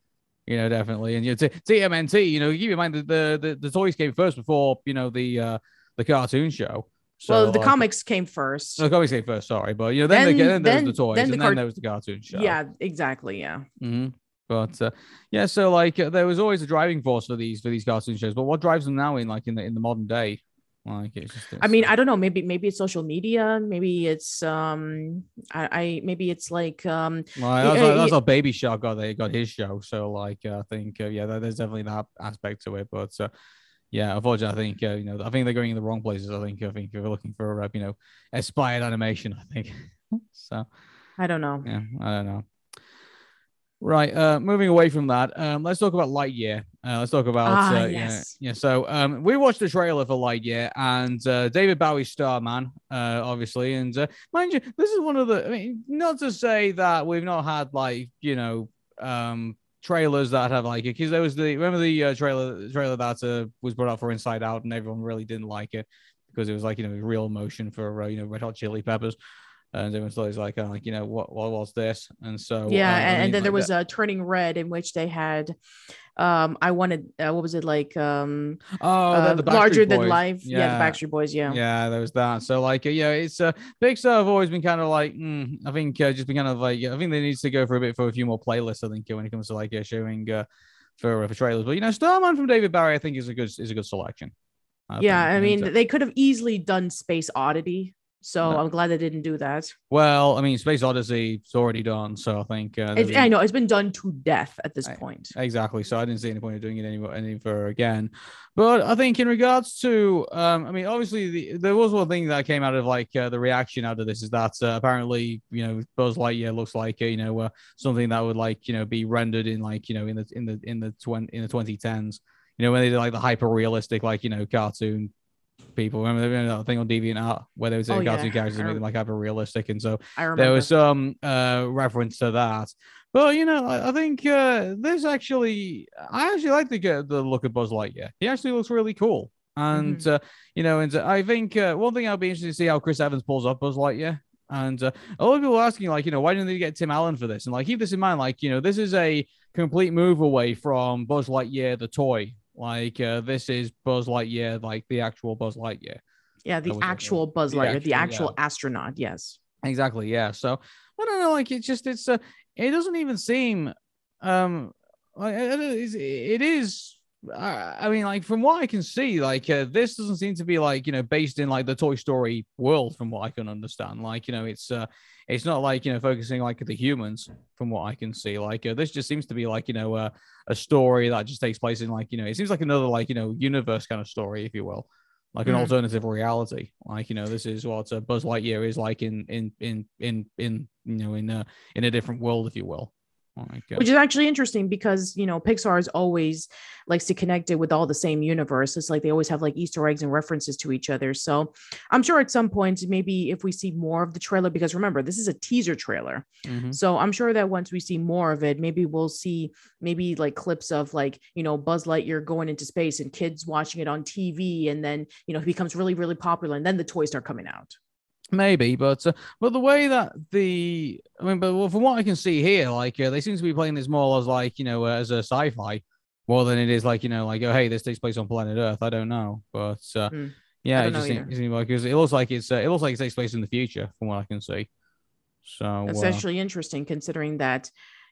[0.46, 3.40] you know definitely and you know, t- tmnt you know keep in mind that the,
[3.42, 5.58] the the toys came first before you know the uh
[5.98, 6.88] the cartoon show
[7.18, 9.48] so well the like, comics came first No, comics came first.
[9.48, 11.38] Sorry, but you know, then, Then- the, then, there was the toys, then and the
[11.38, 12.40] then there was the cartoon show.
[12.42, 14.08] yeah exactly yeah hmm
[14.50, 14.92] But uh,
[15.32, 18.18] yeah, so like uh, there was always a driving force for these for these cartoon
[18.18, 18.34] shows.
[18.34, 20.42] But what drives them now in like in the in the modern day?
[20.86, 21.48] Like it's just.
[21.62, 22.18] I mean, I don't know.
[22.18, 23.58] Maybe maybe it's social media.
[23.62, 28.52] Maybe it's um, I, I maybe it's like um, Well, that's, Yeah, how- that's Baby
[28.52, 29.80] Shark got they got his show.
[29.80, 32.90] So like uh, I think uh, yeah, there's definitely that aspect to it.
[32.92, 33.30] But uh,
[33.92, 36.30] yeah, unfortunately, I think uh, you know I think they're going in the wrong places.
[36.30, 37.96] I think I think you're looking for uh, you know
[38.34, 39.34] aspired animation.
[39.40, 39.72] I think
[40.34, 40.66] so.
[41.18, 41.64] I don't know.
[41.66, 42.44] Yeah, I don't know.
[43.86, 46.64] Right, uh, moving away from that, um, let's talk about Lightyear.
[46.88, 48.38] Uh, let's talk about Ah, uh, yes.
[48.40, 48.54] yeah, yeah.
[48.54, 53.74] So um, we watched the trailer for Lightyear, and uh, David Bowie Starman, uh, obviously,
[53.74, 55.46] and uh, mind you, this is one of the.
[55.46, 58.70] I mean, not to say that we've not had like you know
[59.02, 63.22] um, trailers that have like because there was the remember the uh, trailer trailer that
[63.22, 65.86] uh, was brought out for Inside Out, and everyone really didn't like it
[66.34, 68.82] because it was like you know real emotion for uh, you know Red Hot Chili
[68.82, 69.18] Peppers.
[69.74, 72.10] And it was like, uh, like you know, what what was this?
[72.22, 74.94] And so yeah, uh, and, and then there was that- a turning red in which
[74.94, 75.56] they had,
[76.16, 79.90] um, I wanted uh, what was it like um, oh uh, the, the larger Backstreet
[79.90, 80.46] than life?
[80.46, 80.78] Yeah.
[80.78, 81.34] the Backstreet Boys.
[81.34, 81.54] Yeah.
[81.54, 82.44] Yeah, there was that.
[82.44, 83.52] So like, uh, yeah, it's uh,
[83.82, 86.60] Pixar have always been kind of like, mm, I think uh, just been kind of
[86.60, 88.84] like, I think they need to go for a bit for a few more playlists.
[88.88, 90.46] I think uh, when it comes to like uh, showing uh,
[90.98, 93.50] for for trailers, but you know, Starman from David Bowie, I think is a good
[93.58, 94.32] is a good selection.
[94.90, 95.38] I yeah, think.
[95.38, 98.58] I mean, they could have easily done Space Oddity, so No.
[98.58, 99.72] I'm glad they didn't do that.
[99.90, 103.40] well, I mean, Space Odyssey is already done, so I think uh, It, I know
[103.40, 105.30] it's been done to death at this I- point.
[105.36, 105.84] Exactly.
[105.84, 108.10] So I didn't see any point of doing it any any further again.
[108.56, 112.28] But I think in regards to, um, I mean, obviously the, there was one thing
[112.28, 115.42] that came out of like uh, the reaction out of this is that uh, apparently
[115.50, 118.74] you know Buzz Lightyear looks like uh, you know uh, something that would like you
[118.76, 121.42] know be rendered in like you know in the in the in the twenty in
[121.42, 122.22] the twenty tens.
[122.60, 125.12] You know when they did like the hyper realistic like you know cartoon
[125.76, 126.02] people.
[126.02, 128.32] Remember, remember that thing on DeviantArt where they would say Oh, cartoon yeah.
[128.32, 130.00] characters I make them like hyper realistic, and so
[130.36, 132.70] there was some uh reference to that.
[133.14, 137.44] But you know i, I think uh this actually i actually like the the look
[137.46, 138.10] of buzz lightyear.
[138.20, 139.30] He actually looks really cool.
[139.56, 140.10] And Mm-hmm.
[140.16, 140.20] uh,
[140.56, 142.80] you know and uh, i think uh, one thing i'll be interested to see how
[142.80, 144.20] chris evans pulls up buzz lightyear.
[144.50, 146.76] And uh, a lot of people are asking like you know why didn't they get
[146.76, 147.46] tim allen for this?
[147.46, 150.54] And like keep this in mind like you know this is a complete move away
[150.56, 155.56] from buzz lightyear the toy like uh, this is buzz lightyear like the actual buzz
[155.56, 156.00] lightyear
[156.44, 156.92] yeah, the that was it, yeah.
[156.92, 158.94] actual Buzz The Lightyear, the actual- actual astronaut.
[158.98, 159.40] Yes.
[159.64, 160.10] Exactly.
[160.12, 160.32] Yeah.
[160.32, 160.60] So
[161.00, 161.32] I don't know.
[161.32, 162.18] Like it's just it's uh,
[162.56, 163.74] it doesn't even seem
[164.22, 164.72] um
[165.16, 166.98] like it is.
[167.36, 170.44] I I mean, like from what I can see, like uh, this doesn't seem to
[170.44, 173.48] be like you know based in like the Toy Story world, from what I can
[173.48, 174.02] understand.
[174.02, 174.88] Like you know, it's uh,
[175.28, 178.38] it's not like you know focusing like the humans, from what I can see.
[178.40, 180.10] Like uh, this just seems to be like you know uh,
[180.48, 183.10] a story that just takes place in like you know it seems like another like
[183.10, 184.88] you know universe kind of story, if you will,
[185.34, 185.60] like an Mhm.
[185.60, 186.72] alternative reality.
[186.86, 190.26] Like you know, this is what uh, Buzz Lightyear is like in in in in
[190.38, 191.44] in you know in uh,
[191.76, 192.94] in a different world, if you will.
[193.36, 193.46] Uh,
[193.78, 196.48] which is actually interesting because you know pixar is always
[196.88, 198.78] likes to connect it with all the same universe.
[198.78, 201.14] It's like they always have like easter eggs and references to each other.
[201.14, 201.54] So
[201.92, 205.02] i'm sure at some point maybe if we see more of the trailer because remember
[205.02, 206.26] this is a teaser trailer.
[206.46, 206.76] Mhm.
[206.76, 210.36] so i'm sure that once we see more of it maybe we'll see maybe like
[210.36, 214.04] clips of like you know buzz lightyear going into space and kids watching it on
[214.04, 217.26] tv and then you know he becomes really really popular and then the toys start
[217.26, 217.72] coming out
[218.34, 222.16] Maybe, but uh, but the way that the I mean, but from what I can
[222.16, 224.86] see here, like uh, they seem to be playing this more as like you know
[224.86, 225.82] uh, as a sci-fi
[226.28, 228.58] more than it is like you know like oh hey this takes place on planet
[228.58, 228.82] Earth.
[228.82, 230.28] I don't know, but uh, Hmm.
[230.64, 232.98] yeah, it just seems, seems like it looks like it's uh, it looks like it
[232.98, 234.68] takes place in the future from what I can see.
[235.44, 237.70] So That's uh, actually interesting considering that,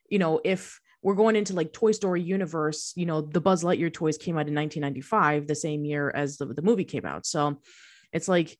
[0.08, 3.92] you know, if we're going into like Toy Story universe, you know, the Buzz Lightyear
[3.92, 7.26] toys came out in 1995, the same year as the, the movie came out.
[7.26, 7.58] So
[8.12, 8.56] it's like,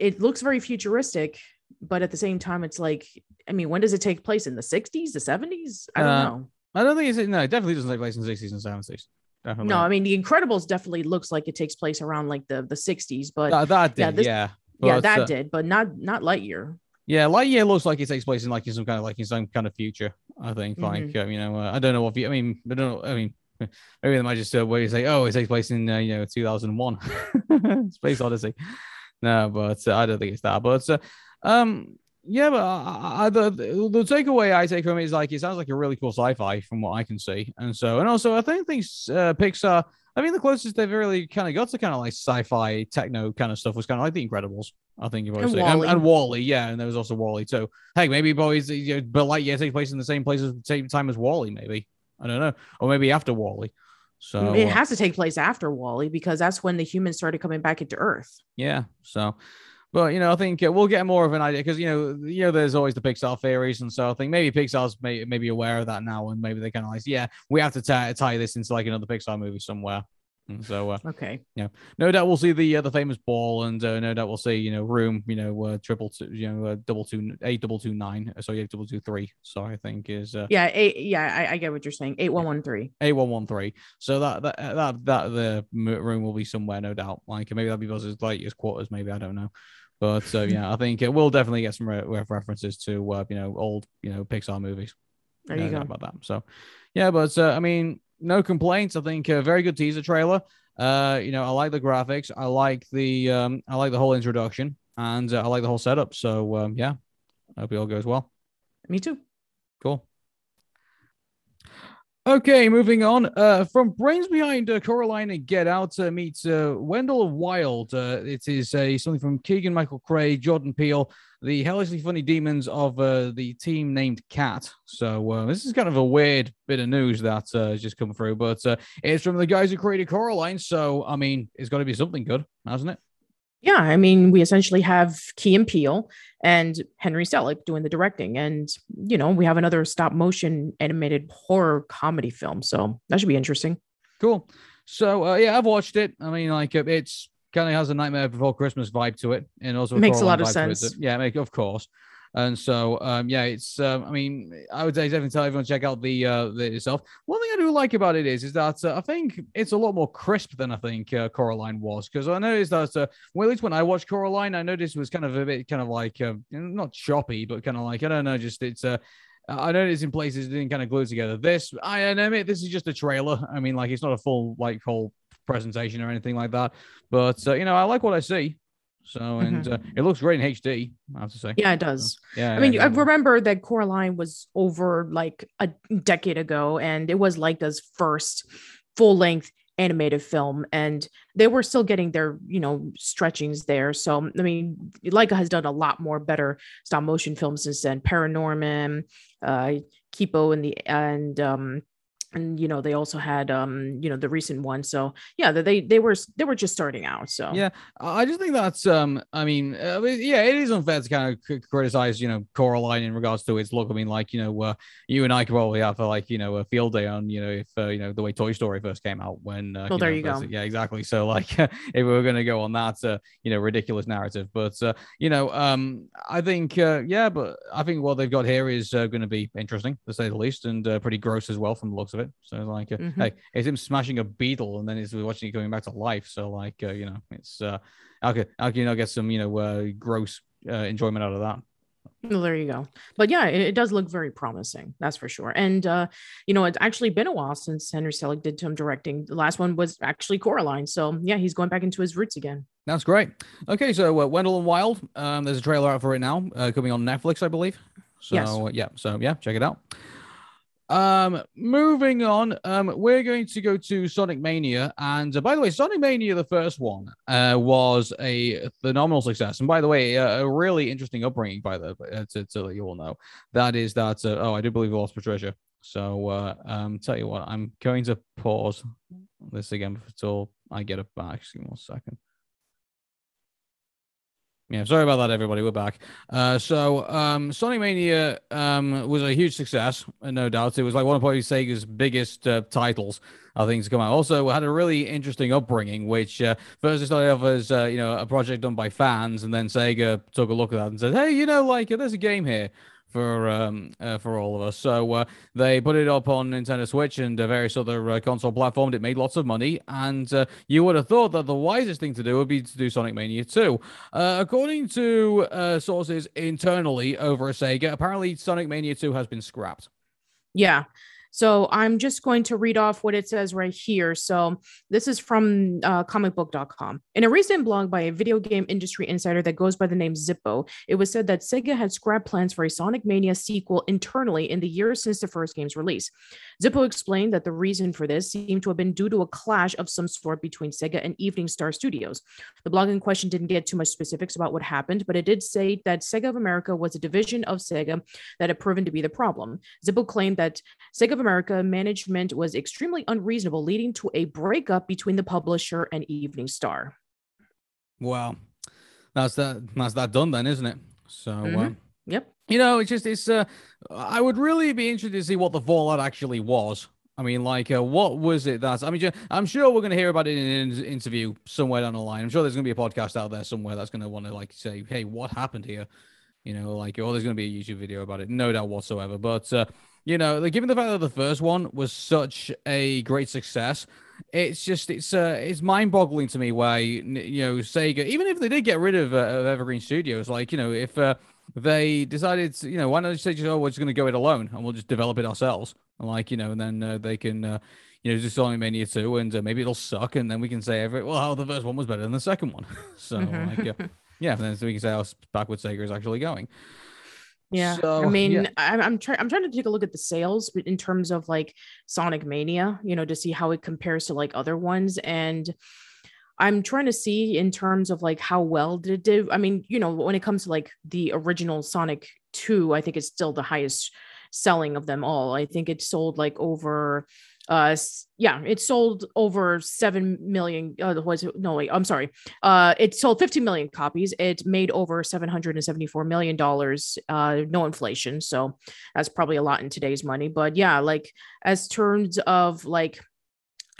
[0.00, 1.38] it looks very futuristic,
[1.80, 3.06] but at the same time, it's like,
[3.48, 5.88] I mean, when does it take place in the 60s, the 70s?
[5.94, 6.48] I don't Uh, know.
[6.74, 9.04] I don't think it's no, it definitely doesn't take place in the 60s and 70s.
[9.44, 9.70] Definitely.
[9.70, 12.74] No, I mean, The Incredibles definitely looks like it takes place around like the the
[12.74, 14.48] 60s, but that, that yeah, did, this- yeah.
[14.82, 16.78] yeah, But, that uh, did, but not not Lightyear.
[17.06, 19.24] Yeah, Lightyear looks like it takes place in like in some kind of like in
[19.24, 20.14] some kind of future.
[20.40, 20.82] I think Mhm.
[20.92, 23.02] like uh, you know uh, I don't know what you, I mean I don't know
[23.10, 23.34] I mean
[24.02, 26.16] maybe they might just uh, where you say oh it takes place in uh, you
[26.18, 28.54] know 2001 Space Odyssey.
[29.22, 30.62] No, but uh, I don't think it's that.
[30.62, 30.98] But uh,
[31.42, 35.40] um yeah, but I, I, the the takeaway I take from it is like it
[35.40, 38.34] sounds like a really cool sci-fi from what I can see, and so and also
[38.36, 39.84] I think things uh, Pixar.
[40.16, 43.32] I mean, the closest they've really kind of got to kind of like sci-fi techno
[43.32, 44.72] kind of stuff was kind of like The Incredibles.
[44.98, 45.66] I think you've always And seen.
[45.66, 47.70] and, and WALL-E, yeah, and there was also WALL-E too.
[47.94, 50.54] hey, maybe boys, you know, but like yeah, take place in the same place at
[50.54, 51.86] the same time as WALL-E, maybe
[52.20, 53.72] I don't know, or maybe after WALL-E.
[54.20, 57.38] So it uh, has to take place after WALL-E because that's when the humans started
[57.38, 58.38] coming back into Earth.
[58.56, 59.34] yeah, so.
[59.92, 62.18] But you know, I think uh, we'll get more of an idea because you know,
[62.24, 65.48] you know, there's always the Pixar theories, and so I think maybe Pixar's may, maybe
[65.48, 68.12] aware of that now, and maybe they kind of like, yeah, we have to tie
[68.12, 70.04] tie this into like another Pixar movie somewhere.
[70.50, 71.40] And so, uh, Okay.
[71.54, 74.36] Yeah, no doubt we'll see the uh, the famous ball, and uh, no doubt we'll
[74.36, 77.60] see you know room, you know, uh, triple two, you know, uh, double two, eight
[77.60, 79.32] double two nine, uh, sorry, eight double two three.
[79.42, 82.16] So I think is uh, Yeah, eight, yeah, I, I get what you're saying.
[82.18, 82.92] Eight one one three.
[83.00, 83.74] A one one three.
[83.98, 87.22] So that that uh, that that the room will be somewhere, no doubt.
[87.26, 89.50] Like maybe that'll be Buzz's latest quarters, maybe I don't know.
[90.00, 93.24] But so yeah, I think it will definitely get some re- re- references to uh,
[93.28, 94.94] you know old you know Pixar movies.
[95.46, 95.94] There you doubt go.
[95.94, 96.14] about that.
[96.24, 96.44] So
[96.94, 98.96] yeah, but uh, I mean, no complaints.
[98.96, 100.42] I think a very good teaser trailer.
[100.78, 102.30] Uh, you know, I like the graphics.
[102.34, 105.78] I like the um, I like the whole introduction, and uh, I like the whole
[105.78, 106.14] setup.
[106.14, 106.94] So um, yeah,
[107.56, 108.30] I hope it all goes well.
[108.88, 109.18] Me too.
[109.82, 110.06] Cool.
[112.26, 113.30] Okay, moving on.
[113.34, 117.94] Uh, from brains behind uh, Coraline and Get Out uh, meets uh, Wendell Wild.
[117.94, 121.10] Uh, it is uh, something from Keegan Michael Craig, Jordan Peele,
[121.40, 124.70] the hellishly funny demons of uh, the team named Cat.
[124.84, 127.96] So uh, this is kind of a weird bit of news that uh, has just
[127.96, 130.58] come through, but uh, it's from the guys who created Coraline.
[130.58, 132.98] So I mean, it's got to be something good, hasn't it?
[133.62, 136.08] Yeah, I mean, we essentially have Key and Peele
[136.42, 138.68] and Henry Selick doing the directing, and
[139.04, 143.36] you know, we have another stop motion animated horror comedy film, so that should be
[143.36, 143.76] interesting.
[144.20, 144.48] Cool.
[144.86, 146.14] So uh, yeah, I've watched it.
[146.20, 149.46] I mean, like uh, it's kind of has a Nightmare Before Christmas vibe to it,
[149.60, 150.76] and also Makes a lot of to it.
[150.76, 150.96] sense.
[150.98, 151.86] Yeah, make of course.
[152.34, 153.80] And so, um, yeah, it's.
[153.80, 156.74] Um, I mean, I would say definitely tell everyone to check out the uh, the
[156.74, 157.02] itself.
[157.26, 159.76] One thing I do like about it is, is that uh, I think it's a
[159.76, 163.48] lot more crisp than I think uh, Coraline was because I noticed that uh, well,
[163.48, 165.82] at least when I watched Coraline, I noticed it was kind of a bit kind
[165.82, 168.98] of like uh, not choppy, but kind of like I don't know, just it's uh,
[169.48, 171.36] I noticed in places it didn't kind of glue together.
[171.36, 173.44] This, I admit, this is just a trailer.
[173.52, 175.12] I mean, like it's not a full like whole
[175.46, 176.74] presentation or anything like that.
[177.10, 178.56] But uh, you know, I like what I see.
[179.10, 180.92] So and uh, it looks great in HD.
[181.16, 181.48] I have to say.
[181.48, 181.60] Mm-hmm.
[181.60, 182.16] Yeah, it does.
[182.36, 182.54] Yeah.
[182.54, 185.66] I mean, yeah, I remember that Coraline was over like a
[186.04, 188.44] decade ago, and it was Laika's first
[188.96, 193.92] full length animated film, and they were still getting their, you know, stretchings there.
[193.92, 198.00] So, I mean, Leica has done a lot more better stop motion films since then.
[198.00, 199.02] Paranorman,
[199.42, 199.72] uh,
[200.14, 201.82] Kipo, and the and um,
[202.32, 204.82] and you know they also had um, you know, the recent one.
[204.82, 207.30] So yeah, they they were they were just starting out.
[207.30, 207.70] So Yeah,
[208.00, 209.22] I just think that's um.
[209.32, 213.14] I mean, uh, yeah, it is unfair to kind of criticize, you know, Coraline in
[213.14, 213.88] regards to its look.
[213.90, 214.74] I mean, like you know, uh,
[215.08, 217.40] you and I could probably have a, like you know a field day on you
[217.40, 219.76] know if uh, you know the way Toy Story first came out when.
[219.76, 220.42] Uh, Well, there know, you go.
[220.42, 221.02] Yeah, exactly.
[221.02, 224.80] So like, if we were gonna go on that, uh, you know, ridiculous narrative, but
[224.82, 228.68] uh, you know, um, I think uh, yeah, but I think what they've got here
[228.68, 231.58] is uh, going to be interesting to say the least, and uh, pretty gross as
[231.58, 232.30] well from the looks of it.
[232.42, 233.14] So like, uh, Mhm.
[233.16, 236.26] hey, it's him smashing a beetle, and then it's watching it going back to life.
[236.28, 237.78] So like, uh, you know, it's uh,
[238.22, 241.32] how can how can you not get some you know uh, gross uh, enjoyment out
[241.32, 241.60] of that?
[242.22, 242.86] Well, there you go.
[243.16, 244.94] But yeah, it, it does look very promising.
[245.00, 245.52] That's for sure.
[245.56, 246.06] And uh,
[246.46, 249.24] you know, it's actually been a while since Henry Selick did some directing.
[249.24, 250.86] The last one was actually Coraline.
[250.86, 252.66] So yeah, he's going back into his roots again.
[252.86, 253.30] That's great.
[253.68, 256.72] Okay, so uh, Wendell and Wild, um, there's a trailer out for it now, uh,
[256.74, 257.78] coming on Netflix, I believe.
[258.20, 258.74] So Yes.
[258.74, 259.78] yeah, so yeah, check it out.
[260.90, 265.60] Um, moving on, um, we're going to go to Sonic Mania, and uh, by the
[265.60, 270.18] way, Sonic Mania, the first one, uh, was a phenomenal success, and by the way,
[270.18, 271.60] uh, a really interesting upbringing.
[271.60, 273.16] By the uh, to, to let you all know,
[273.52, 274.24] that is that.
[274.24, 275.54] Uh, oh, I do believe we lost Patricia.
[275.80, 278.82] So, uh, um, tell you what, I'm going to pause
[279.52, 281.40] this again until I get it back.
[281.52, 282.18] Give me one second.
[284.70, 285.62] Yeah, sorry about that, everybody.
[285.62, 285.98] We're back.
[286.28, 290.78] Uh, so, um, Sonic Mania um, was a huge success, no doubt.
[290.78, 293.20] It was like one of probably Sega's biggest uh, titles,
[293.56, 294.12] I think, to come out.
[294.12, 297.96] Also, had a really interesting upbringing, which uh, first it started off as uh, you
[297.96, 301.00] know a project done by fans, and then Sega took a look at that and
[301.00, 302.70] said, "Hey, you know, like there's a game here."
[303.10, 304.76] For um uh, for all of us.
[304.76, 308.52] So uh, they put it up on Nintendo Switch and uh, various other uh, console
[308.52, 308.94] platforms.
[308.94, 312.14] It made lots of money, and uh, you would have thought that the wisest thing
[312.14, 313.80] to do would be to do Sonic Mania 2.
[314.12, 315.46] Uh, according to
[315.80, 319.88] sources internally over at Sega, apparently Sonic Mania 2 has been scrapped.
[320.54, 320.84] Yeah.
[321.30, 324.14] So I'm just going to read off what it says right here.
[324.14, 324.60] So
[324.90, 327.02] this is from uh, comicbook.com.
[327.14, 330.14] In a recent blog by a video game industry insider that goes by the name
[330.14, 334.50] Zippo, it was said that Sega had scrapped plans for a Sonic Mania sequel internally
[334.50, 336.10] in the years since the first game's release.
[336.62, 339.74] Zippo explained that the reason for this seemed to have been due to a clash
[339.78, 342.22] of some sort between Sega and Evening Star Studios.
[342.64, 345.42] The blog in question didn't get too much specifics about what happened, but it did
[345.42, 348.02] say that Sega of America was a division of Sega
[348.38, 349.60] that had proven to be the problem.
[349.86, 350.60] Zippo claimed that
[350.94, 356.04] Sega of America management was extremely unreasonable, leading to a breakup between the publisher and
[356.10, 356.94] Evening Star.
[358.00, 358.36] Wow,
[359.14, 359.62] that's that.
[359.76, 360.78] That's that done then, isn't it?
[361.08, 361.32] So.
[361.32, 361.76] Uh, Mhm.
[362.06, 362.32] Yep.
[362.48, 363.28] you know, it's just it's.
[363.28, 363.44] Uh,
[363.90, 366.88] I would really be interested to see what the fallout actually was.
[367.18, 368.82] I mean, like, uh, what was it that?
[368.82, 371.92] I mean, I'm sure we're going to hear about it in an interview somewhere down
[371.92, 372.22] the line.
[372.22, 374.24] I'm sure there's going to be a podcast out there somewhere that's going to want
[374.26, 375.86] to like say, "Hey, what happened here?"
[376.44, 378.70] You know, like, or there's going to be a YouTube video about it, no doubt
[378.70, 379.18] whatsoever.
[379.18, 379.66] But uh,
[380.04, 383.86] you know, like, given the fact that the first one was such a great success,
[384.32, 388.48] it's just it's uh it's mind-boggling to me why you know Sega, even if they
[388.48, 391.14] did get rid of, uh, of Evergreen Studios, like you know, if uh,
[391.56, 393.94] they decided, to, you know, why not just say, just, oh, we're just going to
[393.94, 396.82] go it alone and we'll just develop it ourselves, and like you know, and then
[396.82, 397.44] uh, they can.
[397.44, 397.58] Uh,
[398.02, 400.62] you know, just Sonic Mania 2, and uh, maybe it'll suck, and then we can
[400.62, 402.64] say, every, well, how the first one was better than the second one.
[402.96, 403.46] so, Mhm.
[403.46, 403.86] like, uh,
[404.20, 406.48] yeah, and then so we can say how backwards Sega is actually going.
[407.52, 408.46] Yeah, So, I mean, yeah.
[408.56, 411.10] I'm I'm trying I'm trying to take a look at the sales but in terms
[411.10, 411.54] of like
[411.86, 415.52] Sonic Mania, you know, to see how it compares to like other ones, and
[416.38, 419.28] I'm trying to see in terms of like how well did it do.
[419.30, 422.96] I mean, you know, when it comes to like the original Sonic Two, I think
[422.96, 423.92] it's still the highest
[424.30, 425.34] selling of them all.
[425.34, 427.06] I think it sold like over
[427.50, 427.76] uh
[428.16, 432.08] yeah it sold over 7 million uh was no wait i'm sorry
[432.42, 438.20] uh it sold 50 million copies it made over 774 million dollars uh no inflation
[438.20, 438.56] so
[438.94, 441.12] that's probably a lot in today's money but yeah like
[441.44, 443.00] as terms of like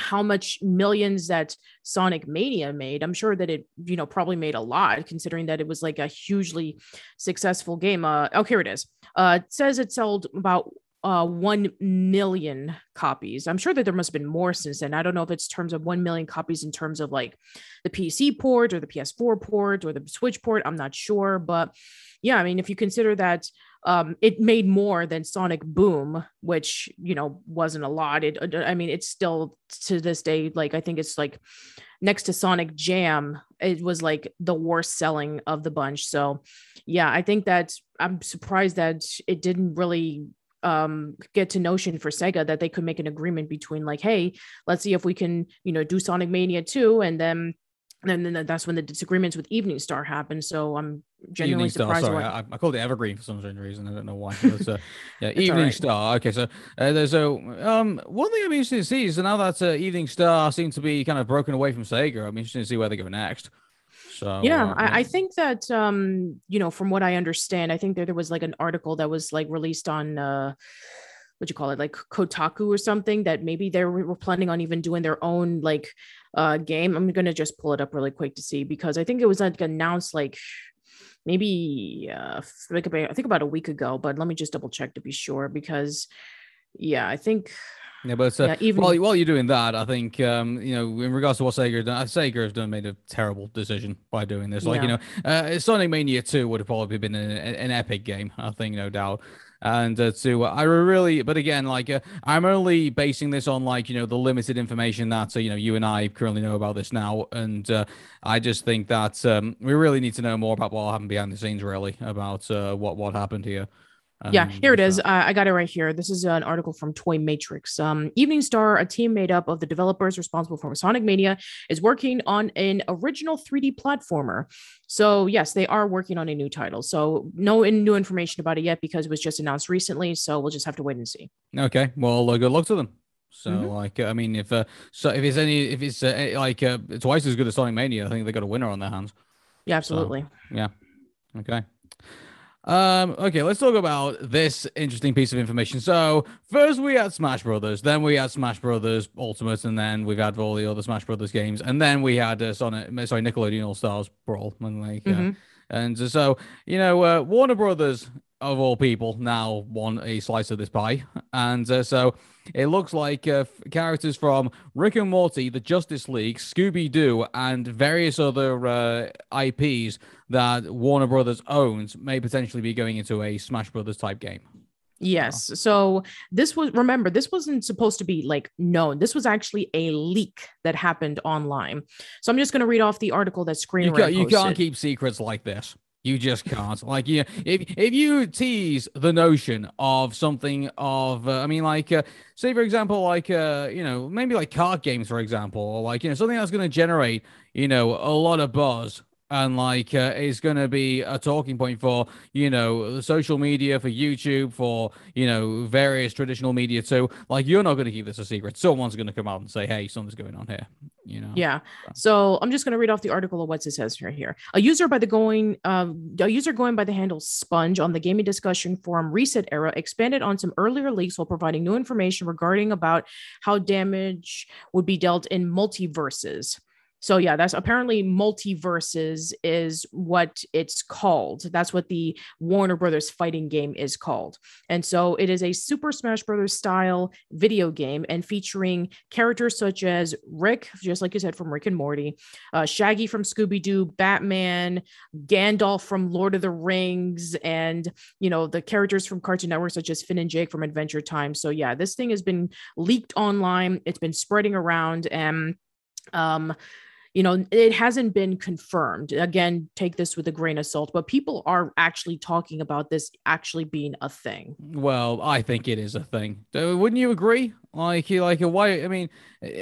[0.00, 3.02] how much millions that Sonic Mania made.
[3.02, 5.98] I'm sure that it, you know, probably made a lot considering that it was like
[5.98, 6.78] a hugely
[7.18, 8.04] successful game.
[8.04, 8.86] Uh, oh, here it is.
[9.14, 10.70] Uh, it says it sold about
[11.02, 13.46] uh 1 million copies.
[13.46, 14.94] I'm sure that there must have been more since then.
[14.94, 17.36] I don't know if it's terms of 1 million copies in terms of like
[17.84, 20.62] the PC port or the PS4 port or the Switch port.
[20.64, 21.74] I'm not sure, but
[22.22, 23.46] yeah, I mean, if you consider that
[23.84, 28.24] um, it made more than Sonic Boom, which you know wasn't a lot.
[28.24, 31.38] It, uh, I mean, it's still to this day like I think it's like
[32.00, 36.06] next to Sonic Jam, it was like the worst selling of the bunch.
[36.06, 36.42] So,
[36.86, 40.26] yeah, I think that I'm surprised that it didn't really
[40.62, 44.34] um get to notion for Sega that they could make an agreement between like hey
[44.66, 47.54] let's see if we can you know do Sonic Mania 2 and then
[48.06, 51.02] and then that's when the disagreements with Evening Star happened so I'm
[51.32, 51.86] genuinely Evening Star.
[51.86, 53.86] surprised Sorry, I, I called it Evergreen for some strange reason.
[53.86, 54.34] I don't know why.
[54.42, 54.78] But, uh,
[55.20, 55.74] yeah, Evening alright.
[55.74, 56.16] Star.
[56.16, 56.44] Okay, so
[56.78, 60.06] uh, there's a um one thing I'm interested to see is now that uh, Evening
[60.06, 62.26] Star seems to be kind of broken away from Sega.
[62.26, 63.50] I'm interested to see where they go next.
[64.20, 67.78] So yeah, uh, I, I think that um, you know, from what I understand, I
[67.78, 70.52] think that there was like an article that was like released on uh
[71.38, 74.60] what you call it, like Kotaku or something, that maybe they were were planning on
[74.60, 75.94] even doing their own like
[76.34, 76.98] uh game.
[76.98, 79.40] I'm gonna just pull it up really quick to see because I think it was
[79.40, 80.36] like announced like
[81.24, 84.68] maybe uh like about, I think about a week ago, but let me just double
[84.68, 86.08] check to be sure because
[86.78, 87.52] yeah, I think
[88.04, 91.02] Yeah, but uh, yeah, even while, while you're doing that, I think um, you know,
[91.02, 93.96] in regards to what Sega has done, uh, Sega has done made a terrible decision
[94.10, 94.64] by doing this.
[94.64, 98.32] Like you know, uh, Sonic Mania Two would have probably been an, an epic game,
[98.38, 99.20] I think, no doubt.
[99.62, 103.90] And uh, to I really, but again, like uh, I'm only basing this on like
[103.90, 106.76] you know the limited information that uh, you know you and I currently know about
[106.76, 107.84] this now, and uh,
[108.22, 111.30] I just think that um, we really need to know more about what happened behind
[111.30, 113.68] the scenes, really, about uh, what what happened here.
[114.32, 114.96] Yeah, here it is.
[114.96, 115.92] so- I, I got it right here.
[115.94, 117.78] This is an article from Toy Matrix.
[117.80, 121.38] Um, Evening Star, a team made up of the developers responsible for Sonic Mania,
[121.70, 124.44] is working on an original 3D platformer.
[124.86, 126.82] So yes, they are working on a new title.
[126.82, 130.14] So no in- new information about it yet because it was just announced recently.
[130.14, 131.30] So we'll just have to wait and see.
[131.56, 132.90] Okay, well, uh, good luck to them.
[133.32, 133.72] So, Mhm.
[133.74, 136.78] like, I mean, if uh, so, if it's any, if it's uh, eh, like uh,
[136.98, 139.12] twice as good as Sonic Mania, I think they got a winner on their hands.
[139.66, 140.26] Yeah, absolutely.
[140.52, 140.68] Yeah.
[141.38, 141.62] Okay.
[142.64, 145.80] Um, okay, let's talk about this interesting piece of information.
[145.80, 150.18] So first we had Smash Brothers, then we had Smash Brothers Ultimate, and then we've
[150.18, 153.66] had all the other Smash Brothers games, and then we had uh, Sonic, sorry, Nickelodeon
[153.66, 155.36] All Stars Brawl, and like, uh, Mhm.
[155.70, 156.36] and so
[156.66, 158.10] you know, uh, Warner Brothers
[158.42, 162.14] of all people now want a slice of this pie, and uh, so
[162.54, 167.66] it looks like uh, characters from Rick and Morty, the Justice League, Scooby Doo, and
[167.66, 169.98] various other uh, IPs
[170.28, 174.40] that Warner Brothers owns may potentially be going into a Smash Brothers type game.
[175.00, 175.50] Yes.
[175.58, 178.98] So this was remember this wasn't supposed to be like known.
[178.98, 181.82] This was actually a leak that happened online.
[182.20, 184.54] So I'm just going to read off the article that Screen You, can't, you can't
[184.54, 185.74] keep secrets like this.
[186.02, 186.82] You just can't.
[186.82, 191.92] like, you, if if you tease the notion of something of, uh, I mean, like,
[191.92, 192.02] uh,
[192.36, 196.02] say for example, like, uh, you know, maybe like card games, for example, or like,
[196.02, 197.22] you know, something that's going to generate,
[197.52, 201.56] you know, a lot of buzz and like uh, is going to be a talking
[201.56, 206.82] point for you know the social media for youtube for you know various traditional media
[206.82, 209.40] too like you're not going to keep this a secret someone's going to come out
[209.40, 210.66] and say hey something's going on here
[211.04, 211.60] you know Yeah.
[211.94, 214.36] So I'm just going to read off the article of what it says right here.
[214.54, 218.00] A user by the going, um, a user going by the handle Sponge on the
[218.00, 223.06] gaming discussion forum ResetEra expanded on some earlier leaks while providing new information regarding about
[223.42, 226.60] how damage would be dealt in MultiVersus.
[227.00, 231.42] So yeah, that's apparently MultiVersus is what it's called.
[231.50, 234.36] That's what the Warner Brothers fighting game is called.
[234.68, 239.82] And so it is a Super Smash Brothers style video game and featuring characters such
[239.82, 242.16] as Rick, just like you said from Rick and Morty,
[242.52, 244.82] uh, Shaggy from Scooby Doo, Batman,
[245.26, 247.90] Gandalf from Lord of the Rings, and
[248.20, 251.34] you know the characters from Cartoon Network such as Finn and Jake from Adventure Time.
[251.34, 253.80] So yeah, this thing has been leaked online.
[253.86, 255.56] It's been spreading around, and
[256.12, 256.54] um
[257.14, 261.06] you know it hasn't been confirmed again take this with a grain of salt but
[261.06, 265.94] people are actually talking about this actually being a thing Well, I think it is
[265.94, 266.44] a thing.
[266.54, 267.52] Wouldn't you agree?
[267.72, 268.82] Like, you like, uh, why?
[268.82, 269.10] I mean,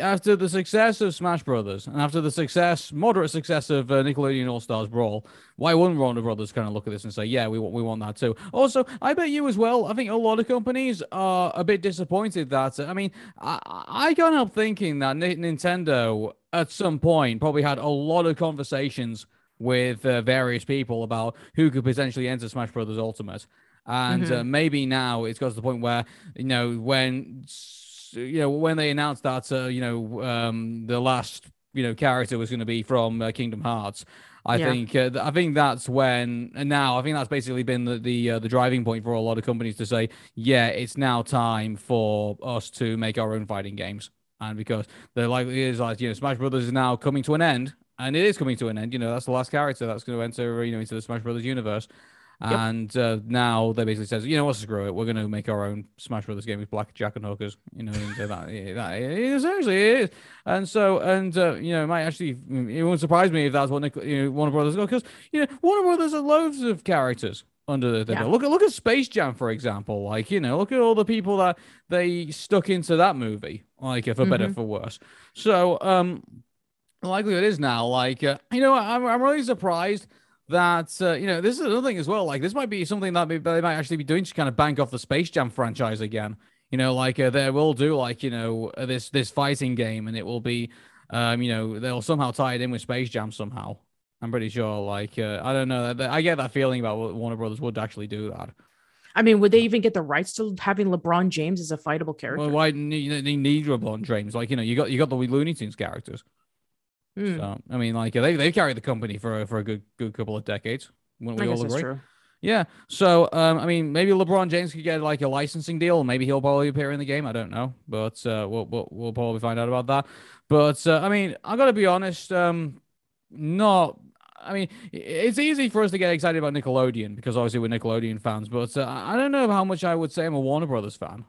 [0.00, 4.50] after the success of Smash Brothers and after the success, moderate success of uh, Nickelodeon
[4.50, 7.48] All Stars Brawl, why wouldn't Warner Brothers kind of look at this and say, yeah,
[7.48, 8.34] we want, we want that too?
[8.54, 9.84] Also, I bet you as well.
[9.84, 12.80] I think a lot of companies are a bit disappointed that.
[12.80, 17.86] I mean, I, I can't help thinking that Nintendo at some point probably had a
[17.86, 19.26] lot of conversations
[19.58, 23.46] with uh, various people about who could potentially enter Smash Brothers Ultimate.
[23.84, 26.04] And uh, maybe now it's got to the point where
[26.36, 27.44] you know when
[28.12, 32.38] you know when they announced that uh, you know um, the last you know character
[32.38, 34.04] was going to be from uh, Kingdom Hearts.
[34.46, 34.72] I Yeah.
[34.72, 38.30] think uh, I think that's when and now I think that's basically been the the,
[38.32, 41.76] uh, the driving point for a lot of companies to say yeah it's now time
[41.76, 46.00] for us to make our own fighting games and because they're like it is like
[46.00, 48.68] you know Smash Brothers is now coming to an end and it is coming to
[48.68, 50.94] an end you know that's the last character that's going to enter you know into
[50.94, 51.88] the Smash Brothers universe
[52.40, 54.94] and uh, now they basically says, you know what, screw it.
[54.94, 57.56] We're going to make our own Smash Brothers game with Black Jack and hookers.
[57.74, 60.10] You know, and so that, yeah, that it is.
[60.46, 63.70] And so, and uh, you know, it might actually it won't surprise me if that's
[63.70, 66.84] what Nick, you know, Warner Brothers go because you know Warner Brothers have loads of
[66.84, 68.24] characters under the Yeah.
[68.24, 70.04] Look at look at Space Jam for example.
[70.04, 71.58] Like you know, look at all the people that
[71.88, 73.64] they stuck into that movie.
[73.80, 74.98] Like for better for worse.
[75.34, 76.22] So um,
[77.02, 80.06] the likelihood is now like uh, you know I'm I'm really surprised
[80.48, 82.24] that uh, you know this is another thing as well.
[82.24, 84.56] Like this might be something that they they might actually be doing to kind of
[84.56, 86.36] bank off the Space Jam franchise again.
[86.70, 90.08] You know, like uh, they will do like you know uh, this this fighting game,
[90.08, 90.70] and it will be
[91.10, 93.76] um you know they'll somehow tie it in with Space Jam somehow.
[94.20, 94.80] I'm pretty sure.
[94.84, 95.94] Like uh, I don't know.
[95.98, 98.50] I get that feeling about what Warner Brothers would actually do that.
[99.14, 102.16] i mean would they even get the rights to having lebron james as a fightable
[102.16, 104.34] character Well, why need they need LeBron James?
[104.34, 106.22] Like you know, you got you got the Looney Tunes characters.
[107.18, 109.82] Hmm, So I mean, like they they carried the company for a- for a good
[109.96, 110.90] good couple of decades.
[111.20, 111.86] Wouldn't we all agree?
[112.40, 112.64] Yeah.
[112.88, 116.04] So um, I mean, maybe LeBron James could get like a licensing deal.
[116.04, 117.26] Maybe he'll probably appear in the game.
[117.26, 120.06] I don't know, but uh, we'll, we'll we'll probably find out about that.
[120.48, 122.32] But uh, I mean, I gotta be honest.
[122.32, 122.80] Um,
[123.30, 123.98] not.
[124.40, 128.20] I mean, it's easy for us to get excited about Nickelodeon because obviously we're Nickelodeon
[128.20, 128.48] fans.
[128.48, 131.24] But uh, I don't know how much I would say I'm a Warner Brothers fan.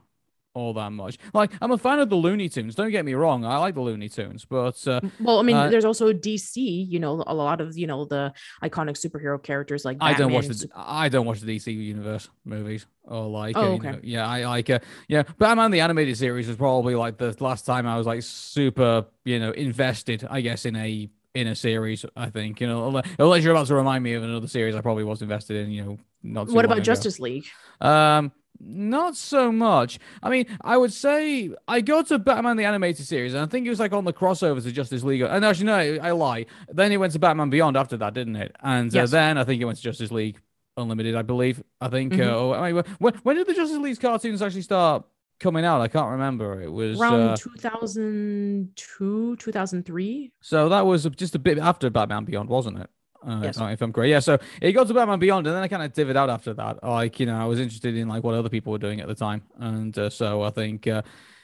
[0.52, 1.16] All that much.
[1.32, 2.74] Like I'm a fan of the Looney Tunes.
[2.74, 3.44] Don't get me wrong.
[3.44, 6.98] I like the Looney Tunes, but uh, well i mean Uh, there's also dc you
[6.98, 8.32] know a lot of you know the
[8.62, 12.28] iconic superhero characters like I don't watch the Sup- I don't watch the DC universe
[12.44, 13.92] movies or like Oh, uh, okay.
[13.92, 17.64] know, yeah I like uh, yeah Batman the animated series was probably like the last
[17.64, 22.04] time I was like super you know invested I guess in a in a series
[22.16, 24.80] I think you know unless, unless you're about to remind me of another series I
[24.80, 26.84] probably was invested in you know not what about ago.
[26.84, 27.46] justice league
[27.80, 29.98] um Not so much.
[30.22, 33.66] I mean, I would say I got to Batman the Animated Series, and I think
[33.66, 35.22] it was like on the crossovers of Justice League.
[35.22, 36.46] And actually, no, I lie.
[36.68, 38.54] Then it went to Batman Beyond after that, didn't it?
[38.62, 40.38] And uh, then I think it went to Justice League
[40.76, 41.62] Unlimited, I believe.
[41.80, 42.12] I think.
[42.12, 42.26] Mhm.
[42.26, 45.04] Uh, or- I mean, when, when did the Justice League cartoons actually start
[45.38, 45.80] coming out?
[45.80, 46.60] I can't remember.
[46.60, 50.32] It was Around uh, 2002, 2003.
[50.40, 52.90] so that was just a bit after Batman Beyond, wasn't it?
[53.26, 53.58] Uh, Yes.
[53.58, 54.20] if I'm correct, yeah.
[54.20, 56.82] So it got to Batman Beyond, and then I kind of divvied out after that.
[56.82, 59.14] Like you know, I was interested in like what other people were doing at the
[59.14, 61.02] time, and uh, so I think uh,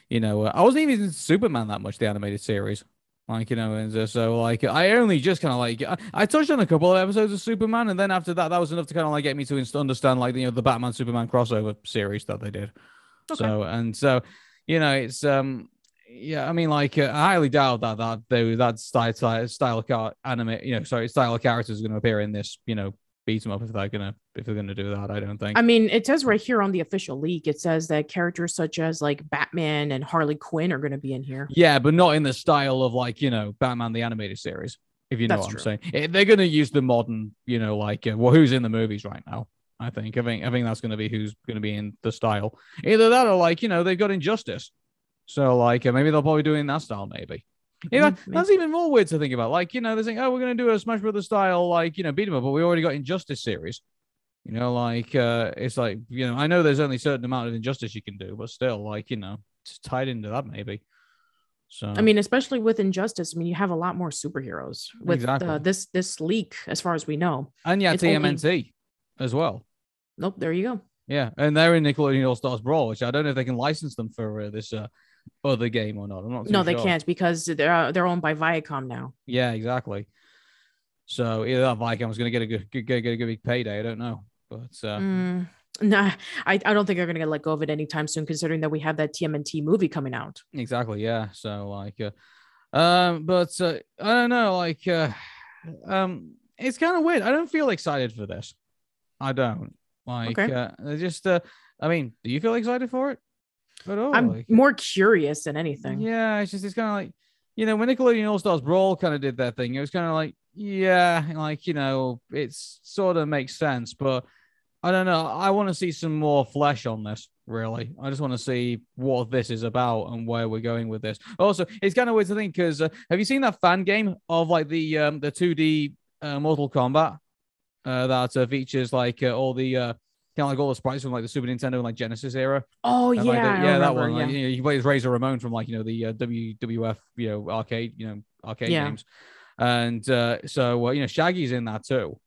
[0.08, 2.82] you know uh, I wasn't even into Superman that much, the animated series.
[3.28, 6.26] Like you know, and uh, so like I only just kind of like I, I
[6.26, 8.86] touched on a couple of episodes of Superman, and then after that, that was enough
[8.86, 11.26] to kind of like get me to inst- understand like you know the Batman Superman
[11.28, 12.70] crossover series that they did.
[13.30, 13.38] Okay.
[13.44, 14.22] So and so,
[14.68, 15.68] you know, it's um,
[16.16, 16.48] yeah.
[16.48, 19.86] I mean, like uh, I highly doubt that that they that style style, style of
[19.86, 22.74] car anime, you know, sorry, style of characters is going to appear in this, you
[22.74, 22.94] know,
[23.26, 25.10] beat 'em up if they're gonna if they're gonna do that.
[25.10, 25.58] I don't think.
[25.58, 28.78] I mean, it says right here on the official leak, it says that characters such
[28.78, 31.48] as like Batman and Harley Quinn are going to be in here.
[31.50, 34.78] yeah, but not in the style of like you know Batman the animated series.
[35.10, 35.72] If you know That's what true.
[35.72, 38.50] I'm saying, Eh, they're going to use the modern, you know, like uh, well, who's
[38.50, 39.46] in the movies right now.
[39.78, 40.16] I think.
[40.16, 40.42] I think.
[40.44, 42.58] I think that's going to be who's going to be in the style.
[42.82, 44.72] Either that or like you know they've got Injustice,
[45.26, 47.06] so like uh, maybe they'll probably do it in that style.
[47.06, 47.44] Maybe.
[47.92, 49.50] Yeah, Mhm, that's even more weird to think about.
[49.50, 51.98] Like, you know, they're saying, oh, we're going to do a Smash Brothers style, like,
[51.98, 53.82] you know, beat 'em up, but we already got Injustice series.
[54.44, 57.48] You know, like, uh, it's like, you know, I know there's only a certain amount
[57.48, 60.82] of Injustice you can do, but still, like, you know, it's tied into that maybe.
[61.68, 65.16] So, I mean, especially with Injustice, I mean, you have a lot more superheroes with
[65.16, 65.48] Exactly.
[65.48, 67.52] uh, this this leak, as far as we know.
[67.64, 68.72] and yeah, it's only-
[69.18, 69.66] as well.
[70.16, 70.80] Nope, there you go.
[71.08, 73.56] Yeah, and they're in Nickelodeon All Stars Brawl, which I don't know if they can
[73.56, 74.86] license them for uh, this uh,
[75.44, 76.24] other game or not.
[76.24, 76.50] I'm not.
[76.50, 76.82] No, they sure.
[76.82, 79.14] can't because they're uh, they're owned by Viacom now.
[79.26, 80.08] Yeah, exactly.
[81.06, 83.78] So either that Viacom's going to get a good, get, get a good big payday.
[83.78, 85.48] I don't know, but uh, Mm,
[85.80, 86.10] nah,
[86.44, 88.70] I, I don't think they're gonna get let go of it anytime soon, considering that
[88.70, 90.42] we have that TMNT movie coming out.
[90.52, 91.02] Exactly.
[91.02, 91.28] Yeah.
[91.32, 94.56] So like, uh, um, but uh, I don't know.
[94.56, 95.10] Like, uh,
[95.86, 97.22] um, it's kind of weird.
[97.22, 98.54] I don't feel excited for this.
[99.20, 99.74] I don't
[100.06, 100.38] like.
[100.38, 100.52] Okay.
[100.52, 101.26] Uh, just.
[101.26, 101.40] Uh,
[101.78, 103.18] I mean, do you feel excited for it
[103.88, 104.14] at all?
[104.14, 106.00] I'm Like, more curious than anything.
[106.00, 106.40] yeah.
[106.40, 106.64] It's just.
[106.64, 107.14] It's kind of like,
[107.56, 110.06] you know, when Nickelodeon All Stars Brawl kind of did their thing, it was kind
[110.06, 114.24] of like, yeah, like you know, it's sort of makes sense, but
[114.82, 115.26] I don't know.
[115.26, 117.28] I want to see some more flesh on this.
[117.46, 121.00] Really, I just want to see what this is about and where we're going with
[121.02, 121.18] this.
[121.38, 124.16] Also, it's kind of weird to think because uh, have you seen that fan game
[124.28, 127.18] of like the um the two D uh, Mortal Kombat
[127.84, 129.92] uh, that uh, features like uh, all the uh,
[130.36, 132.62] kind of like all the sprites from like the Super Nintendo and like Genesis era.
[132.84, 134.12] Oh And, yeah, like, the- yeah, that one.
[134.12, 134.32] Like, yeah.
[134.36, 137.28] you know, you play as Razor Ramon from like you know the uh, WWF you
[137.30, 138.86] know arcade you know arcade Yeah.
[138.86, 139.04] games,
[139.58, 142.18] and uh, so uh, you know Shaggy's in that too,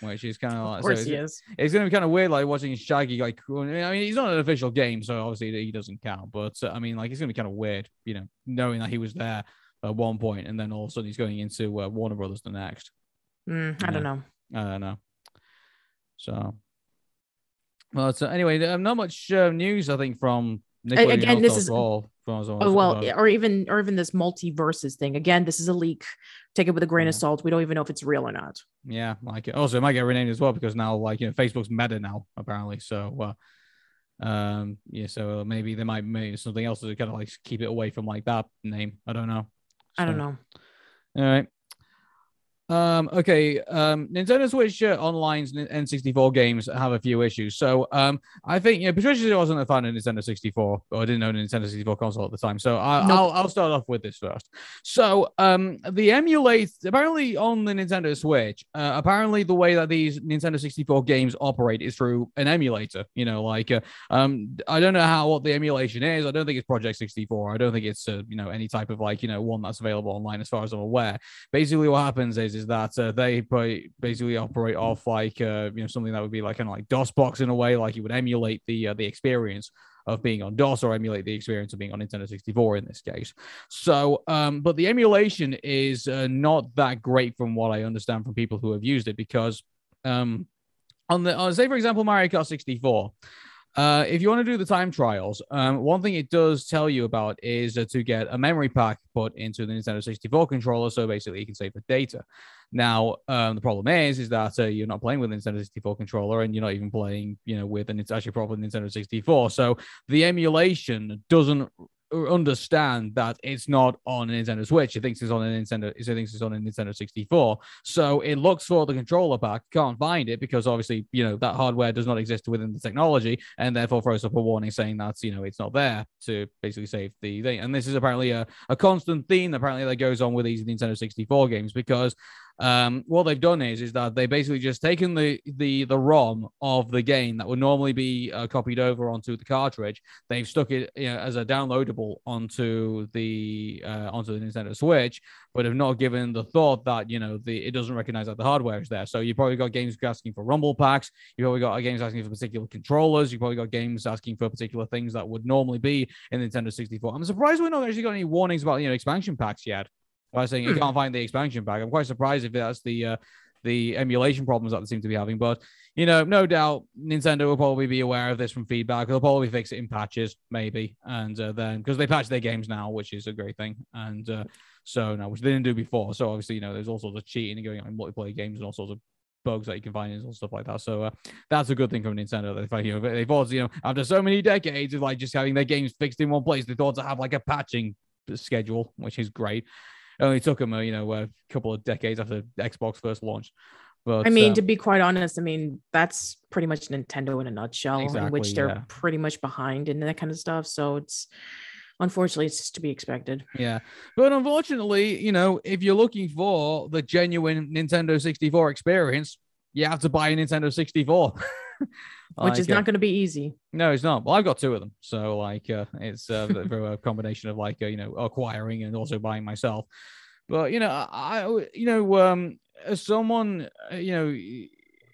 [0.00, 1.42] which is kind of like Of course it's, he is.
[1.58, 4.38] it's gonna be kind of weird like watching Shaggy like I mean he's not an
[4.38, 7.34] official game so obviously he doesn't count, but uh, I mean like it's gonna be
[7.34, 9.44] kind of weird you know knowing that he was there
[9.84, 12.42] at one point and then all of a sudden he's going into uh, Warner Brothers
[12.42, 12.90] the next.
[13.48, 14.22] Mm, I don't know.
[14.54, 14.96] I don't know.
[16.18, 16.54] So,
[17.92, 22.10] well, so anyway, um, not much uh, news I think from again, this is- all
[22.24, 25.16] from as Oh, well, or even or even this MultiVersus thing.
[25.16, 26.04] Again, this is a leak.
[26.54, 27.42] Take it with a grain of salt.
[27.44, 28.56] We don't even know if it's real or not.
[28.84, 29.54] yeah, like it.
[29.54, 32.26] also it might get renamed as well because now like you know Facebook's Meta now
[32.36, 32.78] apparently.
[32.80, 33.34] So,
[34.22, 37.62] uh, um, yeah, so maybe they might make something else to kind of like keep
[37.62, 38.98] it away from like that name.
[39.06, 39.46] I don't know.
[39.98, 40.36] I don't know.
[41.16, 41.46] All right.
[42.70, 43.60] Um, okay.
[43.60, 47.56] Um, Nintendo Switch uh, Online's N- N64 games have a few issues.
[47.56, 51.04] So, um, I think, you know, Patricia wasn't a fan of Nintendo 64, or I
[51.04, 52.58] didn't own a Nintendo 64 console at the time.
[52.58, 53.18] So, I, Nope.
[53.18, 54.48] I'll, I'll start off with this first.
[54.82, 60.20] So, um, the emulate, apparently on the Nintendo Switch, uh, apparently the way that these
[60.20, 63.04] Nintendo 64 games operate is through an emulator.
[63.14, 66.24] You know, like, uh, um, I don't know how what the emulation is.
[66.24, 67.54] I don't think it's Project 64.
[67.54, 69.80] I don't think it's, uh, you know, any type of like, you know, one that's
[69.80, 71.18] available online as far as I'm aware
[71.52, 73.40] basically what happens is is that uh, they
[74.00, 76.88] basically operate off like uh, you know something that would be like kind of like
[76.88, 79.70] DOSBox in a way, like you would emulate the uh, the experience
[80.06, 83.00] of being on DOS or emulate the experience of being on Nintendo 64 in this
[83.00, 83.34] case.
[83.68, 88.34] So, um, but the emulation is uh, not that great from what I understand from
[88.34, 89.62] people who have used it because
[90.04, 90.46] um,
[91.08, 93.12] on the uh, say for example Mario Kart 64.
[93.76, 96.90] Uh, if you want to do the time trials, um, one thing it does tell
[96.90, 100.90] you about is uh, to get a memory pack put into the Nintendo 64 controller,
[100.90, 102.24] so basically you can save the data.
[102.72, 105.96] Now, um, the problem is, is that uh, you're not playing with the Nintendo 64
[105.96, 109.50] controller, and you're not even playing, you know, with, and it's actually proper Nintendo 64.
[109.50, 111.68] So the emulation doesn't
[112.12, 114.96] understand that it's not on a Nintendo Switch.
[114.96, 115.92] It thinks it's on a Nintendo.
[115.96, 117.58] It thinks it's on a Nintendo 64.
[117.84, 121.54] So it looks for the controller pack, can't find it because obviously you know that
[121.54, 125.22] hardware does not exist within the technology, and therefore throws up a warning saying that
[125.22, 127.60] you know it's not there to basically save the thing.
[127.60, 130.96] And this is apparently a, a constant theme apparently that goes on with these Nintendo
[130.96, 132.14] 64 games because
[132.60, 136.46] um, what they've done is is that they basically just taken the the the ROM
[136.60, 140.02] of the game that would normally be uh, copied over onto the cartridge.
[140.28, 145.22] They've stuck it you know, as a downloadable onto the uh, onto the Nintendo Switch,
[145.54, 148.44] but have not given the thought that you know the it doesn't recognize that the
[148.44, 149.06] hardware is there.
[149.06, 151.10] So you probably got games asking for rumble packs.
[151.38, 153.32] You probably got games asking for particular controllers.
[153.32, 157.14] You probably got games asking for particular things that would normally be in Nintendo 64.
[157.14, 159.86] I'm surprised we're not actually got any warnings about you know expansion packs yet
[160.32, 161.82] by saying you can't find the expansion pack.
[161.82, 163.16] I'm quite surprised if that's the uh,
[163.62, 165.38] the emulation problems that they seem to be having.
[165.38, 165.60] But
[165.94, 169.08] you know, no doubt Nintendo will probably be aware of this from feedback.
[169.08, 172.68] They'll probably fix it in patches, maybe, and uh, then because they patch their games
[172.68, 173.76] now, which is a great thing.
[173.92, 174.44] And uh,
[174.84, 176.14] so now, which they didn't do before.
[176.14, 178.58] So obviously, you know, there's all sorts of cheating and going on in multiplayer games
[178.58, 178.98] and all sorts of
[179.44, 180.80] bugs that you can find and stuff like that.
[180.80, 181.10] So uh,
[181.48, 182.54] that's a good thing from Nintendo.
[182.54, 185.34] They find you know they thought you know after so many decades of like just
[185.34, 187.94] having their games fixed in one place, they thought to have like a patching
[188.34, 189.64] schedule, which is great.
[190.20, 193.52] It only took them, a, you know, a couple of decades after Xbox first launched.
[194.04, 197.46] But, I mean, uh, to be quite honest, I mean that's pretty much Nintendo in
[197.46, 198.82] a nutshell, exactly, in which they're yeah.
[198.88, 200.66] pretty much behind in that kind of stuff.
[200.66, 201.26] So it's
[201.98, 203.44] unfortunately it's just to be expected.
[203.58, 203.80] Yeah,
[204.16, 209.38] but unfortunately, you know, if you're looking for the genuine Nintendo 64 experience,
[209.74, 211.34] you have to buy a Nintendo 64.
[212.36, 213.54] Which is not uh, going to be easy.
[213.72, 214.24] No, it's not.
[214.24, 217.78] Well, I've got two of them, so like uh, it's uh, a combination of like
[217.82, 219.86] uh, you know acquiring and also buying myself.
[220.48, 224.28] But you know, I you know um as someone uh, you know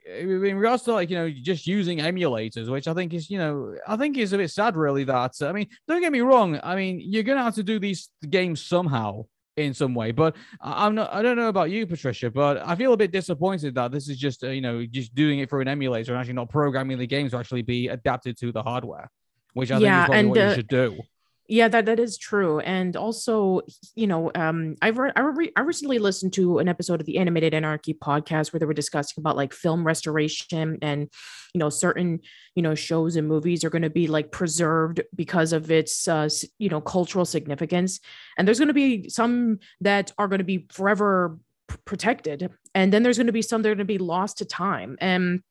[0.06, 3.74] in regards to like you know just using emulators which i think is you know
[3.88, 6.76] i think is a bit sad really that i mean don't get me wrong i
[6.76, 9.24] mean you're gonna have to do these games somehow
[9.56, 10.12] in some way.
[10.12, 11.12] But I'm not.
[11.12, 14.18] I don't know about you, Patricia, but I feel a bit disappointed that this is
[14.18, 17.06] just uh, you know just doing it for an emulator and actually not programming the
[17.06, 19.10] games to actually be adapted to the hardware,
[19.54, 20.98] which I yeah, think is probably and, what uh, you should do.
[21.48, 22.59] Yeah, that, that is true.
[22.59, 23.60] And also,
[23.94, 27.18] you know, um, I've re- I, re- I recently listened to an episode of the
[27.18, 31.09] Animated Anarchy podcast where they were discussing about like film restoration and,
[31.55, 32.18] you know, certain,
[32.56, 36.28] you know, shows and movies are going to be like preserved because of its, uh,
[36.59, 38.01] you know, cultural significance.
[38.36, 42.51] And there's going to be some that are going to be forever p- protected.
[42.74, 44.97] And then there's going to be some that are going to be lost to time.
[45.01, 45.43] And,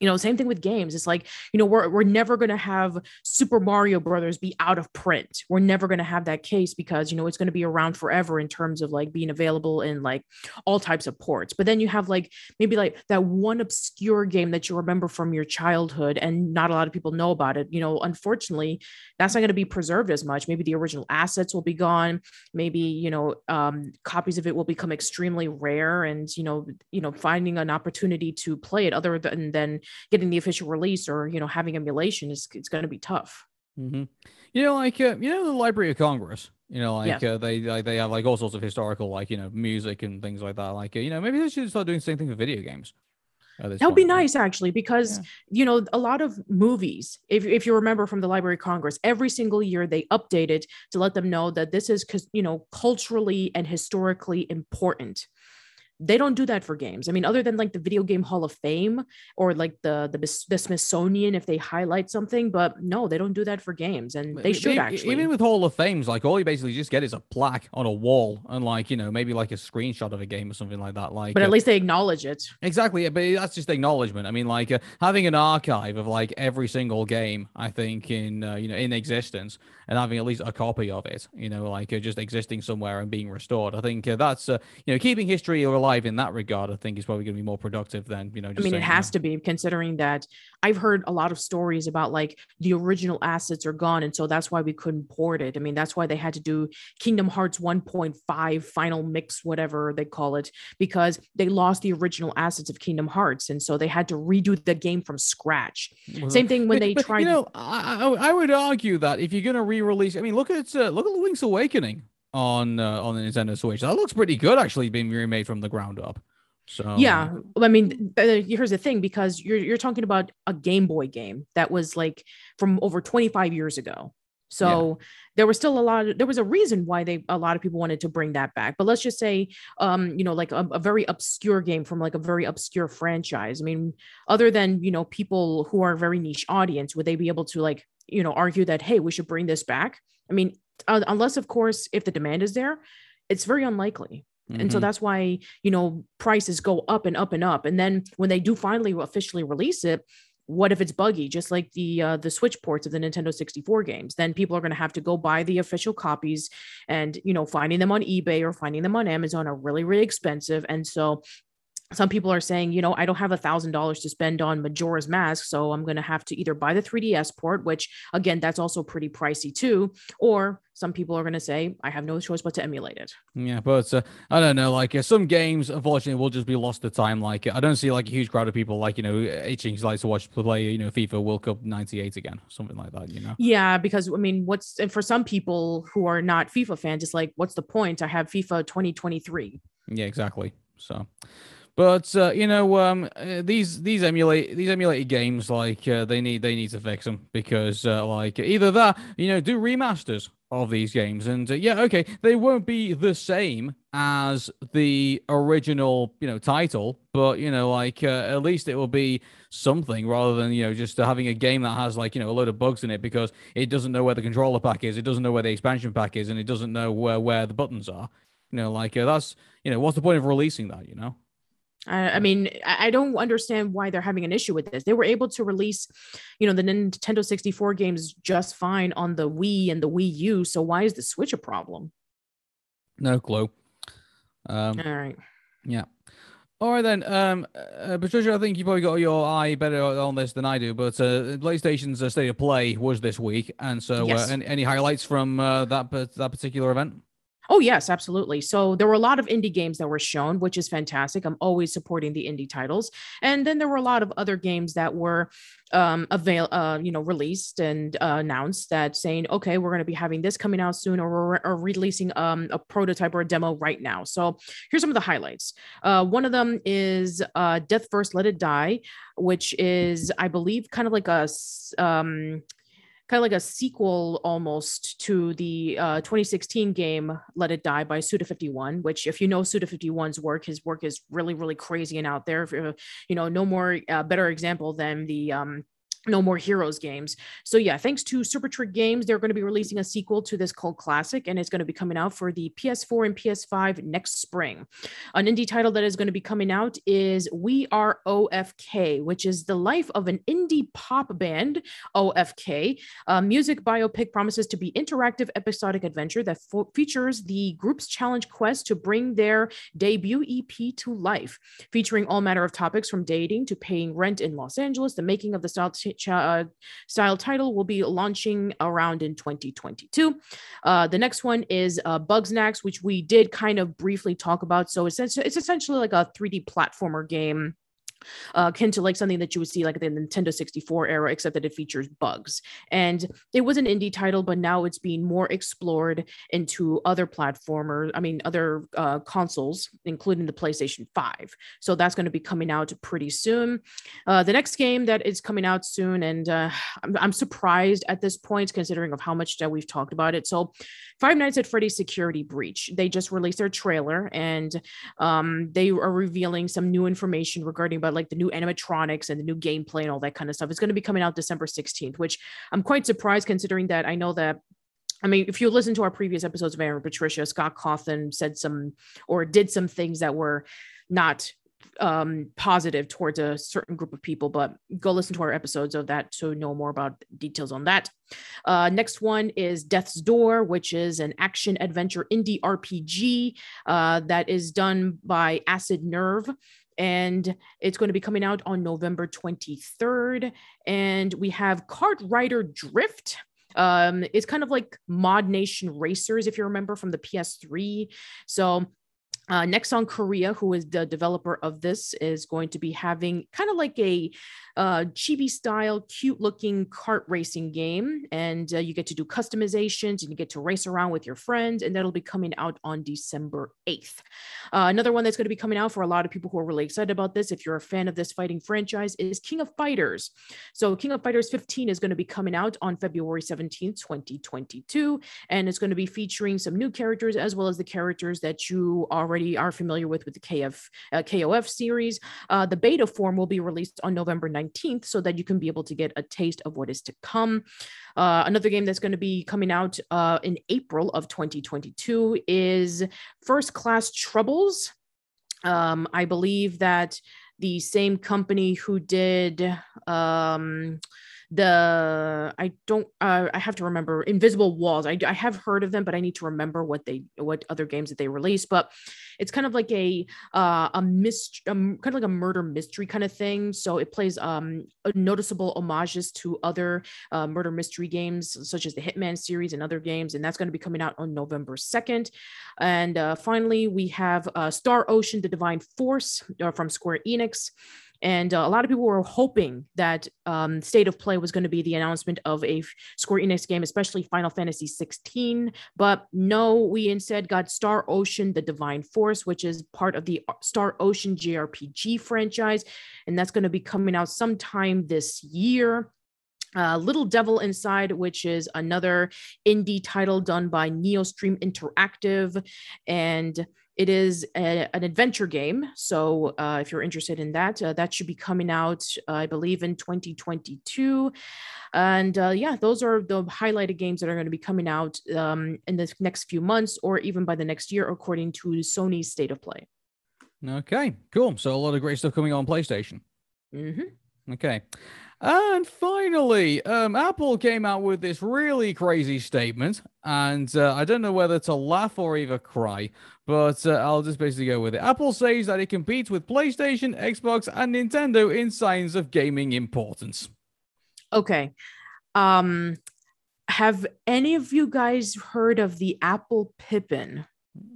[0.00, 0.94] you know same thing with games.
[0.94, 4.78] It's like you know we're, we're never going to have super mario brothers be out
[4.78, 5.44] of print.
[5.48, 7.96] We're never going to have that case because you know it's going to be around
[7.96, 10.24] forever in terms of like being available in like
[10.64, 11.52] all types of ports.
[11.52, 15.34] But then you have like maybe like that one obscure game that you remember from
[15.34, 17.68] your childhood and not a lot of people know about it.
[17.70, 18.80] You know unfortunately
[19.18, 20.48] that's not going to be preserved as much.
[20.48, 22.22] Maybe the original assets will be gone.
[22.54, 27.02] Maybe you know um, copies of it will become extremely rare and you know you
[27.02, 31.26] know finding an opportunity to play it other than than getting the official release or
[31.26, 33.46] you know having emulation is it's going to be tough.
[33.78, 34.04] Mm-hmm.
[34.52, 36.50] You know, like uh, you know the Library of Congress.
[36.68, 37.32] You know, like yeah.
[37.32, 40.22] uh, they like they have like all sorts of historical like you know music and
[40.22, 40.68] things like that.
[40.68, 42.94] Like uh, you know maybe they should start doing the same thing for video games.
[43.58, 45.24] That would be nice actually, because yeah.
[45.50, 47.18] you know a lot of movies.
[47.28, 50.98] If if you remember from the Library of Congress, every single year they updated to
[50.98, 55.26] let them know that this is because you know culturally and historically important
[56.00, 57.08] they don't do that for games.
[57.08, 59.04] I mean, other than like the Video Game Hall of Fame
[59.36, 60.18] or like the the,
[60.48, 64.36] the Smithsonian if they highlight something, but no, they don't do that for games, and
[64.38, 65.12] they should actually.
[65.12, 67.86] Even with Hall of Fames, like all you basically just get is a plaque on
[67.86, 70.80] a wall, and like you know maybe like a screenshot of a game or something
[70.80, 71.12] like that.
[71.12, 72.42] Like, but at uh, least they acknowledge it.
[72.62, 74.26] Exactly, but that's just acknowledgement.
[74.26, 78.42] I mean, like uh, having an archive of like every single game, I think in
[78.42, 81.68] uh, you know in existence, and having at least a copy of it, you know,
[81.70, 83.74] like uh, just existing somewhere and being restored.
[83.74, 86.70] I think uh, that's uh, you know keeping history alive in that regard.
[86.70, 88.52] I think is probably going to be more productive than you know.
[88.56, 90.26] I mean, it has to be considering that
[90.62, 94.26] I've heard a lot of stories about like the original assets are gone, and so
[94.26, 95.56] that's why we couldn't port it.
[95.56, 96.68] I mean, that's why they had to do
[97.00, 102.70] Kingdom Hearts 1.5 final mix, whatever they call it, because they lost the original assets
[102.70, 105.90] of Kingdom Hearts, and so they had to redo the game from scratch.
[106.20, 107.20] Well, Same thing when but, they but, tried.
[107.20, 110.16] You know, I, I would argue that if you're going to re re-release.
[110.16, 112.02] I mean, look at uh, look at the Link's Awakening
[112.32, 113.80] on uh, on the Nintendo Switch.
[113.80, 116.20] That looks pretty good, actually, being remade from the ground up.
[116.66, 117.30] So yeah,
[117.60, 121.46] I mean, uh, here's the thing because you're you're talking about a Game Boy game
[121.54, 122.24] that was like
[122.58, 124.14] from over 25 years ago.
[124.52, 125.06] So yeah.
[125.36, 127.62] there was still a lot of, there was a reason why they a lot of
[127.62, 128.76] people wanted to bring that back.
[128.78, 129.48] But let's just say
[129.78, 133.60] um you know like a, a, very obscure game from like a very obscure franchise.
[133.60, 133.94] I mean
[134.28, 137.44] other than you know people who are a very niche audience would they be able
[137.46, 140.00] to like you know argue that hey we should bring this back
[140.30, 140.54] i mean
[140.88, 142.78] uh, unless of course if the demand is there
[143.28, 144.24] it's very unlikely.
[144.52, 144.80] And so Mhm.
[144.80, 147.64] that's why you know prices go up and up and up.
[147.66, 150.04] And then when they do finally officially release it
[150.46, 151.28] what if it's buggy?
[151.28, 154.16] Just like the uh, the switch ports of the nintendo 64 games.
[154.16, 156.50] Then people are going to have to go buy the official copies
[156.88, 160.02] and you know finding them on ebay or finding them on amazon are really really
[160.02, 160.66] expensive.
[160.68, 161.22] And so
[161.92, 164.62] some people are saying, you know, I don't have a thousand dollars to spend on
[164.62, 168.38] Majora's Mask, so I'm going to have to either buy the 3DS port, which again,
[168.38, 172.20] that's also pretty pricey too, or some people are going to say, I have no
[172.20, 173.12] choice but to emulate it.
[173.34, 174.72] Yeah, but uh, I don't know.
[174.72, 177.20] Like uh, some games, unfortunately, will just be lost to time.
[177.20, 179.84] Like I don't see like a huge crowd of people like you know itching to
[179.84, 183.10] like to watch play you know FIFA World Cup '98 again, something like that.
[183.10, 183.34] You know.
[183.38, 187.14] Yeah, because I mean, what's and for some people who are not FIFA fans, it's
[187.14, 188.00] like, what's the point?
[188.00, 189.60] I have FIFA 2023.
[189.88, 190.52] Yeah, exactly.
[190.76, 191.06] So,
[191.80, 196.20] but uh, you know, um, uh, these these emulate these emulated games like uh, they
[196.20, 200.28] need they need to fix them because uh, like either that you know do remasters
[200.50, 206.12] of these games and uh, yeah okay they won't be the same as the original
[206.20, 210.34] you know title but you know like uh, at least it will be something rather
[210.34, 212.58] than you know just having a game that has like you know a load of
[212.58, 215.32] bugs in it because it doesn't know where the controller pack is it doesn't know
[215.32, 218.10] where the expansion pack is and it doesn't know where where the buttons are.
[218.50, 219.34] You know like that's
[219.64, 221.16] you know what's the point of releasing that you know
[221.86, 224.84] I, I mean, I don't understand why they're having an issue with this.
[224.84, 225.88] They were able to release,
[226.38, 230.44] you know, the Nintendo 64 games just fine on the Wii and the Wii U.
[230.44, 231.92] So why is the Switch a problem?
[233.02, 233.48] no clue
[234.50, 235.16] um All right.
[235.64, 235.84] yeah
[236.60, 240.14] all right then um uh, patricia i think you probably got your eye better on
[240.14, 243.82] this than i do but uh playstation's uh, state of play was this week and
[243.82, 244.28] so Yes.
[244.28, 247.02] uh, any, any highlights from uh, that that particular event
[247.52, 248.40] Oh, yes, absolutely.
[248.40, 251.24] So there were a lot of indie games that were shown, which is fantastic.
[251.24, 252.92] I'm always supporting the indie titles.
[253.22, 255.30] And then there were a lot of other games that were
[255.72, 259.84] um avail uh you know released and uh, announced that saying okay we're going to
[259.84, 263.24] be having this coming out soon or we're or releasing um a prototype or a
[263.24, 264.36] demo right now so
[264.68, 265.54] here's some of the highlights
[265.84, 268.80] uh one of them is uh Deathverse let it die
[269.16, 271.28] which is i believe kind of like a
[271.78, 272.42] um
[273.10, 277.98] kind of like a sequel almost to the uh, 2016 game Let It Die by
[277.98, 282.24] Suda51, which if you know Suda51's work, his work is really, really crazy and out
[282.24, 282.42] there.
[282.44, 282.72] Uh,
[283.08, 285.64] you know, no more uh, better example than the um,
[286.06, 287.16] no More Heroes games.
[287.44, 290.52] So yeah, thanks to Supertrick Games, they're going to be releasing a sequel to this
[290.52, 294.20] cult classic, and it's going to be coming out for the PS4 and PS5 next
[294.20, 294.66] spring.
[295.14, 299.26] An indie title that is going to be coming out is We Are OFK, which
[299.26, 301.62] is the life of an indie pop band,
[301.94, 302.80] OFK.
[303.06, 307.86] A uh, music biopic promises to be interactive episodic adventure that fo- features the group's
[307.86, 311.38] challenge quest to bring their debut EP to life,
[311.72, 314.94] featuring all manner of topics from dating to paying rent in Los Angeles.
[314.94, 315.72] The making of the style,
[316.08, 316.44] uh,
[316.86, 320.20] style title will be launching around in 2022.
[320.64, 324.70] Uh, the next one is uh, Bugsnax, which we did kind of briefly talk about.
[324.70, 327.54] So it's, it's essentially like a 3D platformer game
[328.34, 331.34] uh, akin to like something that you would see like the Nintendo 64 era, except
[331.34, 332.42] that it features bugs.
[332.70, 337.90] And it was an indie title, but now it's being more explored into other platformers,
[337.94, 341.34] I mean, other uh, consoles, including the PlayStation 5.
[341.60, 343.60] So that's going to be coming out pretty soon.
[344.06, 346.50] Uh, the next game that is coming out soon, and uh,
[346.82, 350.26] I'm, I'm surprised at this point, considering of how much that we've talked about it.
[350.26, 350.52] So
[351.00, 354.60] Five Nights at Freddy's Security Breach, they just released their trailer and
[354.98, 359.24] um, they are revealing some new information regarding about like the new animatronics and the
[359.24, 360.50] new gameplay and all that kind of stuff.
[360.50, 362.18] It's going to be coming out December 16th, which
[362.52, 364.40] I'm quite surprised considering that I know that
[365.02, 368.36] I mean, if you listen to our previous episodes of Aaron Patricia, Scott Cawthon said
[368.36, 368.74] some
[369.08, 370.44] or did some things that were
[370.88, 371.32] not
[371.78, 375.86] um positive towards a certain group of people but go listen to our episodes of
[375.86, 377.88] that to know more about details on that
[378.44, 383.34] uh next one is death's door which is an action adventure indie rpg
[383.66, 386.28] uh that is done by acid nerve
[386.80, 390.32] and it's going to be coming out on November 23rd.
[390.66, 393.18] And we have Kart Rider Drift.
[393.54, 397.88] Um, it's kind of like Mod Nation Racers, if you remember from the PS3.
[398.26, 398.64] So
[399.30, 399.46] uh,
[399.86, 403.78] Korea, who is the developer of this, is going to be having kind of like
[403.78, 404.10] a
[404.56, 408.04] uh, chibi style, cute looking kart racing game.
[408.10, 411.14] And uh, you get to do customizations and you get to race around with your
[411.14, 411.62] friends.
[411.62, 413.98] And that'll be coming out on December 8th.
[414.52, 416.38] Uh, another one that's going to be coming out for a lot of people who
[416.38, 419.40] are really excited about this, if you're a fan of this fighting franchise, is King
[419.40, 420.10] of Fighters.
[420.52, 425.00] So, King of Fighters 15 is going to be coming out on February 17th, 2022.
[425.28, 428.50] And it's going to be featuring some new characters as well as the characters that
[428.50, 432.00] you already already are familiar with with the KF uh, KOF series.
[432.28, 435.46] Uh, the beta form will be released on November 19th, so that you can be
[435.46, 437.44] able to get a taste of what is to come.
[437.96, 442.84] Uh, another game that's going to be coming out uh, in April of 2022 is
[443.24, 444.72] First Class Troubles.
[445.44, 447.00] Um, I believe that
[447.38, 450.80] the same company who did um,
[451.30, 454.86] the I don't uh, I have to remember Invisible Walls.
[454.86, 457.66] I, I have heard of them, but I need to remember what they what other
[457.66, 458.48] games that they released.
[458.48, 458.72] But
[459.18, 462.86] it's kind of like a uh, a mystery, um, kind of like a murder mystery
[462.86, 463.52] kind of thing.
[463.52, 466.82] So it plays um noticeable homages to other
[467.12, 470.48] uh, murder mystery games such as the Hitman series and other games, and that's going
[470.48, 472.10] to be coming out on November second.
[472.58, 477.50] And uh, finally, we have uh, Star Ocean: The Divine Force uh, from Square Enix.
[478.02, 481.42] And uh, a lot of people were hoping that um, State of Play was going
[481.42, 482.62] to be the announcement of a
[482.96, 485.52] Square Enix game, especially Final Fantasy 16.
[485.76, 490.22] But no, we instead got Star Ocean: The Divine Force, which is part of the
[490.28, 492.64] uh, Star Ocean JRPG franchise,
[493.06, 495.90] and that's going to be coming out sometime this year.
[496.56, 499.10] Uh, Little Devil Inside, which is another
[499.46, 502.44] indie title done by Neostream Interactive,
[502.88, 503.46] and
[503.80, 505.64] it is a, an adventure game.
[505.74, 509.24] So uh, if you're interested in that, uh, that should be coming out, uh, I
[509.24, 511.10] believe, in 2022.
[511.72, 515.00] And uh, yeah, those are the highlighted games that are going to be coming out
[515.16, 519.10] um, in the next few months or even by the next year, according to Sony's
[519.10, 519.66] state of play.
[520.46, 521.38] Okay, cool.
[521.38, 523.00] So a lot of great stuff coming on PlayStation.
[523.54, 524.34] Mm-hmm.
[524.34, 524.60] Okay.
[525.22, 531.02] And finally, um, Apple came out with this really crazy statement, and uh, I don't
[531.02, 532.88] know whether to laugh or even cry,
[533.30, 534.78] but uh, I'll just basically go with it.
[534.78, 540.28] Apple says that it competes with PlayStation, Xbox, and Nintendo in signs of gaming importance.
[541.12, 541.52] Okay.
[542.16, 542.76] Um,
[543.46, 547.24] have any of you guys heard of the Apple Pippin?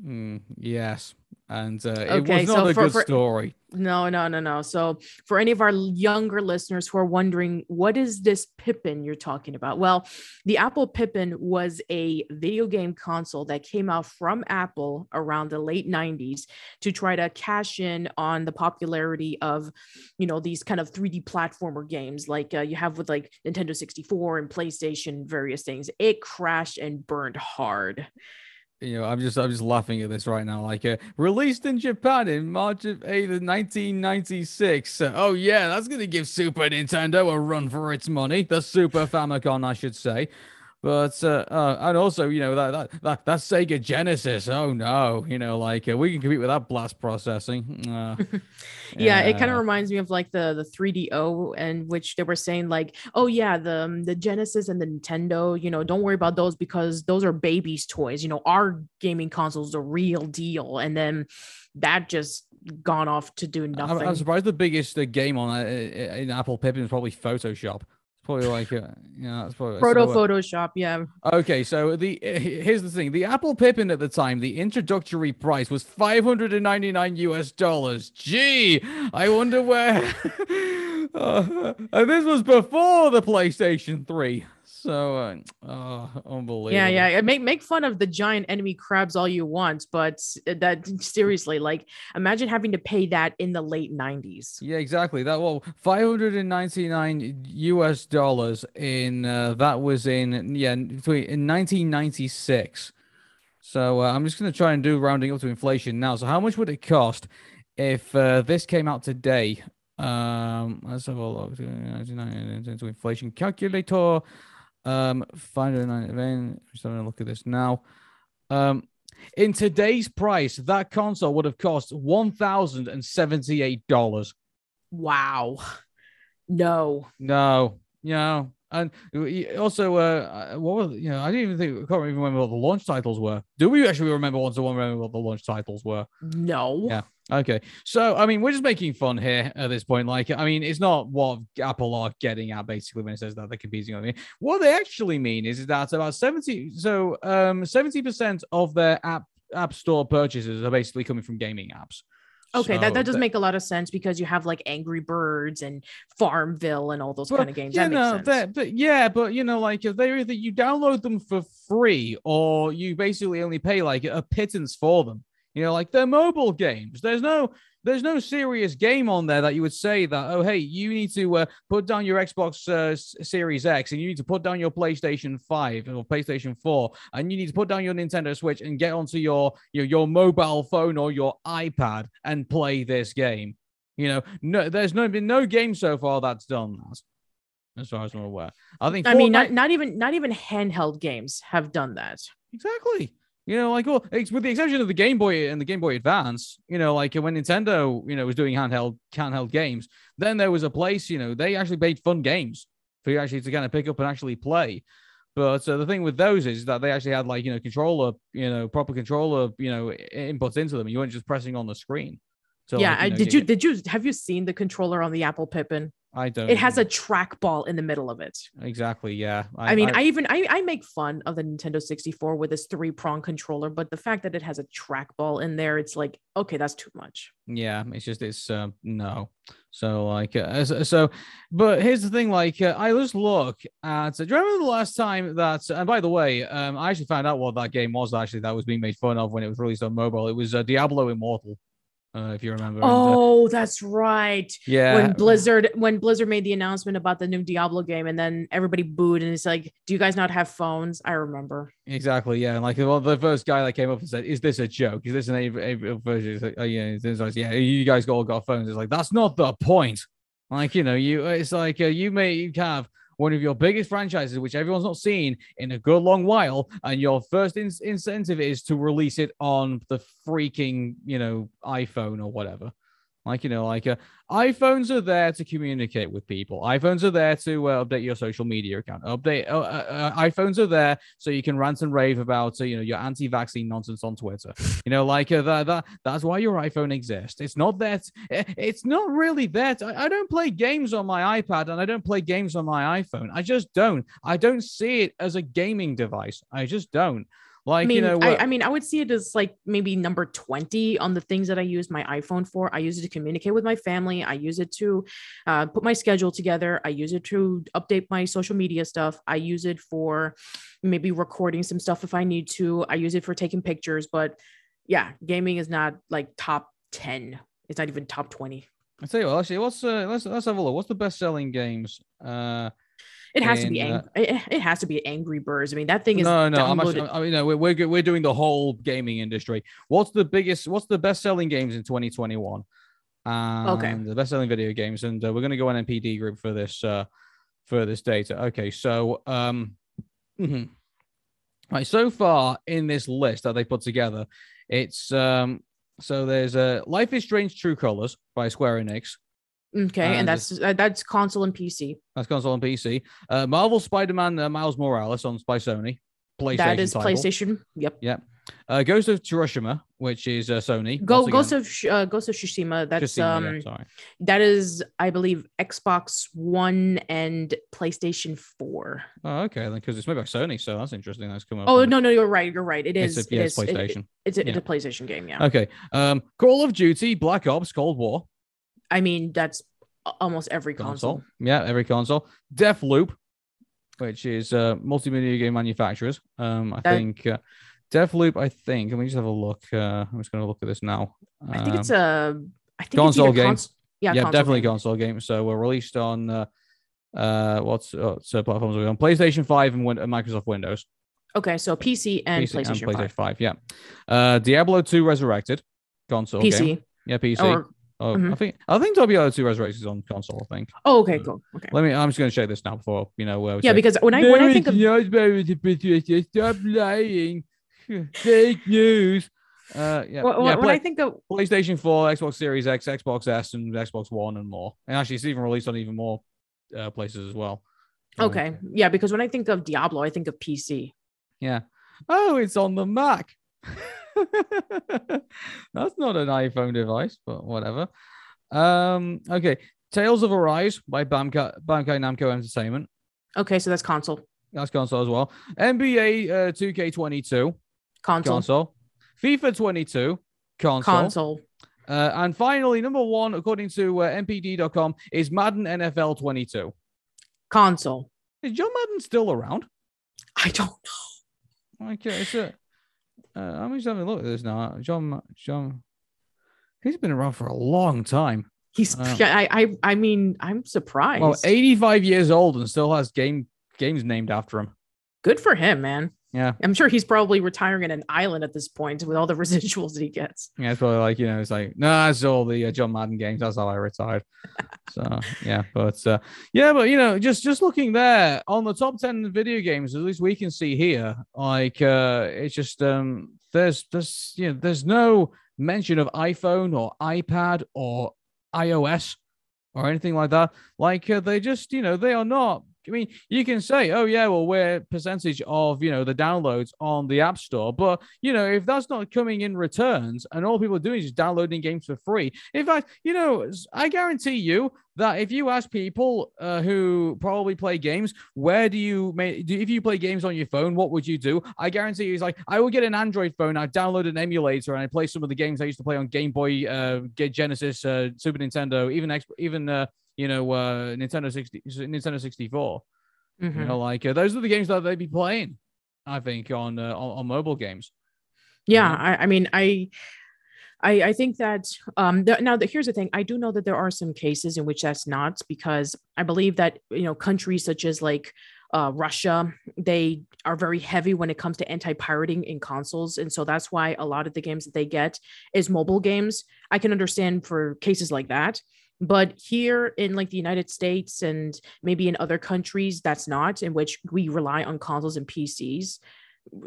[0.05, 1.15] Mm, yes,
[1.49, 3.55] and uh, it Okay, was not so a for- good for- story.
[3.75, 4.63] No, no, no, no.
[4.63, 9.15] So, for any of our younger listeners who are wondering, what is this Pippin you're
[9.15, 9.79] talking about?
[9.79, 10.07] Well,
[10.45, 15.59] the Apple Pippin was a video game console that came out from Apple around the
[15.59, 16.43] late 90s
[16.83, 19.71] to try to cash in on the popularity of,
[20.19, 23.75] you know, these kind of 3D platformer games like uh, you have with like Nintendo
[23.75, 25.91] 64 and PlayStation, various things.
[25.99, 28.07] It crashed and burned hard.
[28.85, 30.63] You know, I'm just I'm just laughing at this right now.
[30.63, 35.01] Like, uh, released in Japan in March of eh, 1996.
[35.01, 38.43] Uh, oh yeah, that's gonna give Super Nintendo a run for its money.
[38.43, 40.29] The Super Famicom, I should say.
[40.85, 44.51] But uh, uh, and also, you know that that that that Sega Genesis.
[44.51, 47.89] Oh no, you know, like uh, we can compete with that blast processing.
[47.89, 48.17] Uh,
[48.99, 52.37] yeah, it kind of reminds me of like the the 3DO and which they were
[52.37, 56.17] saying like, oh yeah, the um, the Genesis and the Nintendo, you know, don't worry
[56.17, 58.23] about those because those are babies' toys.
[58.23, 61.25] You know, our gaming consoles the real deal, and then
[61.77, 62.45] that just
[62.83, 64.07] gone off to do I'm, nothing.
[64.07, 67.85] I'm surprised the biggest uh, game on uh, in Apple Pippin is probably Photoshop.
[68.25, 68.89] Probably like, uh,
[69.19, 71.05] yeah, that's probably Proto so, uh, Photoshop, yeah.
[71.31, 75.71] Okay, so the here's the thing: the Apple Pippin at the time, the introductory price
[75.71, 78.09] was 599 US dollars.
[78.09, 78.83] Gee,
[79.13, 79.99] I wonder where.
[81.15, 84.47] uh, and this was before the PlayStation 3.
[84.85, 85.37] So, uh,
[85.67, 86.73] oh, unbelievable.
[86.73, 87.21] Yeah, yeah.
[87.23, 91.89] Make make fun of the giant enemy crabs all you want, but that seriously, like,
[92.15, 94.59] imagine having to pay that in the late '90s.
[94.61, 95.23] Yeah, exactly.
[95.23, 102.93] That well, 599 US dollars in uh, that was in yeah in 1996.
[103.61, 106.17] So uh, I'm just gonna try and do rounding up to inflation now.
[106.17, 107.27] So how much would it cost
[107.79, 109.65] if uh, this came out today?
[109.97, 111.59] Um, let's have a look.
[111.59, 114.21] 99 into inflation calculator.
[114.85, 116.61] Um, 599.
[116.73, 117.83] Just having a look at this now.
[118.51, 118.87] Um,
[119.37, 124.35] in today's price, that console would have cost one thousand and seventy-eight dollars.
[124.91, 125.59] Wow.
[126.49, 127.07] No.
[127.19, 131.21] No, no, and also, uh, what was you know?
[131.21, 133.43] I didn't even think I can't even remember what the launch titles were.
[133.59, 134.39] Do we actually remember?
[134.39, 136.07] Once one remember what the launch titles were?
[136.23, 136.87] No.
[136.89, 137.03] Yeah.
[137.33, 140.07] Okay, so I mean, we're just making fun here at this point.
[140.07, 143.49] Like, I mean, it's not what Apple are getting at basically when it says that
[143.49, 144.15] they're competing on me.
[144.41, 149.25] What they actually mean is that about seventy, so um, seventy percent of their app
[149.55, 152.03] app store purchases are basically coming from gaming apps.
[152.55, 154.63] Okay, that, So that does the- make a lot of sense because you have like
[154.67, 155.85] Angry Birds and
[156.19, 157.75] Farmville and all those kind of games.
[157.75, 158.27] Yeah, that makes no, sense.
[158.27, 162.17] that, but yeah, but you know, like if they're either you download them for free
[162.25, 165.25] or you basically only pay like a pittance for them.
[165.55, 167.01] You know, like they're mobile games.
[167.01, 167.53] There's no
[167.85, 171.13] there's no serious game on there that you would say that oh hey you need
[171.15, 174.59] to uh, put down your Xbox uh, Series X and you need to put down
[174.59, 178.61] your PlayStation 5 or PlayStation 4 and you need to put down your Nintendo Switch
[178.61, 183.57] and get onto your your, your mobile phone or your iPad and play this game.
[183.97, 188.05] You know, no, there's no been no game so far that's done that, as far
[188.05, 188.51] as I'm aware.
[188.81, 189.07] I think.
[189.07, 192.19] I mean, not, not even not even handheld games have done that.
[192.53, 193.15] Exactly.
[193.47, 195.97] You know, like, well, with the exception of the Game Boy and the Game Boy
[195.97, 200.51] Advance, you know, like when Nintendo, you know, was doing handheld handheld games, then there
[200.51, 202.67] was a place, you know, they actually made fun games
[203.03, 204.83] for you actually to kind of pick up and actually play.
[205.37, 208.13] But uh, the thing with those is that they actually had like, you know, controller,
[208.33, 210.89] you know, proper controller, you know, inputs into them.
[210.89, 212.21] You weren't just pressing on the screen.
[212.67, 215.03] So yeah, like, you know, did you, you did you have you seen the controller
[215.03, 215.93] on the Apple Pippin?
[216.15, 216.49] I don't.
[216.49, 218.39] It has a trackball in the middle of it.
[218.63, 219.15] Exactly.
[219.15, 219.45] Yeah.
[219.57, 222.51] I, I mean, I, I, even I, I make fun of the Nintendo 64 with
[222.51, 225.97] this three prong controller, but the fact that it has a trackball in there, it's
[225.97, 227.33] like okay, that's too much.
[227.47, 229.31] Yeah, it's just it's uh, no.
[229.71, 231.11] So like uh, so,
[231.51, 232.31] but here's the thing.
[232.31, 234.17] Like uh, I just look at.
[234.17, 235.69] Do you remember the last time that?
[235.71, 238.15] And by the way, um, I actually found out what that game was.
[238.15, 240.29] Actually, that was being made fun of when it was released on mobile.
[240.29, 241.59] It was uh, Diablo Immortal
[242.15, 242.81] uh, if you remember.
[242.83, 244.53] Oh, and, uh, that's right.
[244.67, 244.95] Yeah.
[244.95, 248.83] When Blizzard when Blizzard made the announcement about the new Diablo game, and then everybody
[248.83, 251.73] booed, and it's like, "Do you guys not have phones?" I remember.
[251.87, 252.39] Exactly.
[252.39, 252.55] Yeah.
[252.55, 255.03] And like, well, the first guy that came up and said, "Is this a joke?
[255.05, 258.15] Is this an a, a version?" Like, oh yeah, it's like, yeah, you guys got
[258.15, 258.69] all got phones.
[258.69, 260.01] It's like that's not the point.
[260.51, 263.89] Like you know, you it's like uh, you may you have one of your biggest
[263.89, 268.41] franchises, which everyone's not seen in a good long while, and your first in- incentive
[268.41, 272.73] is to release it on the freaking, you know, iPhone or whatever.
[273.27, 273.97] Like, you know, like uh,
[274.31, 276.61] iPhones are there to communicate with people.
[276.61, 279.03] iPhones are there to uh, update your social media account.
[279.05, 282.65] Update uh, uh, uh iPhones are there so you can rant and rave about, uh,
[282.65, 284.53] you know, your anti-vaccine nonsense on Twitter.
[284.85, 287.41] You know, like that, that that's why your iPhone exists.
[287.41, 288.05] It's not that.
[288.31, 289.83] Eh, it's not really that.
[289.83, 293.01] I, I don't play games on my iPad and I don't play games on my
[293.01, 293.31] iPhone.
[293.33, 294.05] I just don't.
[294.23, 296.43] I don't see it as a gaming device.
[296.53, 297.27] I just don't.
[297.67, 299.97] Like, I mean, you know, I, I, mean, I would see it as like maybe
[299.97, 302.69] number 20 on the things that I use my iPhone for.
[302.75, 304.23] I use it to communicate with my family.
[304.23, 305.05] I use it to
[305.47, 306.83] uh, put my schedule together.
[306.85, 309.19] I use it to update my social media stuff.
[309.27, 310.35] I use it for
[310.83, 312.85] maybe recording some stuff if I need to.
[312.85, 314.09] I use it for taking pictures.
[314.09, 314.39] But
[314.87, 317.39] yeah, gaming is not like top 10.
[317.71, 318.69] It's not even top 20.
[319.03, 320.75] I tell you what, actually, what's uh, let's let's have a look.
[320.75, 322.01] What's the best selling games?
[322.25, 322.71] Uh
[323.35, 325.73] it has and, to be ang- uh, it, has to be Angry Birds.
[325.73, 326.67] I mean, that thing is no, no.
[326.67, 329.65] I'm actually, I mean, no, we're, we're we're doing the whole gaming industry.
[329.89, 330.69] What's the biggest?
[330.69, 332.63] What's the best selling games in 2021?
[333.27, 336.19] And okay, the best selling video games, and uh, we're going to go on NPD
[336.21, 337.07] group for this uh
[337.67, 338.45] for this data.
[338.45, 339.73] Okay, so um,
[340.41, 340.65] mm-hmm.
[341.73, 344.27] right, so far in this list that they put together,
[344.69, 345.61] it's um,
[346.01, 349.17] so there's a uh, Life is Strange True Colors by Square Enix.
[349.77, 351.97] Okay, and, and that's uh, that's console and PC.
[352.15, 353.03] That's console and PC.
[353.29, 355.99] Uh, Marvel Spider-Man uh, Miles Morales on by Sony.
[356.41, 356.57] PlayStation.
[356.57, 357.11] That is title.
[357.11, 357.61] PlayStation.
[357.77, 357.99] Yep.
[358.01, 358.23] Yep.
[358.69, 361.03] Uh, Ghost of Tsushima, which is uh, Sony.
[361.03, 362.89] Go, Ghost of uh, Ghost of Tsushima.
[362.89, 363.85] That's Tsushima, um, yeah, sorry.
[364.21, 369.03] that is, I believe, Xbox One and PlayStation Four.
[369.23, 371.31] Oh, okay, then because it's made by Sony, so that's interesting.
[371.31, 371.65] That's coming.
[371.65, 371.71] Up.
[371.71, 372.53] Oh no, no, you're right.
[372.53, 372.87] You're right.
[372.87, 373.19] It is.
[373.19, 373.99] It's a, yeah, it is, PlayStation.
[373.99, 374.49] It, it's, a, yeah.
[374.51, 375.29] it's a PlayStation game.
[375.29, 375.45] Yeah.
[375.45, 375.69] Okay.
[375.93, 378.27] Um, Call of Duty, Black Ops, Cold War.
[378.91, 379.63] I mean, that's
[380.21, 381.15] almost every console.
[381.17, 381.25] console.
[381.41, 382.27] Yeah, every console.
[382.55, 383.15] Deathloop,
[383.99, 386.21] which is uh, multimedia game manufacturers.
[386.39, 387.39] Um, I that, think uh,
[387.91, 388.37] Deathloop.
[388.37, 388.91] I think.
[388.91, 389.63] Let me just have a look.
[389.73, 391.17] Uh, I'm just going to look at this now.
[391.49, 392.41] I think it's a.
[392.79, 393.47] I think console game.
[393.47, 394.73] Cons- yeah, yeah, definitely game.
[394.73, 395.21] console game.
[395.21, 396.31] So we're released on.
[396.31, 396.47] Uh,
[397.17, 398.97] uh, what's uh, platforms are we on?
[398.97, 400.87] PlayStation Five and, Win- Microsoft Windows.
[401.37, 403.13] Okay, so PC and PC PlayStation, and PlayStation 5.
[403.13, 403.41] 5.
[403.41, 403.53] Yeah.
[404.07, 405.63] Uh, Diablo 2 Resurrected
[406.09, 406.59] console PC.
[406.59, 406.85] Game.
[407.07, 407.43] Yeah, PC.
[407.43, 407.69] Or
[408.05, 408.33] Oh, mm-hmm.
[408.33, 410.47] I think I think Diablo 2 Resurrected is on console.
[410.51, 410.69] I think.
[410.85, 411.41] Oh, okay, cool.
[411.57, 411.71] Okay.
[411.73, 411.95] Let me.
[411.95, 413.57] I'm just going to check this now before you know where.
[413.63, 414.75] Yeah, say, because when I when I think of
[416.27, 417.45] stop lying,
[418.15, 419.31] fake news.
[419.75, 420.23] Uh, yeah.
[420.23, 423.73] Well, yeah when play, I think of PlayStation 4, Xbox Series X, Xbox S, and
[423.73, 426.21] Xbox One, and more, and actually, it's even released on even more
[426.77, 427.63] uh, places as well.
[428.21, 430.93] Okay, um, yeah, because when I think of Diablo, I think of PC.
[431.41, 431.61] Yeah.
[432.07, 433.35] Oh, it's on the Mac.
[435.75, 437.89] That's not an iPhone device, but whatever.
[438.51, 439.57] Um, okay.
[439.93, 442.89] Tales of Arise by Bamka, Bandai Namco Entertainment.
[443.37, 444.27] Okay, so that's console.
[444.53, 445.33] That's console as well.
[445.59, 447.55] NBA uh, 2K22.
[448.03, 448.35] Console.
[448.35, 448.75] Console.
[449.23, 450.19] FIFA 22.
[450.59, 450.95] Console.
[450.95, 451.41] Console.
[451.89, 456.73] Uh, and finally, number one, according to uh, NPD.com, is Madden NFL 22.
[457.51, 458.11] Console.
[458.43, 459.65] Is John Madden still around?
[460.37, 460.71] I don't
[461.81, 461.93] know.
[461.93, 462.51] Okay, so
[463.37, 464.77] uh, I'm just having a look at this now.
[464.81, 465.83] John, John,
[466.85, 468.51] He's been around for a long time.
[468.73, 471.23] He's I, I I mean I'm surprised.
[471.23, 473.47] Well, 85 years old and still has game
[473.79, 474.77] games named after him.
[475.23, 476.11] Good for him, man.
[476.35, 476.55] Yeah.
[476.65, 479.95] I'm sure he's probably retiring in an island at this point with all the residuals
[479.95, 480.51] that he gets.
[480.59, 482.91] Yeah, it's probably like, you know, it's like, no, nah, it's all the uh, John
[482.91, 483.39] Madden games.
[483.39, 484.25] That's how I retired.
[484.91, 486.19] so, yeah, but uh,
[486.53, 490.03] yeah, but you know, just just looking there on the top 10 video games, at
[490.03, 494.85] least we can see here, like uh it's just um there's there's you know, there's
[494.85, 498.13] no mention of iPhone or iPad or
[498.53, 499.17] iOS
[499.73, 500.53] or anything like that.
[500.79, 504.05] Like uh, they just, you know, they are not I mean, you can say, oh,
[504.05, 507.73] yeah, well, we're percentage of, you know, the downloads on the App Store.
[507.73, 511.13] But, you know, if that's not coming in returns and all people are doing is
[511.13, 515.71] downloading games for free, in fact, you know, I guarantee you that if you ask
[515.71, 520.37] people uh, who probably play games, where do you make, if you play games on
[520.37, 521.43] your phone, what would you do?
[521.59, 524.75] I guarantee you, it's like, I would get an Android phone, I'd download an emulator,
[524.75, 527.01] and I play some of the games I used to play on Game Boy, uh,
[527.17, 529.87] Genesis, uh, Super Nintendo, even, even, uh,
[530.17, 532.83] you know, uh, Nintendo 60, Nintendo 64.
[533.43, 533.61] Mm-hmm.
[533.61, 535.59] You know, like uh, those are the games that they'd be playing,
[536.07, 537.93] I think, on uh, on, on mobile games.
[538.67, 539.05] Yeah, you know?
[539.05, 539.89] I, I mean, I.
[540.83, 541.67] I, I think that
[541.97, 544.59] um, th- now that here's the thing I do know that there are some cases
[544.59, 548.35] in which that's not because I believe that you know countries such as like
[548.75, 553.45] uh, Russia they are very heavy when it comes to anti-pirating in consoles and so
[553.45, 555.19] that's why a lot of the games that they get
[555.55, 558.61] is mobile games I can understand for cases like that
[559.01, 563.75] but here in like the united states and maybe in other countries that's not in
[563.75, 565.99] which we rely on consoles and pcs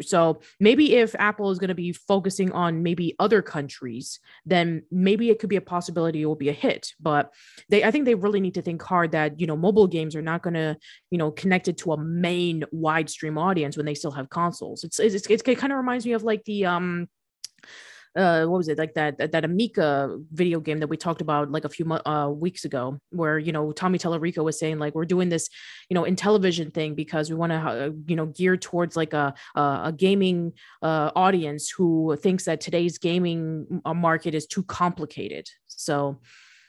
[0.02, 5.30] so maybe if apple is going to be focusing on maybe other countries then maybe
[5.30, 6.94] it could be a possibility it will be a hit.
[6.99, 7.32] But
[7.70, 10.22] they i think they really need to think hard that you know mobile games are
[10.22, 10.78] not going to
[11.12, 14.84] you know connect it to a main wide stream audience when they still have consoles.
[14.84, 17.08] It's, it's, it's it kind of reminds me of like the um
[18.18, 21.65] uh, what was it like that that, Amico video game that we talked about like
[21.65, 25.30] a few uh, weeks ago, where you know Tommy Tallarico was saying like we're doing
[25.30, 25.49] this,
[25.89, 29.34] you know, Intellivision thing because we want to uh, you know gear towards like a
[29.56, 35.48] a, a gaming uh, audience who thinks that today's gaming uh, market is too complicated.
[35.68, 36.19] So,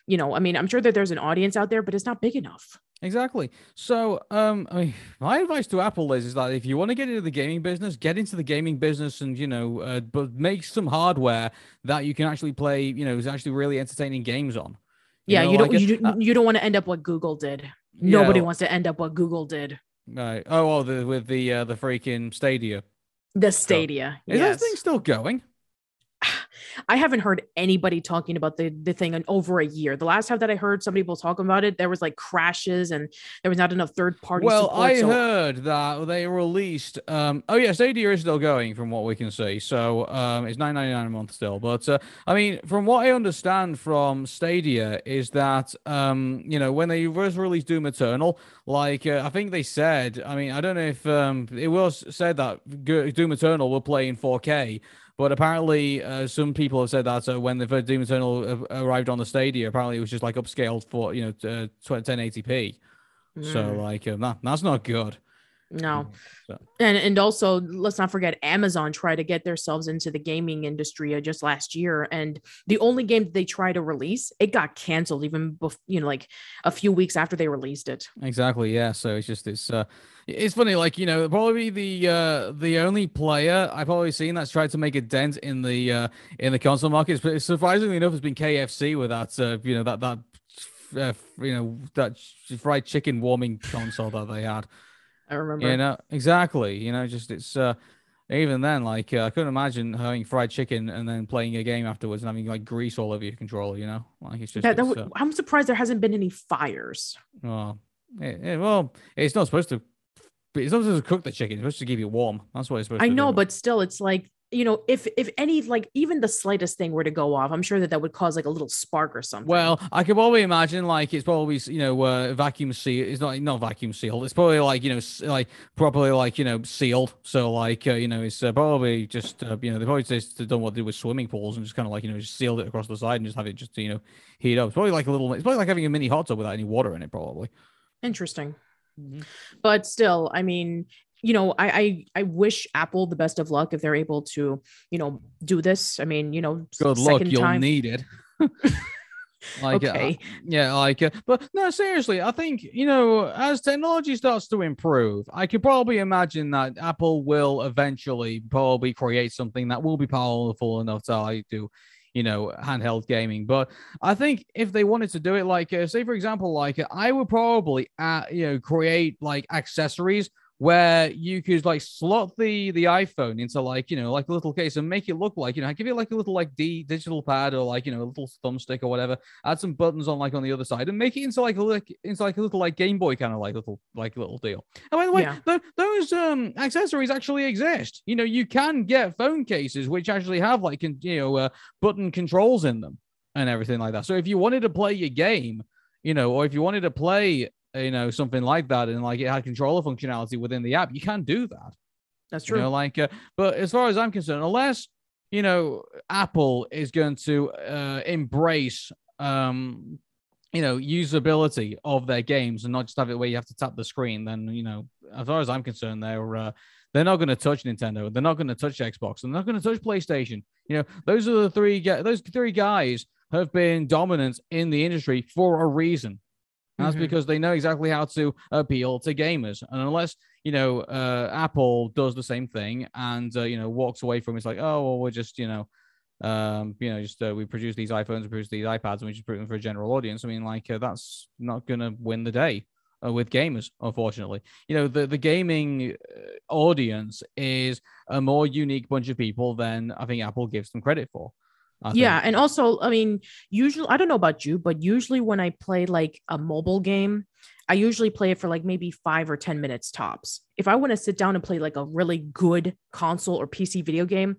[0.06, 2.20] you know, I mean, I'm sure that there's an audience out there, but it's not
[2.20, 2.78] big enough.
[3.00, 3.50] Exactly.
[3.74, 6.94] So, um, I mean, my advice to Apple is, is that if you want to
[6.94, 10.32] get into the gaming business, get into the gaming business, and you know, uh, but
[10.32, 11.50] make some hardware
[11.84, 12.82] that you can actually play.
[12.82, 14.76] You know, is actually really entertaining games on.
[15.26, 15.72] You yeah, know, you don't.
[15.72, 17.70] Like, you, uh, you don't want to end up what Google did.
[18.00, 19.78] Nobody wants to end up what Google did.
[20.06, 20.42] Right.
[20.46, 22.82] Oh, well, the, with the uh, the freaking Stadia.
[23.34, 24.20] The Stadia.
[24.28, 25.42] So, is that thing still going?
[26.88, 29.96] I haven't heard anybody talking about the, the thing in over a year.
[29.96, 32.90] The last time that I heard some people talking about it, there was like crashes
[32.90, 34.46] and there was not enough third party.
[34.46, 35.06] Well, support, I so...
[35.06, 36.98] heard that they released.
[37.08, 39.58] Um, oh yes, Stadia is still going from what we can see.
[39.58, 41.58] So um, it's nine ninety nine a month still.
[41.58, 46.72] But uh, I mean, from what I understand from Stadia is that um, you know
[46.72, 50.22] when they first released Doom Eternal, like uh, I think they said.
[50.24, 54.08] I mean, I don't know if um, it was said that Doom Eternal will play
[54.08, 54.80] in 4K.
[55.18, 59.08] But apparently, uh, some people have said that so when the first Doom Eternal arrived
[59.08, 62.76] on the Stadia, apparently it was just like upscaled for you know uh, 1080p.
[63.36, 63.52] Mm.
[63.52, 65.18] So like um, that, that's not good.
[65.70, 66.06] No.
[66.08, 66.14] Mm,
[66.46, 66.58] so.
[66.80, 71.14] And and also let's not forget Amazon tried to get themselves into the gaming industry
[71.14, 74.74] uh, just last year and the only game that they tried to release it got
[74.74, 76.28] canceled even before, you know like
[76.64, 78.08] a few weeks after they released it.
[78.22, 78.74] Exactly.
[78.74, 79.84] Yeah, so it's just it's uh
[80.26, 84.50] it's funny like you know probably the uh the only player I've probably seen that's
[84.50, 86.08] tried to make a dent in the uh
[86.38, 89.82] in the console market but surprisingly enough it's been KFC with that uh, you know
[89.82, 90.18] that that
[90.96, 92.18] uh, you know that
[92.58, 94.66] fried chicken warming console that they had.
[95.30, 95.70] I remember.
[95.70, 96.76] You know, exactly.
[96.78, 97.74] You know, just it's uh
[98.30, 101.86] even then, like uh, I couldn't imagine having fried chicken and then playing a game
[101.86, 103.78] afterwards and having like grease all over your controller.
[103.78, 104.64] You know, like it's just.
[104.64, 107.16] Yeah, it's, uh, I'm surprised there hasn't been any fires.
[107.42, 107.78] Well,
[108.20, 109.80] it, it, well, it's not supposed to.
[110.54, 111.58] It's not supposed to cook the chicken.
[111.58, 112.42] It's supposed to keep it warm.
[112.54, 113.12] That's what it's supposed I to.
[113.12, 113.36] I know, do.
[113.36, 117.04] but still, it's like you know, if if any like even the slightest thing were
[117.04, 119.48] to go off, I'm sure that that would cause like a little spark or something.
[119.48, 123.06] Well, I could probably imagine like it's probably you know uh, vacuum seal.
[123.06, 124.24] It's not not vacuum sealed.
[124.24, 127.12] It's probably like you know like properly like you know sealed.
[127.22, 130.46] So like uh, you know it's uh, probably just uh, you know they probably just
[130.48, 132.36] done what they do with swimming pools and just kind of like you know just
[132.36, 134.00] sealed it across the side and just have it just you know
[134.38, 134.68] heat up.
[134.68, 135.30] It's probably like a little.
[135.34, 137.10] It's probably like having a mini hot tub without any water in it.
[137.10, 137.50] Probably.
[138.02, 138.54] Interesting.
[138.98, 139.20] Mm-hmm.
[139.62, 140.86] But still, I mean,
[141.22, 144.62] you know, I, I I wish Apple the best of luck if they're able to,
[144.90, 146.00] you know, do this.
[146.00, 147.22] I mean, you know, good luck.
[147.24, 147.60] You'll time.
[147.60, 148.04] need it.
[149.62, 150.10] like uh, okay.
[150.14, 154.62] Uh, yeah like uh, but no seriously i think you know as technology starts to
[154.62, 160.08] improve i could probably imagine that apple will eventually probably create something that will be
[160.08, 161.70] powerful enough to like do
[162.14, 163.46] you know, handheld gaming.
[163.46, 163.70] But
[164.02, 167.12] I think if they wanted to do it, like, uh, say, for example, like, I
[167.12, 170.28] would probably, uh, you know, create like accessories
[170.58, 174.52] where you could like slot the the iPhone into like you know like a little
[174.52, 176.82] case and make it look like you know give it like a little like D
[176.82, 179.16] digital pad or like you know a little thumbstick or whatever.
[179.44, 181.62] Add some buttons on like on the other side and make it into like a
[181.62, 184.64] like into like a little like Game Boy kind of like little like little deal.
[184.90, 185.36] And by the way, yeah.
[185.46, 188.02] th- those um accessories actually exist.
[188.06, 191.48] You know you can get phone cases which actually have like you know uh,
[191.80, 192.98] button controls in them
[193.36, 194.06] and everything like that.
[194.06, 195.62] So if you wanted to play your game,
[196.02, 199.20] you know, or if you wanted to play you know something like that and like
[199.20, 200.92] it had controller functionality within the app.
[200.92, 201.74] You can't do that.
[202.30, 204.88] That's true you know like uh, but as far as i'm concerned unless
[205.30, 209.98] you know apple is going to uh, embrace um
[210.52, 213.54] you know usability of their games and not just have it where you have to
[213.54, 214.86] tap the screen then you know
[215.16, 216.52] as far as i'm concerned they're uh,
[216.94, 218.12] they're not going to touch nintendo.
[218.12, 219.20] They're not going to touch xbox.
[219.20, 220.42] They're not going to touch playstation.
[220.68, 225.22] You know those are the three those three guys have been dominant in the industry
[225.34, 226.18] for a reason
[226.78, 227.02] that's mm-hmm.
[227.02, 229.62] because they know exactly how to appeal to gamers.
[229.68, 234.02] And unless, you know, uh, Apple does the same thing and, uh, you know, walks
[234.02, 235.68] away from it, it's like, oh, well, we're just, you know,
[236.20, 239.12] um, you know, just uh, we produce these iPhones, we produce these iPads, and we
[239.12, 240.24] just put them for a general audience.
[240.24, 242.66] I mean, like, uh, that's not going to win the day.
[243.04, 248.88] Uh, with gamers, unfortunately, you know the the gaming uh, audience is a more unique
[248.88, 251.30] bunch of people than I think Apple gives them credit for.
[251.82, 252.26] I yeah, think.
[252.26, 255.86] and also, I mean, usually I don't know about you, but usually when I play
[255.86, 257.26] like a mobile game,
[257.68, 260.40] I usually play it for like maybe five or 10 minutes tops.
[260.56, 263.84] If I want to sit down and play like a really good console or PC
[263.84, 264.36] video game,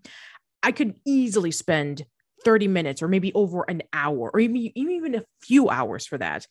[0.64, 2.06] I could easily spend
[2.44, 6.48] 30 minutes or maybe over an hour or even, even a few hours for that.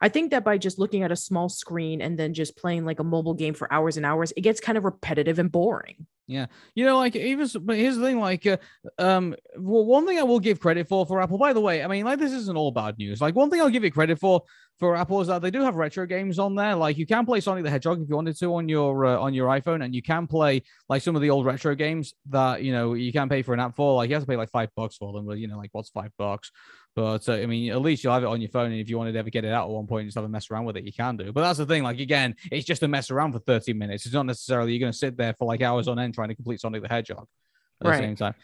[0.00, 3.00] I think that by just looking at a small screen and then just playing like
[3.00, 6.06] a mobile game for hours and hours, it gets kind of repetitive and boring.
[6.32, 8.56] Yeah, you know, like even but here's the thing, like, uh,
[8.98, 11.38] um, well, one thing I will give credit for for Apple.
[11.38, 13.20] By the way, I mean, like, this isn't all bad news.
[13.20, 14.42] Like, one thing I'll give you credit for
[14.78, 16.74] for Apple is that they do have retro games on there.
[16.74, 19.34] Like, you can play Sonic the Hedgehog if you wanted to on your uh, on
[19.34, 22.72] your iPhone, and you can play like some of the old retro games that you
[22.72, 23.94] know you can pay for an app for.
[23.94, 25.90] Like, you have to pay like five bucks for them, but you know, like, what's
[25.90, 26.50] five bucks?
[26.94, 28.66] But uh, I mean, at least you'll have it on your phone.
[28.66, 30.24] And if you wanted to ever get it out at one point and just have
[30.24, 31.32] a mess around with it, you can do.
[31.32, 31.82] But that's the thing.
[31.82, 34.04] Like, again, it's just a mess around for 30 minutes.
[34.04, 36.34] It's not necessarily you're going to sit there for like hours on end trying to
[36.34, 37.26] complete Sonic the Hedgehog
[37.80, 37.96] at right.
[37.96, 38.34] the same time.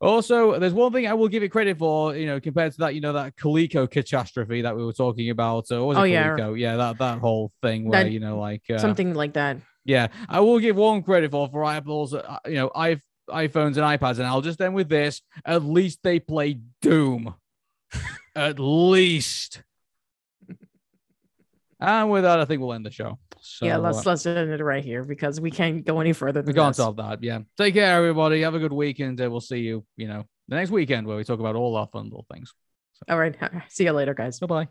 [0.00, 2.94] Also, there's one thing I will give it credit for, you know, compared to that,
[2.94, 5.68] you know, that Coleco catastrophe that we were talking about.
[5.68, 6.50] So, oh, yeah.
[6.50, 9.58] Yeah, that, that whole thing where, that, you know, like uh, something like that.
[9.84, 14.00] Yeah, I will give one credit for for Apple's, uh, you know, I've iPhones and
[14.00, 15.22] iPads, and I'll just end with this.
[15.44, 17.34] At least they play Doom.
[18.36, 19.62] At least.
[21.80, 23.18] and with that, I think we'll end the show.
[23.40, 26.42] So, yeah, let's uh, let's end it right here because we can't go any further.
[26.42, 27.22] we can't solve that.
[27.22, 27.40] Yeah.
[27.58, 28.40] Take care, everybody.
[28.40, 29.20] Have a good weekend.
[29.20, 31.86] Uh, we'll see you, you know, the next weekend where we talk about all our
[31.86, 32.54] fun little things.
[32.94, 33.04] So.
[33.10, 33.36] All right.
[33.68, 34.38] See you later, guys.
[34.40, 34.68] Bye bye.